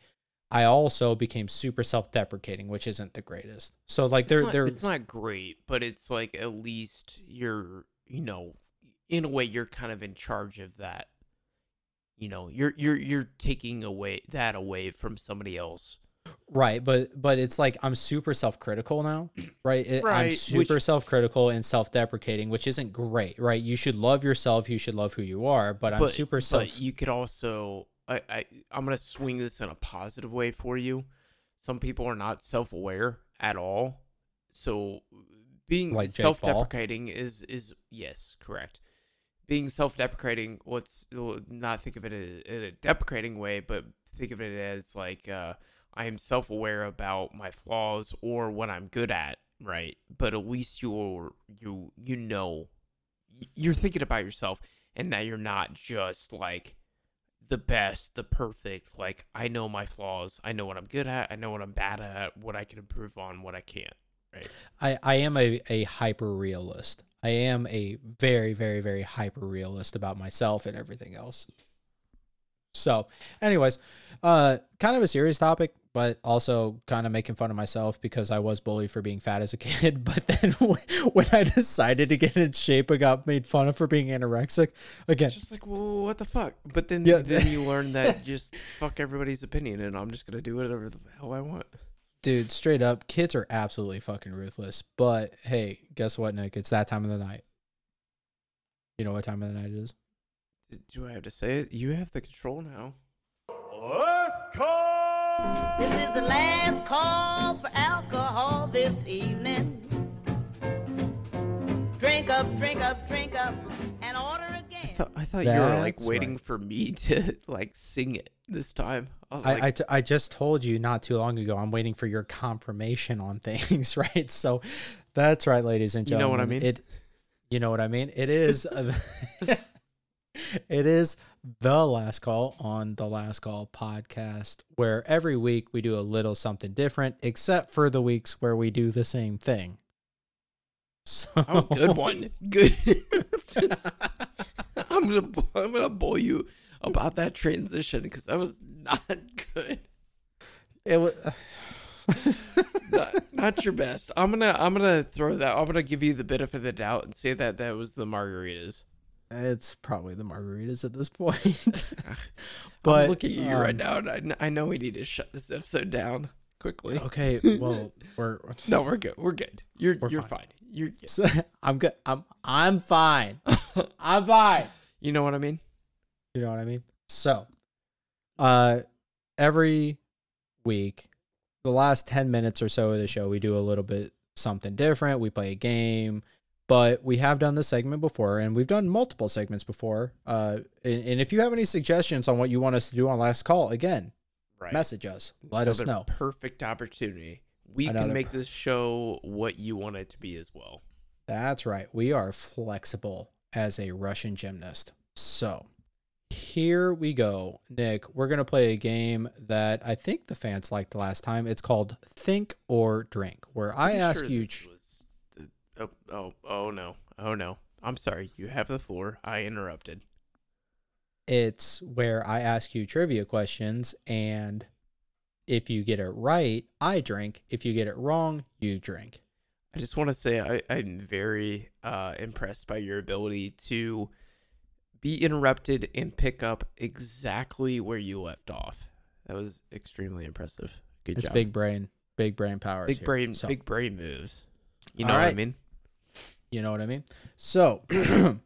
I 0.51 0.64
also 0.64 1.14
became 1.14 1.49
super 1.49 1.82
self-deprecating, 1.82 2.68
which 2.68 2.86
isn't 2.86 3.14
the 3.14 3.22
greatest. 3.22 3.72
So, 3.88 4.07
like 4.07 4.30
not, 4.30 4.53
they're 4.53 4.66
it's 4.66 4.82
not 4.82 5.07
great, 5.07 5.59
but 5.66 5.82
it's 5.82 6.09
like 6.11 6.34
at 6.38 6.55
least 6.55 7.18
you're, 7.26 7.86
you 8.07 8.20
know, 8.20 8.55
in 9.09 9.24
a 9.24 9.28
way 9.28 9.44
you're 9.44 9.66
kind 9.66 9.92
of 9.92 10.02
in 10.02 10.14
charge 10.14 10.59
of 10.59 10.76
that. 10.78 11.09
You 12.16 12.28
know, 12.28 12.48
you're 12.48 12.72
you're 12.76 12.96
you're 12.96 13.30
taking 13.38 13.82
away 13.82 14.22
that 14.30 14.55
away 14.55 14.90
from 14.90 15.16
somebody 15.16 15.57
else. 15.57 15.98
Right, 16.50 16.82
but 16.82 17.20
but 17.20 17.38
it's 17.38 17.59
like 17.59 17.76
I'm 17.82 17.94
super 17.94 18.32
self-critical 18.34 19.02
now, 19.02 19.30
right? 19.64 19.84
It, 19.86 20.05
I'm 20.05 20.30
super 20.30 20.74
which- 20.74 20.82
self-critical 20.82 21.50
and 21.50 21.64
self-deprecating, 21.64 22.50
which 22.50 22.66
isn't 22.66 22.92
great, 22.92 23.38
right? 23.38 23.61
You 23.61 23.76
should 23.76 23.96
love 23.96 24.24
yourself, 24.24 24.70
you 24.70 24.78
should 24.78 24.94
love 24.94 25.14
who 25.14 25.22
you 25.22 25.46
are, 25.46 25.74
but 25.74 25.94
I'm 25.94 26.00
but, 26.00 26.12
super 26.12 26.36
but 26.36 26.44
self 26.44 26.80
you 26.80 26.92
could 26.92 27.09
also 27.09 27.88
I, 28.07 28.20
I 28.28 28.44
I'm 28.70 28.84
gonna 28.84 28.96
swing 28.96 29.38
this 29.38 29.61
in 29.61 29.68
a 29.68 29.74
positive 29.74 30.32
way 30.32 30.50
for 30.50 30.76
you. 30.76 31.05
Some 31.57 31.78
people 31.78 32.07
are 32.07 32.14
not 32.16 32.42
self 32.42 32.72
aware 32.72 33.18
at 33.40 33.57
all. 33.57 34.02
So 34.50 35.00
being 35.66 35.92
Like 35.92 36.11
self 36.11 36.40
deprecating 36.40 37.09
is 37.09 37.42
is 37.42 37.72
yes, 37.90 38.36
correct. 38.38 38.80
Being 39.47 39.68
self 39.68 39.97
deprecating, 39.97 40.61
what's 40.64 41.07
not 41.12 41.82
think 41.82 41.97
of 41.97 42.05
it 42.05 42.12
in 42.12 42.62
a 42.62 42.70
deprecating 42.70 43.38
way, 43.38 43.61
but 43.61 43.84
think 44.16 44.30
of 44.30 44.40
it 44.40 44.59
as 44.59 44.95
like 44.95 45.28
uh, 45.28 45.55
I 45.95 46.07
am 46.07 46.18
self 46.18 46.51
aware 46.51 46.84
about 46.84 47.34
my 47.34 47.51
flaws 47.51 48.14
or 48.20 48.51
what 48.51 48.70
I'm 48.70 48.86
good 48.86 49.11
at, 49.11 49.38
right? 49.62 49.97
But 50.16 50.34
at 50.34 50.47
least 50.47 50.82
you're 50.82 51.32
you 51.61 51.92
you 51.97 52.16
know 52.16 52.68
you're 53.55 53.74
thinking 53.74 54.03
about 54.03 54.24
yourself 54.24 54.61
and 54.97 55.12
that 55.12 55.26
you're 55.26 55.36
not 55.36 55.74
just 55.74 56.32
like 56.32 56.76
the 57.49 57.59
best, 57.59 58.14
the 58.14 58.24
perfect. 58.24 58.99
Like 58.99 59.26
I 59.34 59.49
know 59.49 59.68
my 59.68 59.86
flaws. 59.86 60.40
I 60.42 60.53
know 60.53 60.66
what 60.66 60.76
I'm 60.76 60.86
good 60.86 61.07
at. 61.07 61.30
I 61.30 61.36
know 61.36 61.51
what 61.51 61.62
I'm 61.62 61.72
bad 61.72 62.01
at. 62.01 62.36
What 62.36 62.57
I 62.57 62.64
can 62.64 62.78
improve 62.78 63.18
on. 63.18 63.42
What 63.42 63.55
I 63.55 63.61
can't. 63.61 63.95
Right. 64.32 64.49
I, 64.80 64.99
I 65.03 65.14
am 65.16 65.36
a, 65.36 65.61
a 65.68 65.84
hyper 65.84 66.34
realist. 66.34 67.03
I 67.25 67.31
am 67.31 67.66
a 67.68 67.97
very, 68.20 68.53
very, 68.53 68.81
very 68.81 69.03
hyper 69.03 69.47
realist 69.47 69.97
about 69.97 70.18
myself 70.18 70.66
and 70.66 70.77
everything 70.77 71.14
else. 71.16 71.47
So, 72.75 73.07
anyways, 73.41 73.79
uh, 74.22 74.59
kind 74.81 74.97
of 74.97 75.03
a 75.03 75.09
serious 75.09 75.39
topic, 75.39 75.72
but 75.93 76.18
also 76.25 76.81
kind 76.87 77.07
of 77.07 77.12
making 77.12 77.37
fun 77.37 77.51
of 77.53 77.57
myself 77.57 78.01
because 78.01 78.33
I 78.33 78.41
was 78.41 78.61
bullied 78.61 78.91
for 78.91 79.01
being 79.01 79.20
fat 79.20 79.43
as 79.43 79.53
a 79.53 79.57
kid. 79.68 80.05
But 80.05 80.27
then 80.27 80.51
when 81.12 81.27
I 81.33 81.45
decided 81.45 82.09
to 82.09 82.16
get 82.16 82.37
in 82.37 82.51
shape, 82.53 82.91
I 82.91 82.97
got 82.97 83.27
made 83.29 83.47
fun 83.47 83.68
of 83.68 83.77
for 83.77 83.87
being 83.87 84.09
anorexic. 84.09 84.68
Again, 85.09 85.27
It's 85.27 85.37
just 85.37 85.53
like, 85.53 85.66
well, 85.66 86.03
what 86.03 86.18
the 86.18 86.25
fuck? 86.25 86.55
But 86.66 86.89
then, 86.89 87.07
Yeah. 87.07 87.18
then 87.18 87.47
you 87.47 87.62
learn 87.68 87.93
that 87.93 88.25
just 88.25 88.55
fuck 88.81 88.99
everybody's 89.01 89.43
opinion, 89.45 89.81
and 89.81 89.97
I'm 89.97 90.11
just 90.11 90.27
gonna 90.27 90.43
do 90.43 90.57
whatever 90.57 90.91
the 90.91 90.99
hell 91.20 91.33
I 91.33 91.41
want. 91.41 91.64
Dude, 92.25 92.51
straight 92.51 92.83
up, 92.83 93.07
kids 93.07 93.35
are 93.35 93.47
absolutely 93.51 94.01
fucking 94.01 94.33
ruthless. 94.33 94.83
But 94.97 95.35
hey, 95.45 95.81
guess 95.95 96.18
what, 96.18 96.35
Nick? 96.35 96.57
It's 96.57 96.70
that 96.70 96.89
time 96.89 97.05
of 97.05 97.11
the 97.11 97.18
night. 97.18 97.43
You 98.99 99.05
know 99.05 99.12
what 99.12 99.25
time 99.25 99.43
of 99.43 99.49
the 99.49 99.61
night 99.61 99.70
it 99.70 99.77
is? 99.77 99.95
Do 100.93 101.07
I 101.07 101.12
have 101.12 101.22
to 101.25 101.31
say 101.31 101.59
it? 101.59 101.72
You 101.72 101.93
have 101.93 102.11
the 102.12 102.22
control 102.22 102.62
now. 102.62 102.95
Last 103.72 104.55
call! 104.55 105.79
This 105.79 106.09
is 106.09 106.14
the 106.14 106.22
last 106.22 106.87
call 106.87 107.59
for 107.59 107.70
alcohol 107.75 108.68
this 108.68 108.95
evening. 109.07 109.83
Drink 111.99 112.31
up, 112.31 112.59
drink 112.59 112.81
up, 112.81 113.07
drink 113.07 113.35
up, 113.39 113.55
and 113.55 113.64
order 113.64 113.72
I 113.72 113.74
thought 115.25 115.41
I 115.41 115.45
thought 115.45 115.55
you 115.55 115.61
were 115.61 115.81
like 115.81 116.01
waiting 116.07 116.33
right. 116.33 116.41
for 116.41 116.59
me 116.59 116.93
to 116.93 117.37
like 117.47 117.72
sing 117.75 118.16
it 118.16 118.31
this 118.49 118.72
time. 118.72 119.09
I 119.31 119.35
was 119.35 119.47
I, 119.47 119.55
like, 119.55 119.62
I, 119.62 119.70
t- 119.70 119.85
I 119.89 120.01
just 120.01 120.33
told 120.33 120.64
you 120.64 120.79
not 120.79 121.03
too 121.03 121.16
long 121.16 121.39
ago. 121.39 121.57
I'm 121.57 121.70
waiting 121.70 121.95
for 121.95 122.07
your 122.07 122.22
confirmation 122.22 123.20
on 123.20 123.39
things, 123.41 123.97
right? 123.97 124.31
So 124.31 124.61
that's 125.14 125.47
right, 125.47 125.64
ladies 125.64 125.95
and 125.95 126.07
gentlemen. 126.07 126.20
You 126.20 126.27
know 126.27 126.31
what 126.31 126.41
I 126.41 126.51
mean? 126.51 126.62
It, 126.62 126.87
you 127.51 127.61
know 127.61 127.70
what 127.70 127.81
I 127.81 127.89
mean. 127.89 128.11
It 128.14 128.31
is, 128.31 128.66
uh, 128.66 128.93
it 129.43 130.87
is 130.87 131.16
the 131.61 131.87
last 131.87 132.20
call 132.20 132.57
on 132.59 132.95
the 132.95 133.07
last 133.07 133.41
call 133.41 133.68
podcast, 133.72 134.59
where 134.77 135.07
every 135.07 135.37
week 135.37 135.72
we 135.72 135.81
do 135.81 135.99
a 135.99 136.01
little 136.01 136.35
something 136.35 136.72
different, 136.72 137.16
except 137.22 137.70
for 137.70 137.91
the 137.91 138.03
weeks 138.03 138.41
where 138.41 138.57
we 138.57 138.70
do 138.70 138.91
the 138.91 139.05
same 139.05 139.39
thing. 139.39 139.79
So 141.07 141.29
oh, 141.37 141.61
good 141.62 141.97
one, 141.97 142.31
good. 142.49 142.75
I'm 144.91 145.09
gonna 145.09 145.29
I'm 145.55 145.72
gonna 145.72 145.89
bowl 145.89 146.18
you 146.18 146.47
about 146.81 147.16
that 147.16 147.35
transition 147.35 148.03
because 148.03 148.25
that 148.27 148.39
was 148.39 148.61
not 148.83 149.03
good. 149.55 149.81
It 150.85 150.99
was. 150.99 151.14
not, 152.93 153.14
not 153.33 153.64
your 153.64 153.72
best. 153.72 154.11
I'm 154.16 154.31
gonna 154.31 154.55
I'm 154.59 154.75
gonna 154.75 155.03
throw 155.03 155.37
that. 155.37 155.57
I'm 155.57 155.66
gonna 155.66 155.83
give 155.83 156.03
you 156.03 156.14
the 156.14 156.25
benefit 156.25 156.57
of 156.57 156.62
the 156.62 156.72
doubt 156.72 157.05
and 157.05 157.14
say 157.14 157.33
that 157.33 157.57
that 157.57 157.77
was 157.77 157.95
the 157.95 158.05
margaritas. 158.07 158.85
It's 159.31 159.75
probably 159.75 160.14
the 160.14 160.25
margaritas 160.25 160.85
at 160.85 160.93
this 160.93 161.09
point. 161.09 161.93
But 162.83 163.05
I'm 163.05 163.09
looking 163.09 163.31
at 163.31 163.51
you 163.51 163.57
right 163.57 163.70
um, 163.70 163.77
now, 163.79 163.97
and 163.97 164.35
I, 164.39 164.47
I 164.47 164.49
know 164.51 164.66
we 164.66 164.77
need 164.77 164.93
to 164.93 165.05
shut 165.05 165.33
this 165.33 165.51
episode 165.51 165.89
down 165.89 166.29
quickly. 166.61 166.99
okay, 166.99 167.41
well, 167.59 167.93
we're 168.16 168.41
No, 168.68 168.83
we're 168.83 168.99
good. 168.99 169.14
We're 169.16 169.33
good. 169.33 169.62
You're 169.79 169.97
We're 169.99 170.11
you're 170.11 170.20
fine. 170.20 170.41
fine. 170.41 170.47
You're. 170.75 170.91
I'm 171.62 171.79
good. 171.79 171.93
I'm 172.05 172.25
I'm 172.43 172.81
fine. 172.81 173.41
I'm 174.01 174.25
fine. 174.25 174.66
You 175.01 175.12
know 175.12 175.22
what 175.22 175.35
I 175.35 175.39
mean? 175.39 175.61
You 176.35 176.43
know 176.43 176.51
what 176.51 176.59
I 176.59 176.64
mean? 176.64 176.83
So, 177.07 177.47
uh, 178.41 178.81
every 179.39 179.99
week, 180.64 181.07
the 181.62 181.70
last 181.70 182.09
ten 182.09 182.31
minutes 182.33 182.61
or 182.61 182.68
so 182.68 182.91
of 182.91 182.99
the 182.99 183.07
show, 183.07 183.29
we 183.29 183.39
do 183.39 183.57
a 183.57 183.61
little 183.61 183.85
bit 183.85 184.12
something 184.35 184.75
different. 184.75 185.20
We 185.20 185.31
play 185.31 185.53
a 185.53 185.55
game, 185.55 186.25
but 186.66 187.05
we 187.05 187.18
have 187.18 187.39
done 187.39 187.55
this 187.55 187.68
segment 187.68 188.01
before, 188.01 188.41
and 188.41 188.57
we've 188.57 188.66
done 188.66 188.89
multiple 188.89 189.29
segments 189.29 189.62
before. 189.62 190.12
Uh, 190.27 190.59
and, 190.85 191.05
and 191.05 191.20
if 191.20 191.33
you 191.33 191.41
have 191.41 191.53
any 191.53 191.64
suggestions 191.64 192.27
on 192.27 192.37
what 192.37 192.51
you 192.51 192.59
want 192.59 192.75
us 192.75 192.91
to 192.91 192.97
do 192.97 193.09
on 193.09 193.20
last 193.20 193.45
call, 193.45 193.68
again, 193.68 194.11
Right. 194.59 194.72
message 194.72 195.05
us. 195.07 195.35
Let 195.51 195.68
us 195.68 195.85
know. 195.85 196.05
Perfect 196.07 196.62
opportunity. 196.62 197.43
We 197.73 197.89
Another 197.89 198.07
can 198.07 198.15
make 198.15 198.31
this 198.31 198.49
show 198.49 199.19
what 199.23 199.59
you 199.59 199.77
want 199.77 199.97
it 199.97 200.09
to 200.11 200.19
be 200.19 200.37
as 200.37 200.51
well. 200.55 200.83
That's 201.27 201.67
right. 201.67 201.87
We 201.93 202.12
are 202.12 202.33
flexible 202.33 203.31
as 203.53 203.79
a 203.79 203.93
Russian 203.93 204.37
gymnast. 204.37 204.93
So 205.17 205.67
here 206.31 206.93
we 206.93 207.15
go. 207.15 207.61
Nick, 207.71 208.15
we're 208.15 208.29
going 208.29 208.39
to 208.39 208.45
play 208.45 208.73
a 208.73 208.77
game 208.77 209.29
that 209.39 209.83
I 209.85 209.95
think 209.95 210.27
the 210.27 210.35
fans 210.35 210.71
liked 210.71 210.95
last 210.95 211.25
time. 211.25 211.47
It's 211.47 211.62
called 211.62 211.97
Think 212.05 212.55
or 212.69 213.05
Drink, 213.05 213.45
where 213.53 213.77
I 213.77 213.93
ask 213.93 214.25
sure 214.25 214.31
you. 214.31 214.47
tr- 214.47 214.69
was 214.69 215.05
oh, 215.79 215.91
oh, 216.12 216.35
oh 216.49 216.71
no. 216.71 216.97
Oh 217.19 217.35
no. 217.35 217.59
I'm 217.83 217.97
sorry. 217.97 218.33
You 218.37 218.49
have 218.49 218.69
the 218.69 218.79
floor. 218.79 219.19
I 219.25 219.43
interrupted. 219.43 220.01
It's 221.27 221.81
where 221.83 222.27
I 222.27 222.41
ask 222.41 222.75
you 222.75 222.87
trivia 222.87 223.25
questions, 223.25 223.95
and 224.07 224.67
if 225.47 225.70
you 225.70 225.82
get 225.84 226.01
it 226.01 226.11
right, 226.11 226.64
I 226.80 227.01
drink. 227.01 227.42
If 227.51 227.64
you 227.64 227.72
get 227.74 227.88
it 227.88 227.97
wrong, 227.97 228.45
you 228.59 228.78
drink. 228.78 229.20
I 229.74 229.80
just 229.80 229.97
want 229.97 230.09
to 230.09 230.14
say 230.14 230.40
I, 230.40 230.62
I'm 230.72 231.01
very 231.01 231.70
uh, 231.82 232.14
impressed 232.18 232.66
by 232.66 232.76
your 232.76 232.99
ability 232.99 233.51
to 233.66 234.09
be 235.01 235.22
interrupted 235.22 235.90
and 235.95 236.16
pick 236.16 236.42
up 236.42 236.64
exactly 236.76 237.80
where 237.80 237.99
you 237.99 238.22
left 238.22 238.51
off. 238.51 238.88
That 239.26 239.36
was 239.36 239.61
extremely 239.72 240.24
impressive. 240.24 240.80
Good 241.05 241.18
it's 241.18 241.26
job. 241.26 241.34
big 241.34 241.53
brain, 241.53 241.88
big 242.16 242.36
brain 242.36 242.59
powers. 242.61 242.86
big 242.86 242.99
here. 242.99 243.07
brain, 243.07 243.34
So- 243.34 243.49
big 243.49 243.64
brain 243.64 243.97
moves. 243.97 244.42
You 244.95 245.07
know 245.07 245.14
what 245.14 245.22
I 245.24 245.32
mean? 245.32 245.55
You 246.51 246.62
know 246.62 246.70
what 246.70 246.80
I 246.80 246.86
mean? 246.86 247.05
So, 247.36 247.82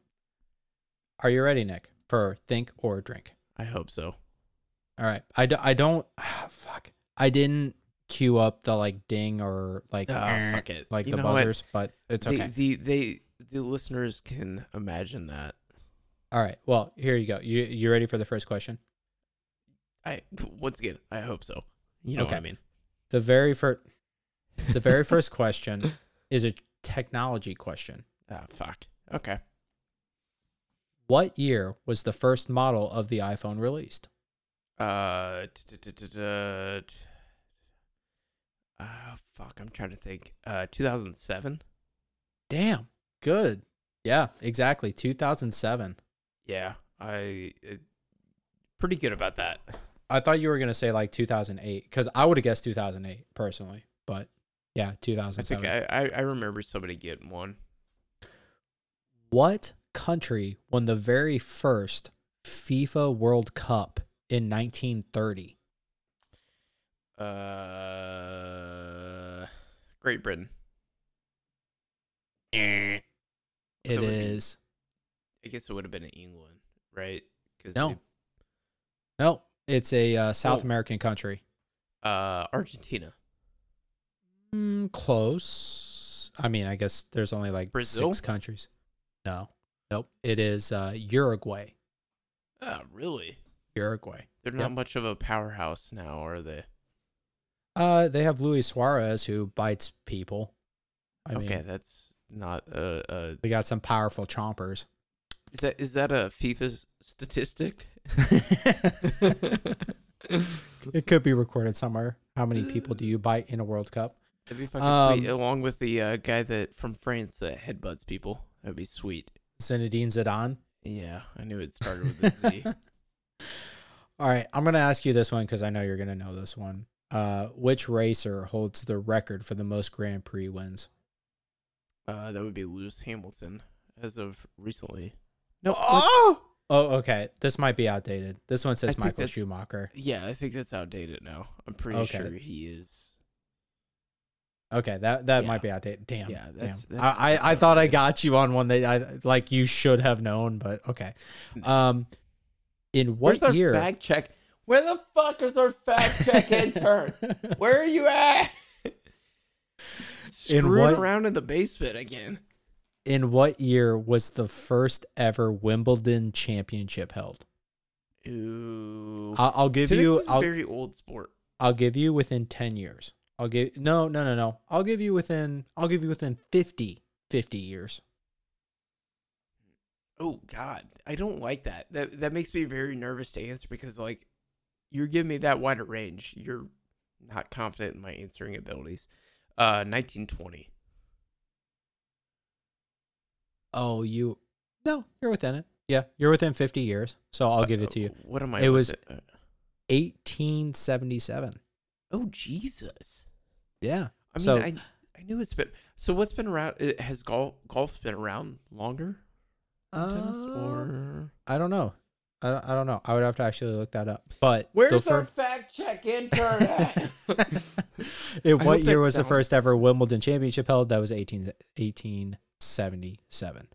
are 1.20 1.28
you 1.28 1.42
ready, 1.42 1.64
Nick? 1.64 1.90
for 2.09 2.36
think 2.49 2.72
or 2.78 3.01
drink. 3.01 3.34
I 3.57 3.64
hope 3.64 3.90
so. 3.90 4.14
All 4.99 5.05
right. 5.07 5.22
I, 5.36 5.46
d- 5.46 5.57
I 5.61 5.74
don't. 5.74 6.07
ah, 6.18 6.46
fuck. 6.51 6.90
I 7.16 7.30
didn't 7.30 7.74
queue 8.09 8.38
up 8.38 8.62
the 8.62 8.74
like 8.74 9.07
ding 9.09 9.40
or 9.40 9.82
like 9.92 10.11
Oh, 10.11 10.14
fuck 10.53 10.70
it. 10.70 10.86
like 10.90 11.07
You 11.07 11.12
the 11.12 11.16
know 11.18 11.24
what? 11.28 11.34
buzzers, 11.36 11.62
but 11.72 11.92
it's 12.09 12.26
okay. 12.26 12.46
The, 12.49 12.76
they 12.76 13.20
the 13.51 13.61
listeners 13.61 14.20
can 14.24 14.64
imagine 14.74 15.26
that. 15.28 15.55
All 16.32 16.40
right. 16.40 16.57
Well, 16.66 16.92
here 16.96 17.16
you 17.16 17.26
go. 17.26 17.38
You 17.42 17.64
you 17.64 17.90
ready 17.90 18.07
for 18.07 18.18
the 18.18 18.24
first 18.24 18.46
question? 18.46 18.78
I 20.05 20.22
once 20.61 20.78
again, 20.78 20.99
I 21.11 21.20
hope 21.20 21.44
so. 21.44 21.62
You 22.03 22.16
know 22.16 22.24
what 22.24 22.32
I 22.34 22.36
Okay. 22.36 22.44
mean? 22.44 22.59
The 23.11 23.20
very 23.20 23.53
first 23.55 23.80
the 24.72 24.80
very 24.80 25.05
first 25.12 25.30
question 25.30 25.92
is 26.30 26.44
a 26.44 26.53
technology 26.82 27.55
question. 27.55 28.05
Ah, 28.30 28.44
fuck. 28.51 28.84
Okay. 29.12 29.38
What 31.07 31.38
year 31.38 31.76
was 31.86 32.03
the 32.03 32.12
first 32.12 32.49
model 32.51 32.90
of 32.90 33.09
the 33.09 33.18
iPhone 33.18 33.59
released? 33.59 34.09
Uh, 34.79 35.47
uh, 38.81 39.16
fuck. 39.35 39.59
I'm 39.61 39.68
trying 39.70 39.91
to 39.91 39.97
think. 39.97 40.35
Uh, 40.47 40.66
2007. 40.70 41.62
Damn. 42.49 42.89
Good. 43.20 43.62
Yeah, 44.05 44.29
exactly. 44.41 44.93
2007. 44.93 45.97
Yeah, 46.47 46.74
I 47.01 47.53
uh, 47.68 47.74
pretty 48.79 48.97
good 48.97 49.12
about 49.12 49.37
that. 49.37 49.59
I 50.09 50.20
thought 50.20 50.41
you 50.41 50.49
were 50.49 50.59
going 50.59 50.68
to 50.68 50.74
say 50.74 50.93
like 50.93 51.12
2008 51.12 51.91
cuz 51.91 52.09
I 52.14 52.24
would 52.24 52.39
have 52.39 52.45
guessed 52.45 52.64
2008 52.64 53.26
personally, 53.35 53.85
but 54.07 54.29
yeah, 54.74 54.93
2007. 55.03 55.57
I 55.57 55.61
2007. 55.61 55.62
think 55.62 56.14
I 56.14 56.18
I 56.18 56.22
remember 56.22 56.62
somebody 56.62 56.97
getting 56.97 57.29
one. 57.29 57.57
What 59.29 59.74
country 59.93 60.57
won 60.70 60.87
the 60.87 60.97
very 60.97 61.39
first 61.39 62.11
FIFA 62.45 63.14
World 63.14 63.53
Cup 63.53 64.01
in 64.29 64.49
1930? 64.51 65.57
Uh, 68.18 69.47
Great 70.01 70.22
Britain. 70.22 70.49
It 72.53 73.03
That 73.85 74.01
would 74.01 74.09
be- 74.09 74.41
I 75.45 75.49
guess 75.49 75.68
it 75.68 75.72
would 75.72 75.85
have 75.85 75.91
been 75.91 76.05
in 76.05 76.11
England, 76.11 76.59
right? 76.95 77.22
Because 77.57 77.74
No. 77.74 77.99
no, 79.18 79.43
it's 79.66 79.93
a 79.93 80.16
uh, 80.16 80.33
South 80.33 80.61
Oh. 80.61 80.64
American 80.64 80.99
country. 80.99 81.43
uh, 82.05 82.47
Argentina. 82.53 83.12
Mm, 84.53 84.93
close. 84.93 86.31
I 86.39 86.47
mean, 86.49 86.66
I 86.66 86.76
guess 86.76 87.03
there's 87.11 87.33
only 87.33 87.51
like 87.51 87.72
Brazil? 87.72 88.12
six 88.14 88.20
countries. 88.24 88.68
No, 89.24 89.49
nope. 89.91 90.09
It 90.22 90.39
is 90.39 90.70
uh, 90.70 90.93
Uruguay. 90.95 91.74
Oh, 92.62 92.83
really? 92.93 93.37
Uruguay. 93.75 94.27
They're 94.43 94.53
Yep. 94.53 94.61
not 94.62 94.73
much 94.73 94.97
of 94.97 95.05
a 95.05 95.14
powerhouse 95.16 95.91
now, 95.93 96.25
are 96.25 96.41
they? 96.43 96.64
Uh, 97.77 98.09
they 98.09 98.23
have 98.25 98.41
Luis 98.41 98.66
Suarez 98.66 99.25
who 99.27 99.49
bites 99.49 99.93
people. 100.07 100.55
I 101.27 101.35
okay, 101.35 101.57
mean, 101.57 101.66
that's 101.66 102.12
not 102.31 102.64
uh 102.73 103.03
uh. 103.09 103.35
we 103.43 103.49
got 103.51 103.66
some 103.66 103.81
powerful 103.81 104.27
chompers. 104.27 104.87
Is 105.53 105.61
that 105.61 105.81
is 105.81 105.93
that 105.95 106.11
a 106.11 106.31
FIFA 106.41 106.85
statistic? 107.01 107.87
it 110.93 111.07
could 111.07 111.23
be 111.23 111.33
recorded 111.33 111.77
somewhere. 111.77 112.16
How 112.37 112.47
many 112.47 112.64
people 112.64 112.95
do 112.95 113.05
you 113.05 113.19
bite 113.19 113.49
in 113.49 113.61
a 113.61 113.64
World 113.64 113.91
Cup? 113.93 114.16
That'd 114.47 114.59
be 114.59 114.66
fucking 114.66 114.87
Um, 114.87 115.19
sweet. 115.19 115.29
Along 115.29 115.61
with 115.62 115.79
the 115.79 116.01
uh, 116.01 116.16
guy 116.16 116.43
that 116.43 116.77
from 116.77 116.95
France 116.95 117.39
that 117.41 117.59
headbutts 117.59 118.07
people. 118.07 118.45
That'd 118.62 118.77
be 118.77 118.85
sweet. 118.85 119.31
Zinedine 119.61 120.07
Zidane. 120.09 120.59
Yeah, 120.83 121.23
I 121.37 121.45
knew 121.45 121.59
it 121.59 121.75
started 121.75 122.05
with 122.05 122.23
a 122.25 122.31
Z. 122.51 122.64
All 124.18 124.28
right, 124.28 124.47
I'm 124.53 124.64
gonna 124.64 124.78
ask 124.78 125.05
you 125.05 125.12
this 125.12 125.30
one 125.30 125.45
because 125.45 125.62
I 125.62 125.70
know 125.70 125.82
you're 125.82 125.97
gonna 125.97 126.14
know 126.14 126.34
this 126.34 126.57
one. 126.57 126.86
Uh, 127.11 127.47
which 127.55 127.89
racer 127.89 128.45
holds 128.47 128.82
the 128.84 128.99
record 128.99 129.47
for 129.47 129.55
the 129.55 129.64
most 129.64 129.93
Grand 129.93 130.24
Prix 130.24 130.49
wins? 130.49 130.89
Uh, 132.07 132.32
that 132.32 132.43
would 132.43 132.55
be 132.55 132.64
Lewis 132.64 133.01
Hamilton 133.01 133.62
as 134.03 134.16
of 134.18 134.47
recently. 134.57 135.14
No, 135.62 135.74
Oh, 135.76 136.43
oh, 136.70 136.97
okay. 136.97 137.28
This 137.41 137.59
might 137.59 137.76
be 137.76 137.89
outdated. 137.89 138.39
This 138.49 138.64
one 138.64 138.76
says 138.76 138.99
Michael 138.99 139.26
Schumacher. 139.26 139.91
yeah, 139.95 140.26
I 140.26 140.34
think 140.34 140.53
that's 140.53 140.72
outdated 140.72 141.22
now. 141.22 141.49
I'm 141.66 141.74
pretty 141.74 141.99
Okay. 142.01 142.18
sure 142.18 142.32
he 142.32 142.66
is. 142.66 143.12
Okay, 144.72 144.99
that 144.99 145.26
that 145.26 145.45
Yeah. 145.45 145.49
might 145.49 145.62
be 145.62 145.70
outdated. 145.70 146.07
Damn. 146.07 146.28
Yeah, 146.30 146.49
that's- 146.53 146.84
damn. 146.84 146.99
that's- 146.99 147.16
I, 147.18 147.36
I 147.36 147.53
I 147.53 147.55
thought 147.55 147.78
I 147.78 147.86
got 147.86 148.22
you 148.24 148.36
on 148.36 148.53
one 148.53 148.68
that 148.68 148.84
I 148.84 149.18
like 149.24 149.51
you 149.53 149.64
should 149.64 150.01
have 150.01 150.20
known, 150.20 150.59
but 150.59 150.86
okay. 150.89 151.14
Um, 151.62 152.07
in 152.99 153.18
Where's 153.18 153.40
what 153.40 153.49
our 153.49 153.55
year? 153.55 153.72
fact 153.72 154.01
check? 154.01 154.30
Where 154.66 154.82
the 154.82 155.01
fuck 155.14 155.40
is 155.42 155.57
our 155.57 155.70
fact 155.70 156.24
check 156.26 156.51
intern? 156.53 157.12
Where 157.59 157.80
are 157.80 157.86
you 157.86 158.07
at? 158.07 158.51
Screwing 160.30 160.82
what- 160.82 160.94
around 160.99 161.26
in 161.26 161.32
the 161.32 161.40
basement 161.42 161.96
again. 161.96 162.38
in 163.05 163.30
what 163.30 163.61
year 163.61 163.96
was 163.96 164.30
the 164.30 164.49
first 164.49 165.07
ever 165.16 165.51
Wimbledon 165.51 166.32
championship 166.32 167.12
held? 167.12 167.46
Ooh. 168.26 169.34
I'll, 169.38 169.53
I'll 169.55 169.68
give 169.70 169.88
Tennis 169.88 170.03
you. 170.05 170.22
I'll, 170.28 170.40
very 170.40 170.64
old 170.64 170.94
sport. 170.96 171.30
I'll 171.59 171.72
give 171.72 171.96
you 171.96 172.12
within 172.12 172.44
10 172.46 172.76
years. 172.76 173.12
I'll 173.38 173.49
give 173.49 173.76
no, 173.76 174.09
no, 174.09 174.24
no, 174.24 174.34
no. 174.34 174.59
I'll 174.68 174.82
give 174.84 175.01
you 175.01 175.14
within 175.14 175.64
I'll 175.76 175.88
give 175.88 176.03
you 176.03 176.09
within 176.09 176.36
50 176.53 177.03
50 177.30 177.59
years. 177.59 178.03
Oh 180.21 180.41
God, 180.53 180.85
I 181.07 181.14
don't 181.14 181.41
like 181.41 181.64
that. 181.64 181.87
That 181.91 182.21
that 182.21 182.33
makes 182.33 182.53
me 182.53 182.64
very 182.64 182.97
nervous 182.97 183.31
to 183.33 183.43
answer 183.47 183.69
because 183.71 183.99
like 183.99 184.27
you're 184.91 185.07
giving 185.07 185.29
me 185.29 185.39
that 185.39 185.61
wider 185.61 185.85
range. 185.85 186.35
You're 186.37 186.66
not 187.27 187.51
confident 187.51 187.95
in 187.97 188.01
my 188.01 188.12
answering 188.12 188.57
abilities. 188.57 189.07
Uh, 189.57 189.85
1920. 189.87 190.71
Oh, 193.75 194.03
you 194.03 194.39
No, 194.85 195.05
you're 195.21 195.31
within 195.31 195.55
it. 195.57 195.66
Yeah, 195.89 196.05
you're 196.16 196.31
within 196.31 196.53
50 196.55 196.81
years. 196.81 197.16
So 197.33 197.51
I'll 197.51 197.64
give 197.64 197.83
it 197.83 197.91
to 197.93 198.01
you. 198.01 198.09
Uh, 198.09 198.12
What 198.25 198.43
am 198.43 198.55
I? 198.55 198.61
It 198.61 198.69
was- 198.69 198.91
with 198.91 199.11
Uh, 199.11 199.21
1877. 199.89 201.61
oh 202.11 202.27
Jesus. 202.31 203.27
Yeah. 203.81 204.09
I 204.35 204.39
mean, 204.39 204.45
So- 204.45 204.59
I 204.59 204.75
I 205.19 205.23
knew 205.23 205.41
it's 205.41 205.53
been 205.55 205.73
so. 205.97 206.14
What's 206.14 206.33
been 206.33 206.47
around? 206.47 206.81
uh, 206.81 207.03
Has 207.03 207.23
golf 207.25 207.57
golf 207.66 208.01
been 208.01 208.14
around 208.14 208.61
longer? 208.71 209.19
Than 209.93 210.11
tennis 210.11 210.36
Uh, 210.36 210.61
or 210.61 211.32
I 211.47 211.59
don't 211.59 211.70
know. 211.70 211.95
I 212.41 212.51
don't, 212.51 212.64
I 212.66 212.74
don't 212.74 212.86
know. 212.86 213.01
I 213.05 213.14
would 213.14 213.24
have 213.24 213.34
to 213.36 213.43
actually 213.43 213.74
look 213.74 213.91
that 213.93 214.07
up. 214.07 214.32
But 214.41 214.70
the 214.72 214.74
where's 214.74 215.07
our 215.09 215.24
fact 215.24 215.74
check 215.74 216.07
intern 216.07 216.62
at? 216.62 217.11
In 218.45 218.61
what 218.61 218.84
year 218.84 218.95
that 218.97 219.03
was 219.03 219.14
the 219.14 219.24
first 219.24 219.53
ever 219.53 219.76
Wimbledon 219.76 220.20
championship 220.20 220.68
held? 220.68 220.91
That 220.91 221.01
was 221.01 221.11
18, 221.11 221.47
1877. 221.47 223.68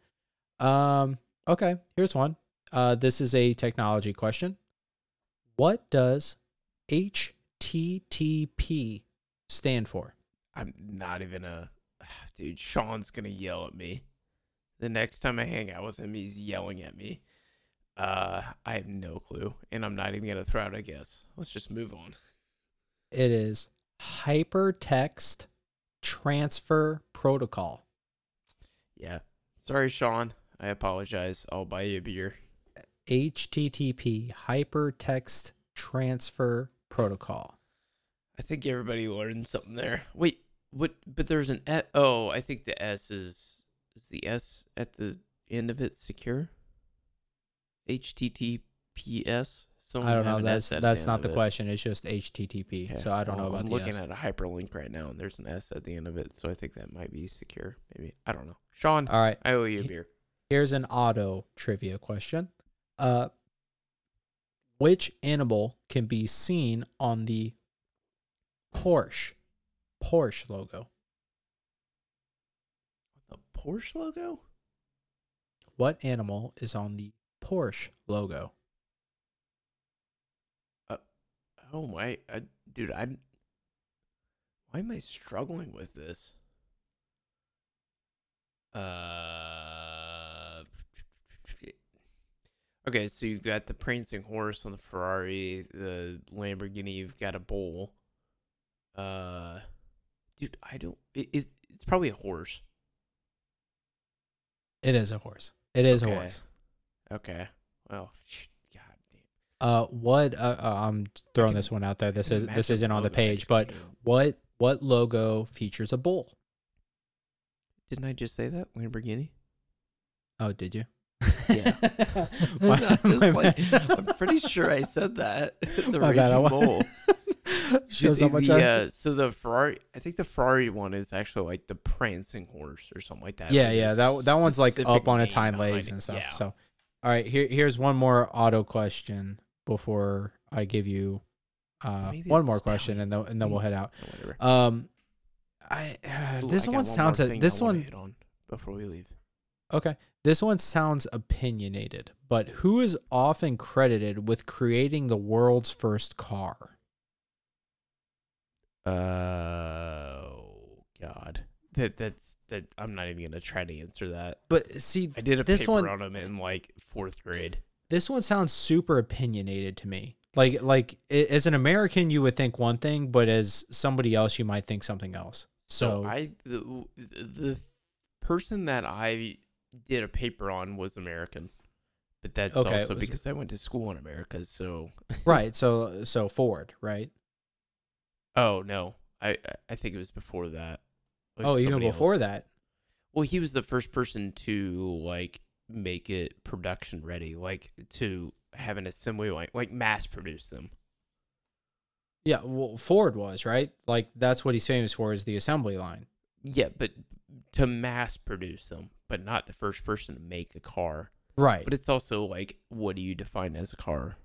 Um, 0.62 1.18
okay, 1.48 1.76
here's 1.98 2.16
one. 2.16 2.38
Uh, 2.72 2.96
this 2.96 3.20
is 3.20 3.36
a 3.36 3.54
technology 3.54 4.14
question. 4.14 4.56
What 5.58 5.90
does 5.90 6.38
HTTP 6.90 7.34
stand 9.50 9.90
for? 9.90 10.16
I'm 10.56 10.74
not 10.78 11.22
even 11.22 11.44
a 11.44 11.70
dude. 12.38 12.60
Sean's 12.60 13.12
gonna 13.12 13.28
yell 13.30 13.66
at 13.68 13.76
me. 13.76 14.04
The 14.84 14.90
next 14.90 15.20
time 15.20 15.40
I 15.40 15.46
hang 15.46 15.72
out 15.72 15.86
with 15.86 15.98
him, 15.98 16.14
he's 16.14 16.38
yelling 16.38 16.82
at 16.84 16.98
me. 16.98 17.22
Uh, 17.96 18.42
I 18.66 18.74
have 18.74 18.86
no 18.86 19.20
clue, 19.20 19.54
and 19.72 19.86
I'm 19.86 19.96
not 19.96 20.14
even 20.14 20.28
gonna 20.28 20.44
throw 20.44 20.62
out 20.62 20.76
a 20.76 20.82
guess. 20.82 21.24
Let's 21.38 21.50
just 21.50 21.72
move 21.72 21.94
on. 21.94 22.16
It 23.10 23.32
is 23.32 23.70
Hypertext 24.02 25.46
Transfer 26.02 27.02
Protocol. 27.14 27.88
Yeah, 28.98 29.20
sorry, 29.62 29.88
Sean. 29.88 30.34
I 30.60 30.68
apologize. 30.68 31.46
I'll 31.50 31.64
buy 31.64 31.84
you 31.84 32.00
a 32.00 32.02
beer. 32.02 32.36
HTTP 33.08 34.34
Hypertext 34.34 35.54
Transfer 35.74 36.72
Protocol. 36.90 37.58
I 38.38 38.42
think 38.42 38.66
everybody 38.66 39.08
learned 39.08 39.48
something 39.48 39.76
there. 39.76 40.02
Wait, 40.14 40.40
what? 40.72 40.94
But 41.08 41.28
there's 41.28 41.50
an 41.50 41.62
e- 41.70 41.88
oh, 41.96 42.28
I 42.32 42.42
think 42.42 42.66
the 42.66 42.84
S 42.84 43.10
is 43.10 43.63
is 44.04 44.10
the 44.10 44.28
S 44.28 44.66
at 44.76 44.94
the 44.94 45.18
end 45.50 45.70
of 45.72 45.82
it 45.82 45.98
secure? 45.98 46.50
HTTPS. 47.90 49.66
Someone 49.86 50.12
I 50.12 50.16
don't 50.16 50.26
know. 50.26 50.42
That's 50.42 50.70
that's 50.70 51.06
not 51.06 51.22
the 51.22 51.30
it. 51.30 51.34
question. 51.34 51.68
It's 51.68 51.82
just 51.84 52.06
HTTP. 52.06 53.00
So 53.00 53.12
I 53.12 53.24
don't 53.24 53.38
know 53.38 53.48
about 53.48 53.62
I'm 53.62 53.66
the 53.66 53.72
looking 53.72 53.90
S. 53.90 54.00
at 54.00 54.10
a 54.10 54.14
hyperlink 54.14 54.74
right 54.74 54.90
now, 54.90 55.10
and 55.10 55.20
there's 55.20 55.40
an 55.40 55.48
S 55.48 55.74
at 55.76 55.84
the 55.84 55.96
end 55.96 56.08
of 56.08 56.18
it, 56.18 56.38
so 56.38 56.50
I 56.50 56.54
think 56.54 56.76
that 56.76 56.94
might 56.94 57.12
be 57.12 57.28
secure. 57.28 57.76
Maybe 57.98 58.14
I 58.26 58.32
don't 58.32 58.48
know. 58.48 58.58
Sean, 58.72 59.08
All 59.10 59.22
right. 59.22 59.38
I 59.44 59.54
owe 59.54 59.66
you 59.66 59.82
a 59.82 59.84
beer. 59.84 60.08
Here's 60.50 60.72
an 60.72 60.86
auto 60.86 61.46
trivia 61.56 61.98
question. 61.98 62.50
Uh, 62.98 63.30
which 64.78 65.12
animal 65.22 65.78
can 65.90 66.06
be 66.06 66.28
seen 66.28 66.86
on 67.00 67.26
the 67.26 67.54
Porsche 68.74 69.34
Porsche 70.04 70.50
logo? 70.50 70.88
Porsche 73.64 73.96
logo? 73.96 74.40
What 75.78 76.04
animal 76.04 76.54
is 76.58 76.76
on 76.76 76.98
the 76.98 77.14
Porsche 77.42 77.90
logo? 78.08 78.52
Oh 81.74 81.88
my, 81.88 82.20
uh, 82.32 82.42
dude, 82.72 82.92
I. 82.92 83.08
Why 84.70 84.80
am 84.80 84.92
I 84.92 85.00
struggling 85.00 85.74
with 85.74 85.96
this? 85.96 86.34
Uh. 88.76 90.64
Okay, 92.86 93.08
so 93.08 93.26
you've 93.26 93.44
got 93.44 93.66
the 93.66 93.74
prancing 93.74 94.24
horse 94.24 94.66
on 94.66 94.74
the 94.74 94.78
Ferrari, 94.78 95.66
the 95.74 96.20
Lamborghini. 96.32 96.94
You've 96.94 97.18
got 97.18 97.34
a 97.34 97.40
bull. 97.40 97.94
Uh, 98.96 99.60
dude, 100.38 100.58
I 100.62 100.78
don't. 100.78 100.98
It, 101.16 101.30
it 101.32 101.48
it's 101.74 101.86
probably 101.86 102.10
a 102.10 102.14
horse. 102.14 102.62
It 104.84 104.96
is 104.96 105.12
a 105.12 105.18
horse. 105.18 105.54
It 105.74 105.86
is 105.86 106.04
Okay. 106.04 106.12
a 106.12 106.16
horse. 106.16 106.44
Okay. 107.12 107.48
Well, 107.90 108.12
God 108.74 108.82
damn. 109.12 109.22
Uh, 109.70 109.86
what? 109.86 110.36
Uh, 110.36 110.56
uh, 110.60 110.74
I'm 110.88 111.06
throwing 111.34 111.54
this 111.54 111.72
one 111.72 111.84
out 111.84 112.00
there. 112.00 112.12
This 112.12 112.32
is 112.32 112.48
this 112.48 112.70
isn't 112.70 112.92
on 112.92 113.04
the 113.04 113.10
page, 113.10 113.48
but 113.48 113.70
came. 113.70 113.78
what 114.04 114.38
what 114.58 114.84
logo 114.84 115.46
features 115.46 115.94
a 115.94 115.98
bull? 115.98 116.38
Didn't 117.90 118.06
I 118.06 118.14
just 118.14 118.36
say 118.36 118.50
that 118.50 118.74
Lamborghini? 118.76 119.30
Oh, 120.40 120.52
did 120.52 120.74
you? 120.76 120.84
Yeah. 121.50 121.76
My- 122.62 122.78
Just 122.78 123.04
my 123.06 123.30
like- 123.30 123.60
I'm 123.90 124.06
pretty 124.18 124.40
sure 124.40 124.70
I 124.72 124.82
said 124.82 125.16
that. 125.18 125.60
the 125.62 126.00
My 126.00 126.12
bad, 126.14 126.32
I 126.32 126.38
Raging 126.38 126.44
wa- 126.44 126.50
Bull. 126.50 126.84
Shows 127.88 128.20
the, 128.20 128.28
how 128.28 128.34
much 128.34 128.48
the, 128.48 128.66
uh, 128.66 128.90
so 128.90 129.14
the 129.14 129.32
Ferrari, 129.32 129.80
I 129.96 130.00
think 130.00 130.16
the 130.16 130.24
Ferrari 130.24 130.70
one 130.70 130.94
is 130.94 131.14
actually 131.14 131.46
like 131.46 131.68
the 131.68 131.76
prancing 131.76 132.48
horse 132.48 132.90
or 132.96 133.02
something 133.02 133.24
like 133.24 133.38
that. 133.38 133.52
yeah, 133.52 133.68
Like, 133.68 133.76
yeah. 133.78 133.94
That 133.94 134.26
that 134.26 134.34
one's 134.34 134.60
like 134.60 134.80
up 134.80 135.08
on 135.08 135.22
a 135.22 135.28
time 135.28 135.58
legs 135.58 135.92
and 135.92 136.02
stuff. 136.02 136.18
Yeah. 136.18 136.30
So, 136.30 136.54
all 137.04 137.12
right. 137.12 137.26
Here 137.26 137.48
here's 137.50 137.78
one 137.78 137.96
more 137.96 138.30
auto 138.34 138.64
question 138.64 139.40
before 139.66 140.34
I 140.52 140.66
give 140.66 140.88
you 140.88 141.22
uh 141.84 142.12
one 142.26 142.46
more 142.46 142.60
question, 142.60 143.00
and 143.00 143.12
then 143.12 143.26
and 143.28 143.42
then 143.42 143.50
we'll 143.50 143.60
head 143.60 143.74
out. 143.74 143.94
Um, 144.40 144.90
I 145.70 145.98
uh, 146.06 146.42
Ooh, 146.44 146.50
this 146.50 146.68
I 146.68 146.72
one 146.72 146.86
sounds 146.86 147.20
a, 147.20 147.28
this 147.38 147.62
one 147.62 147.88
on 147.94 148.16
before 148.50 148.74
we 148.74 148.86
leave. 148.86 149.08
okay. 149.72 149.98
This 150.24 150.42
one 150.42 150.58
sounds 150.58 151.06
opinionated, 151.12 152.12
but 152.30 152.48
who 152.48 152.80
is 152.80 152.98
often 153.12 153.58
credited 153.58 154.30
with 154.30 154.46
creating 154.46 155.08
the 155.08 155.18
world's 155.18 155.70
first 155.70 156.16
car? 156.16 156.78
Oh 158.86 160.82
God, 161.02 161.42
that 161.74 161.98
that's 161.98 162.38
that. 162.50 162.66
I'm 162.78 162.96
not 162.96 163.08
even 163.08 163.24
gonna 163.24 163.40
try 163.40 163.64
to 163.64 163.80
answer 163.80 164.10
that. 164.10 164.40
But 164.50 164.82
see, 164.82 165.12
I 165.18 165.22
did 165.22 165.40
a 165.40 165.44
This 165.44 165.62
paper 165.62 165.72
one- 165.74 165.88
on 165.90 166.02
him 166.02 166.16
in 166.16 166.38
like 166.38 166.72
fourth 166.80 167.22
grade. 167.24 167.60
this 167.90 168.10
one 168.10 168.22
sounds 168.22 168.52
super 168.54 168.98
opinionated 168.98 169.78
to 169.78 169.88
me. 169.88 170.18
Like 170.36 170.62
like 170.62 170.98
as 171.12 171.46
an 171.46 171.54
American, 171.54 172.10
you 172.10 172.22
would 172.22 172.36
think 172.36 172.58
one 172.58 172.78
thing, 172.78 173.12
but 173.12 173.30
as 173.30 173.66
somebody 173.70 174.16
else, 174.16 174.40
you 174.40 174.46
might 174.46 174.66
think 174.66 174.84
something 174.84 175.16
else. 175.16 175.48
So 175.68 176.04
So, 176.04 176.06
I 176.08 176.32
the, 176.46 176.86
the 176.98 177.60
person 178.22 178.66
that 178.66 178.86
I 178.86 179.38
did 179.88 180.04
a 180.04 180.08
paper 180.08 180.50
on 180.52 180.76
was 180.78 180.98
American, 180.98 181.50
but 182.22 182.34
that's 182.34 182.56
Okay, 182.56 182.74
also 182.82 182.90
was- 182.96 183.00
because 183.00 183.28
I 183.28 183.32
went 183.34 183.50
to 183.52 183.58
school 183.58 183.92
in 183.92 183.98
America. 183.98 184.44
So 184.46 184.90
right. 185.26 185.56
So 185.62 186.04
so 186.04 186.30
Ford, 186.30 186.74
right? 186.82 187.12
Oh 188.36 188.62
no, 188.62 188.96
I 189.22 189.38
I 189.70 189.76
think 189.76 189.96
it 189.96 190.00
was 190.00 190.12
before 190.12 190.50
that. 190.50 190.82
Like 191.38 191.48
oh, 191.48 191.58
even 191.58 191.80
before 191.80 192.14
else. 192.14 192.22
that. 192.22 192.48
Well, 193.14 193.24
he 193.24 193.40
was 193.40 193.54
the 193.54 193.64
first 193.64 193.92
person 193.92 194.32
to 194.32 195.02
like 195.04 195.42
make 195.70 196.10
it 196.10 196.44
production 196.44 197.04
ready, 197.04 197.36
like 197.36 197.72
to 197.94 198.34
have 198.54 198.78
an 198.78 198.88
assembly 198.88 199.32
line, 199.32 199.48
like 199.54 199.72
mass 199.72 200.08
produce 200.08 200.50
them. 200.50 200.70
Yeah, 202.26 202.40
well, 202.44 202.78
Ford 202.78 203.16
was 203.16 203.46
right. 203.46 203.72
Like 203.88 204.10
that's 204.16 204.46
what 204.46 204.56
he's 204.56 204.68
famous 204.68 204.94
for 204.94 205.14
is 205.14 205.26
the 205.26 205.36
assembly 205.36 205.78
line. 205.78 206.08
Yeah, 206.42 206.70
but 206.78 206.92
to 207.54 207.68
mass 207.68 208.18
produce 208.18 208.70
them, 208.70 208.90
but 209.10 209.24
not 209.24 209.46
the 209.48 209.54
first 209.54 209.84
person 209.84 210.16
to 210.16 210.22
make 210.22 210.56
a 210.56 210.60
car. 210.60 211.12
Right. 211.36 211.64
But 211.64 211.74
it's 211.74 211.90
also 211.90 212.26
like, 212.26 212.58
what 212.70 212.96
do 212.96 213.02
you 213.02 213.16
define 213.16 213.56
as 213.56 213.74
a 213.74 213.78
car? 213.78 214.18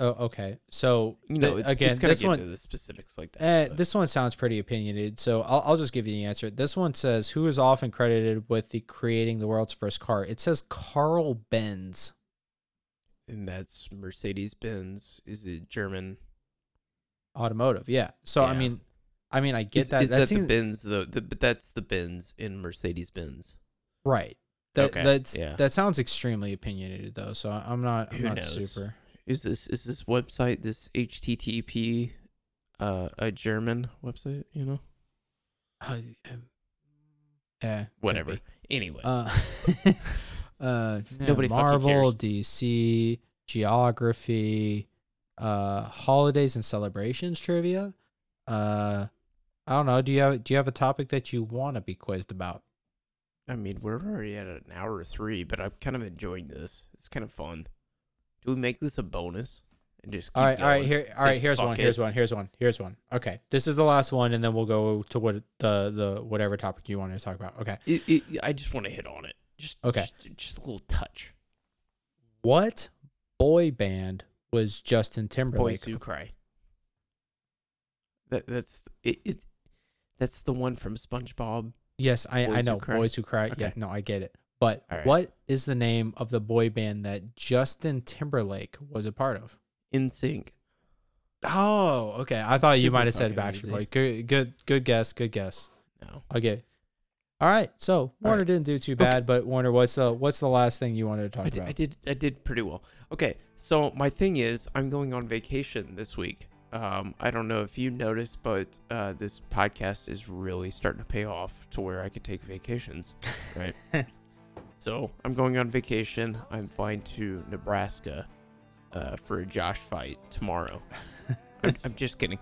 Oh, 0.00 0.24
okay. 0.26 0.58
So 0.70 1.18
You 1.28 1.38
know, 1.38 1.54
th- 1.54 1.66
again, 1.66 1.96
this 1.98 2.20
get 2.20 2.26
one, 2.26 2.50
the 2.50 2.56
specifics 2.56 3.16
like 3.16 3.30
that. 3.32 3.42
eh, 3.42 3.68
but- 3.68 3.76
this 3.76 3.94
one 3.94 4.08
sounds 4.08 4.34
pretty 4.34 4.58
opinionated. 4.58 5.20
So 5.20 5.42
I'll 5.42 5.62
I'll 5.64 5.76
just 5.76 5.92
give 5.92 6.06
you 6.08 6.14
the 6.14 6.24
answer. 6.24 6.50
This 6.50 6.76
one 6.76 6.94
says 6.94 7.28
who 7.30 7.46
is 7.46 7.58
often 7.58 7.92
credited 7.92 8.44
with 8.48 8.70
the 8.70 8.80
creating 8.80 9.38
the 9.38 9.46
world's 9.46 9.72
first 9.72 10.00
car. 10.00 10.24
It 10.24 10.40
says 10.40 10.62
Carl 10.68 11.34
Benz. 11.34 12.14
and 13.28 13.46
that's 13.46 13.88
Mercedes 13.92 14.54
Benz. 14.54 15.20
Is 15.24 15.46
it 15.46 15.68
German? 15.68 16.16
Automotive, 17.38 17.88
yeah. 17.88 18.10
So 18.24 18.44
I 18.44 18.54
mean, 18.56 18.80
I 19.30 19.40
mean, 19.40 19.54
I 19.54 19.62
get 19.62 19.82
is, 19.82 19.88
that. 19.90 20.02
Is 20.02 20.10
that 20.10 20.18
that 20.18 20.26
seems 20.26 20.42
the 20.42 20.48
Benz 20.48 20.82
though? 20.82 21.04
The, 21.04 21.20
but 21.20 21.38
that's 21.38 21.70
the 21.70 21.82
Benz 21.82 22.34
in 22.36 22.60
Mercedes 22.60 23.10
Benz. 23.10 23.54
right. 24.04 24.36
That 24.74 24.90
Okay, 24.90 25.02
that's 25.02 25.36
yeah. 25.36 25.56
that 25.56 25.72
sounds 25.72 25.98
extremely 25.98 26.52
opinionated 26.52 27.16
though. 27.16 27.32
So 27.32 27.50
I'm 27.50 27.82
not 27.82 28.12
I'm 28.12 28.18
Who 28.18 28.24
not 28.28 28.36
knows? 28.36 28.70
super. 28.72 28.94
Is 29.30 29.44
this 29.44 29.68
is 29.68 29.84
this 29.84 30.02
website 30.04 30.62
this 30.62 30.88
HTTP 30.92 32.10
uh 32.80 33.10
a 33.16 33.30
German 33.30 33.88
website? 34.04 34.42
You 34.52 34.64
know, 34.64 34.80
Uh, 35.80 35.98
yeah, 37.62 37.84
whatever. 38.00 38.38
Anyway, 38.68 39.02
Uh, 39.04 39.30
uh, 40.60 41.00
Nobody 41.20 41.46
Marvel. 41.46 42.12
DC, 42.12 43.20
geography, 43.46 44.88
uh, 45.38 45.82
holidays 45.82 46.56
and 46.56 46.64
celebrations 46.64 47.38
trivia. 47.38 47.94
Uh, 48.48 49.06
I 49.64 49.72
don't 49.72 49.86
know. 49.86 50.02
Do 50.02 50.10
you 50.10 50.20
have 50.22 50.42
do 50.42 50.52
you 50.52 50.56
have 50.56 50.66
a 50.66 50.72
topic 50.72 51.08
that 51.10 51.32
you 51.32 51.44
want 51.44 51.76
to 51.76 51.80
be 51.80 51.94
quizzed 51.94 52.32
about? 52.32 52.64
I 53.46 53.54
mean, 53.54 53.78
we're 53.80 53.94
already 53.94 54.36
at 54.36 54.48
an 54.48 54.64
hour 54.74 54.96
or 54.96 55.04
three, 55.04 55.44
but 55.44 55.60
I'm 55.60 55.72
kind 55.80 55.94
of 55.94 56.02
enjoying 56.02 56.48
this. 56.48 56.84
It's 56.94 57.08
kind 57.08 57.22
of 57.22 57.30
fun. 57.30 57.68
Do 58.44 58.52
we 58.52 58.56
make 58.56 58.78
this 58.80 58.98
a 58.98 59.02
bonus 59.02 59.62
and 60.02 60.12
just 60.12 60.32
keep 60.32 60.38
all 60.38 60.44
right, 60.44 60.60
all 60.60 60.68
right. 60.68 60.84
Here, 60.84 61.06
all 61.16 61.24
Say, 61.24 61.30
right. 61.30 61.40
Here's 61.40 61.60
one. 61.60 61.72
it." 61.72 61.78
Here's 61.78 61.98
one. 61.98 62.12
Here's 62.12 62.34
one. 62.34 62.48
Here's 62.58 62.80
one. 62.80 62.96
Okay, 63.12 63.40
this 63.50 63.66
is 63.66 63.76
the 63.76 63.84
last 63.84 64.12
one, 64.12 64.32
and 64.32 64.42
then 64.42 64.54
we'll 64.54 64.66
go 64.66 65.02
to 65.10 65.18
what 65.18 65.36
the 65.58 65.90
the 65.90 66.22
whatever 66.22 66.56
topic 66.56 66.88
you 66.88 66.98
want 66.98 67.12
to 67.12 67.22
talk 67.22 67.36
about. 67.36 67.60
Okay. 67.60 67.76
It, 67.86 68.02
it, 68.08 68.22
I 68.42 68.52
just 68.52 68.72
want 68.72 68.86
to 68.86 68.92
hit 68.92 69.06
on 69.06 69.24
it. 69.24 69.34
Just 69.58 69.78
Okay. 69.84 70.06
Just, 70.22 70.36
just 70.36 70.58
a 70.58 70.60
little 70.62 70.82
touch. 70.88 71.34
What 72.42 72.88
boy 73.38 73.70
band 73.70 74.24
was 74.52 74.80
Justin 74.80 75.28
Timberlake? 75.28 75.80
Boys 75.80 75.84
who 75.84 75.98
cry. 75.98 76.32
That 78.30 78.46
that's 78.46 78.82
it, 79.02 79.20
it. 79.24 79.40
That's 80.18 80.40
the 80.42 80.52
one 80.52 80.76
from 80.76 80.96
SpongeBob. 80.96 81.72
Yes, 81.98 82.26
I, 82.30 82.46
Boys 82.46 82.56
I 82.56 82.60
know 82.62 82.78
boys 82.78 83.14
who 83.14 83.22
cry. 83.22 83.50
Yeah, 83.58 83.72
no, 83.76 83.90
I 83.90 84.00
get 84.00 84.22
it. 84.22 84.34
But 84.60 84.84
right. 84.90 85.06
what 85.06 85.32
is 85.48 85.64
the 85.64 85.74
name 85.74 86.12
of 86.18 86.30
the 86.30 86.38
boy 86.38 86.68
band 86.70 87.04
that 87.06 87.34
Justin 87.34 88.02
Timberlake 88.02 88.76
was 88.88 89.06
a 89.06 89.12
part 89.12 89.42
of? 89.42 89.58
NSYNC. 89.92 90.48
Oh, 91.42 92.16
okay. 92.20 92.44
I 92.46 92.58
thought 92.58 92.78
you 92.78 92.90
might 92.90 93.06
have 93.06 93.14
said 93.14 93.34
Backstreet 93.34 93.54
easy. 93.54 93.70
Boy. 93.70 93.88
Good, 93.90 94.26
good, 94.26 94.52
good 94.66 94.84
guess. 94.84 95.14
Good 95.14 95.32
guess. 95.32 95.70
No. 96.02 96.22
Okay. 96.34 96.62
All 97.40 97.48
right. 97.48 97.70
So 97.78 98.12
Warner 98.20 98.38
right. 98.38 98.46
didn't 98.46 98.66
do 98.66 98.78
too 98.78 98.96
bad, 98.96 99.24
but 99.24 99.46
Warner, 99.46 99.72
what's 99.72 99.94
the 99.94 100.12
what's 100.12 100.40
the 100.40 100.48
last 100.48 100.78
thing 100.78 100.94
you 100.94 101.06
wanted 101.06 101.22
to 101.22 101.30
talk 101.30 101.46
I 101.46 101.48
did, 101.48 101.58
about? 101.58 101.68
I 101.68 101.72
did 101.72 101.96
I 102.06 102.14
did 102.14 102.44
pretty 102.44 102.60
well. 102.60 102.82
Okay, 103.10 103.38
so 103.56 103.90
my 103.96 104.10
thing 104.10 104.36
is 104.36 104.68
I'm 104.74 104.90
going 104.90 105.14
on 105.14 105.26
vacation 105.26 105.94
this 105.96 106.18
week. 106.18 106.48
Um, 106.72 107.14
I 107.18 107.30
don't 107.30 107.48
know 107.48 107.62
if 107.62 107.78
you 107.78 107.90
noticed, 107.90 108.42
but 108.42 108.78
uh, 108.90 109.14
this 109.14 109.40
podcast 109.50 110.08
is 110.08 110.28
really 110.28 110.70
starting 110.70 111.00
to 111.00 111.06
pay 111.06 111.24
off 111.24 111.66
to 111.70 111.80
where 111.80 112.02
I 112.02 112.10
could 112.10 112.22
take 112.22 112.42
vacations, 112.42 113.14
right? 113.56 113.74
so 114.80 115.10
I'm 115.26 115.34
going 115.34 115.58
on 115.58 115.68
vacation. 115.68 116.38
I'm 116.50 116.66
flying 116.66 117.02
to 117.16 117.44
Nebraska 117.50 118.26
uh, 118.94 119.16
for 119.16 119.40
a 119.40 119.46
Josh 119.46 119.78
fight 119.78 120.18
tomorrow. 120.30 120.80
I'm, 121.62 121.76
I'm 121.84 121.94
just 121.94 122.18
kidding. 122.18 122.38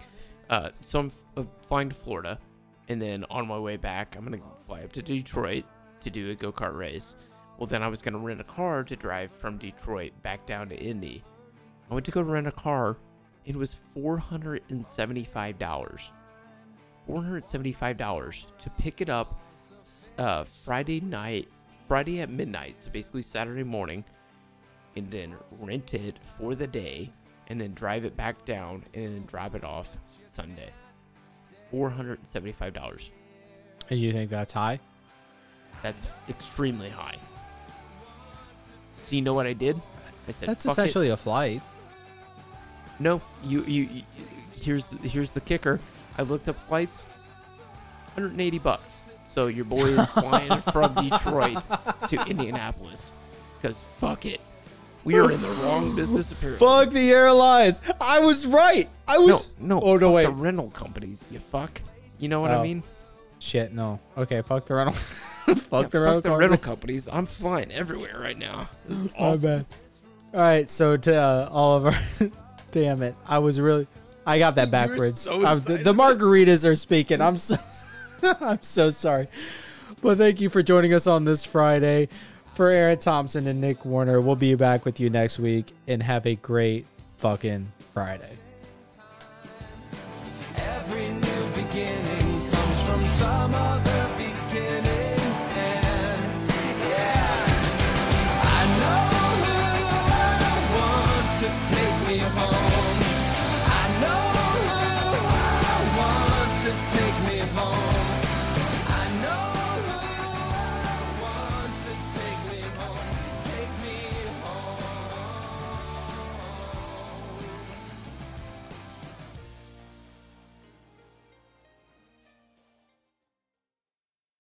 Uh, 0.49 0.71
so 0.81 1.01
I'm 1.01 1.13
uh, 1.37 1.43
flying 1.67 1.89
to 1.89 1.97
Florida, 1.97 2.39
and 2.89 3.03
then 3.03 3.25
on 3.29 3.49
my 3.49 3.59
way 3.59 3.77
back, 3.77 4.15
I'm 4.17 4.25
gonna 4.25 4.39
fly 4.67 4.83
up 4.83 4.93
to 4.93 5.03
Detroit 5.03 5.65
to 6.01 6.11
do 6.11 6.31
a 6.31 6.35
go 6.37 6.53
kart 6.53 6.77
race. 6.77 7.17
Well, 7.59 7.67
then 7.67 7.83
I 7.83 7.89
was 7.89 8.03
gonna 8.03 8.19
rent 8.19 8.41
a 8.41 8.45
car 8.45 8.85
to 8.85 8.95
drive 8.95 9.33
from 9.33 9.59
Detroit 9.59 10.13
back 10.23 10.47
down 10.47 10.69
to 10.69 10.77
Indy. 10.77 11.25
I 11.91 11.95
went 11.95 12.07
to 12.07 12.13
go 12.13 12.23
rent 12.23 12.47
a 12.47 12.53
car. 12.53 12.99
It 13.45 13.57
was 13.57 13.75
four 13.75 14.17
hundred 14.17 14.63
and 14.69 14.87
seventy-five 14.87 15.59
dollars. 15.59 16.13
Four 17.05 17.21
hundred 17.21 17.45
seventy-five 17.45 17.99
dollars 17.99 18.47
to 18.59 18.71
pick 18.71 19.01
it 19.01 19.11
up 19.11 19.41
uh, 20.19 20.45
Friday 20.45 21.01
night, 21.01 21.53
Friday 21.89 22.21
at 22.21 22.29
midnight, 22.31 22.81
so 22.81 22.91
basically 22.91 23.23
Saturday 23.23 23.65
morning, 23.65 24.05
and 24.97 25.11
then 25.11 25.35
rent 25.61 25.95
it 25.95 26.19
for 26.39 26.55
the 26.55 26.67
day, 26.67 27.11
and 27.49 27.59
then 27.61 27.73
drive 27.75 28.05
it 28.05 28.17
back 28.17 28.45
down, 28.45 28.85
and 28.95 29.05
then 29.07 29.25
drop 29.27 29.55
it 29.55 29.65
off 29.65 29.89
Sunday. 30.31 30.71
Four 31.71 31.91
hundred 31.91 32.19
and 32.19 32.29
seventy-five 32.29 32.73
dollars. 32.75 33.11
and 33.91 33.99
you 33.99 34.13
think 34.13 34.31
that's 34.31 34.53
high? 34.53 34.79
That's 35.83 36.11
extremely 36.29 36.89
high. 36.91 37.17
So 38.91 39.15
you 39.17 39.23
know 39.23 39.35
what 39.35 39.47
I 39.47 39.53
did? 39.55 39.81
I 40.27 40.33
said, 40.33 40.49
That's 40.49 40.65
"Fuck 40.65 40.71
it." 40.71 40.81
essentially 40.81 41.09
a 41.11 41.17
flight. 41.17 41.63
No, 43.01 43.21
you, 43.45 43.63
you 43.65 43.83
you 43.85 44.03
here's 44.61 44.87
the, 44.87 45.09
here's 45.09 45.31
the 45.31 45.41
kicker. 45.41 45.79
I 46.19 46.23
looked 46.23 46.49
up 46.49 46.59
flights, 46.69 47.03
180 48.15 48.59
bucks. 48.59 49.08
So 49.39 49.47
your 49.47 49.67
boy 49.67 49.85
is 49.85 50.09
flying 50.11 50.61
from 50.63 50.93
Detroit 50.95 51.59
to 52.09 52.25
Indianapolis. 52.27 53.13
Cause 53.63 53.85
fuck 53.99 54.27
it, 54.27 54.41
we 55.05 55.15
are 55.17 55.31
in 55.31 55.41
the 55.41 55.49
wrong 55.63 55.95
business 55.95 56.33
apparently. 56.33 56.67
Fuck 56.67 56.91
the 56.91 57.13
airlines. 57.13 57.81
I 58.01 58.19
was 58.19 58.49
right. 58.49 58.89
I 59.07 59.19
was. 59.19 59.53
no. 59.61 59.81
Oh 59.81 59.97
no, 59.97 60.11
wait. 60.11 60.25
The 60.25 60.33
rental 60.33 60.71
companies, 60.71 61.29
you 61.31 61.39
fuck. 61.39 61.81
You 62.19 62.27
know 62.29 62.41
what 62.41 62.51
Oh. 62.51 62.59
I 62.59 62.63
mean? 62.65 62.83
Shit, 63.39 63.73
no. 63.73 64.01
Okay, 64.17 64.43
fuck 64.43 64.67
the 64.67 64.75
rental. 64.75 64.93
fuck 64.95 65.55
Yeah, 65.85 66.01
the 66.01 66.05
fuck 66.15 66.23
the 66.25 66.37
rental 66.37 66.59
companies. 66.59 67.09
I'm 67.09 67.25
flying 67.27 67.71
everywhere 67.71 68.19
right 68.19 68.37
now. 68.37 68.69
This 68.89 69.05
is 69.05 69.13
My 69.21 69.37
bad. 69.37 69.67
All 70.35 70.41
right, 70.41 70.69
so 70.69 70.97
to 70.97 71.15
uh, 71.15 71.49
all 71.53 71.77
of 71.77 71.87
our, 71.87 72.31
damn 72.73 73.03
it, 73.05 73.15
I 73.25 73.39
was 73.39 73.61
really, 73.61 73.87
I 74.27 74.41
got 74.41 74.57
that 74.57 74.73
backwards. 74.73 75.21
so 75.21 75.39
the, 75.55 75.77
the 75.77 75.93
margaritas 75.95 76.69
are 76.69 76.75
speaking. 76.75 77.21
I'm 77.21 77.39
so, 77.39 77.55
I'm 78.41 78.63
so 78.63 78.91
sorry, 78.91 79.29
but 80.03 80.19
thank 80.19 80.41
you 80.41 80.51
for 80.51 80.63
joining 80.63 80.95
us 80.95 81.07
on 81.07 81.25
this 81.25 81.45
Friday. 81.45 82.09
For 82.55 82.71
Aaron 82.71 82.99
Thompson 82.99 83.47
and 83.47 83.61
Nick 83.61 83.85
Warner, 83.85 84.21
we'll 84.21 84.35
be 84.35 84.55
back 84.57 84.85
with 84.85 84.99
you 84.99 85.11
next 85.11 85.39
week 85.39 85.73
and 85.87 86.03
have 86.03 86.27
a 86.27 86.35
great 86.35 86.87
fucking 87.19 87.71
Friday. 87.93 88.37
Every 90.57 91.09
new 91.09 91.47
beginning 91.55 92.51
comes 92.51 92.83
from 92.83 93.07
some 93.07 93.55
other 93.55 93.98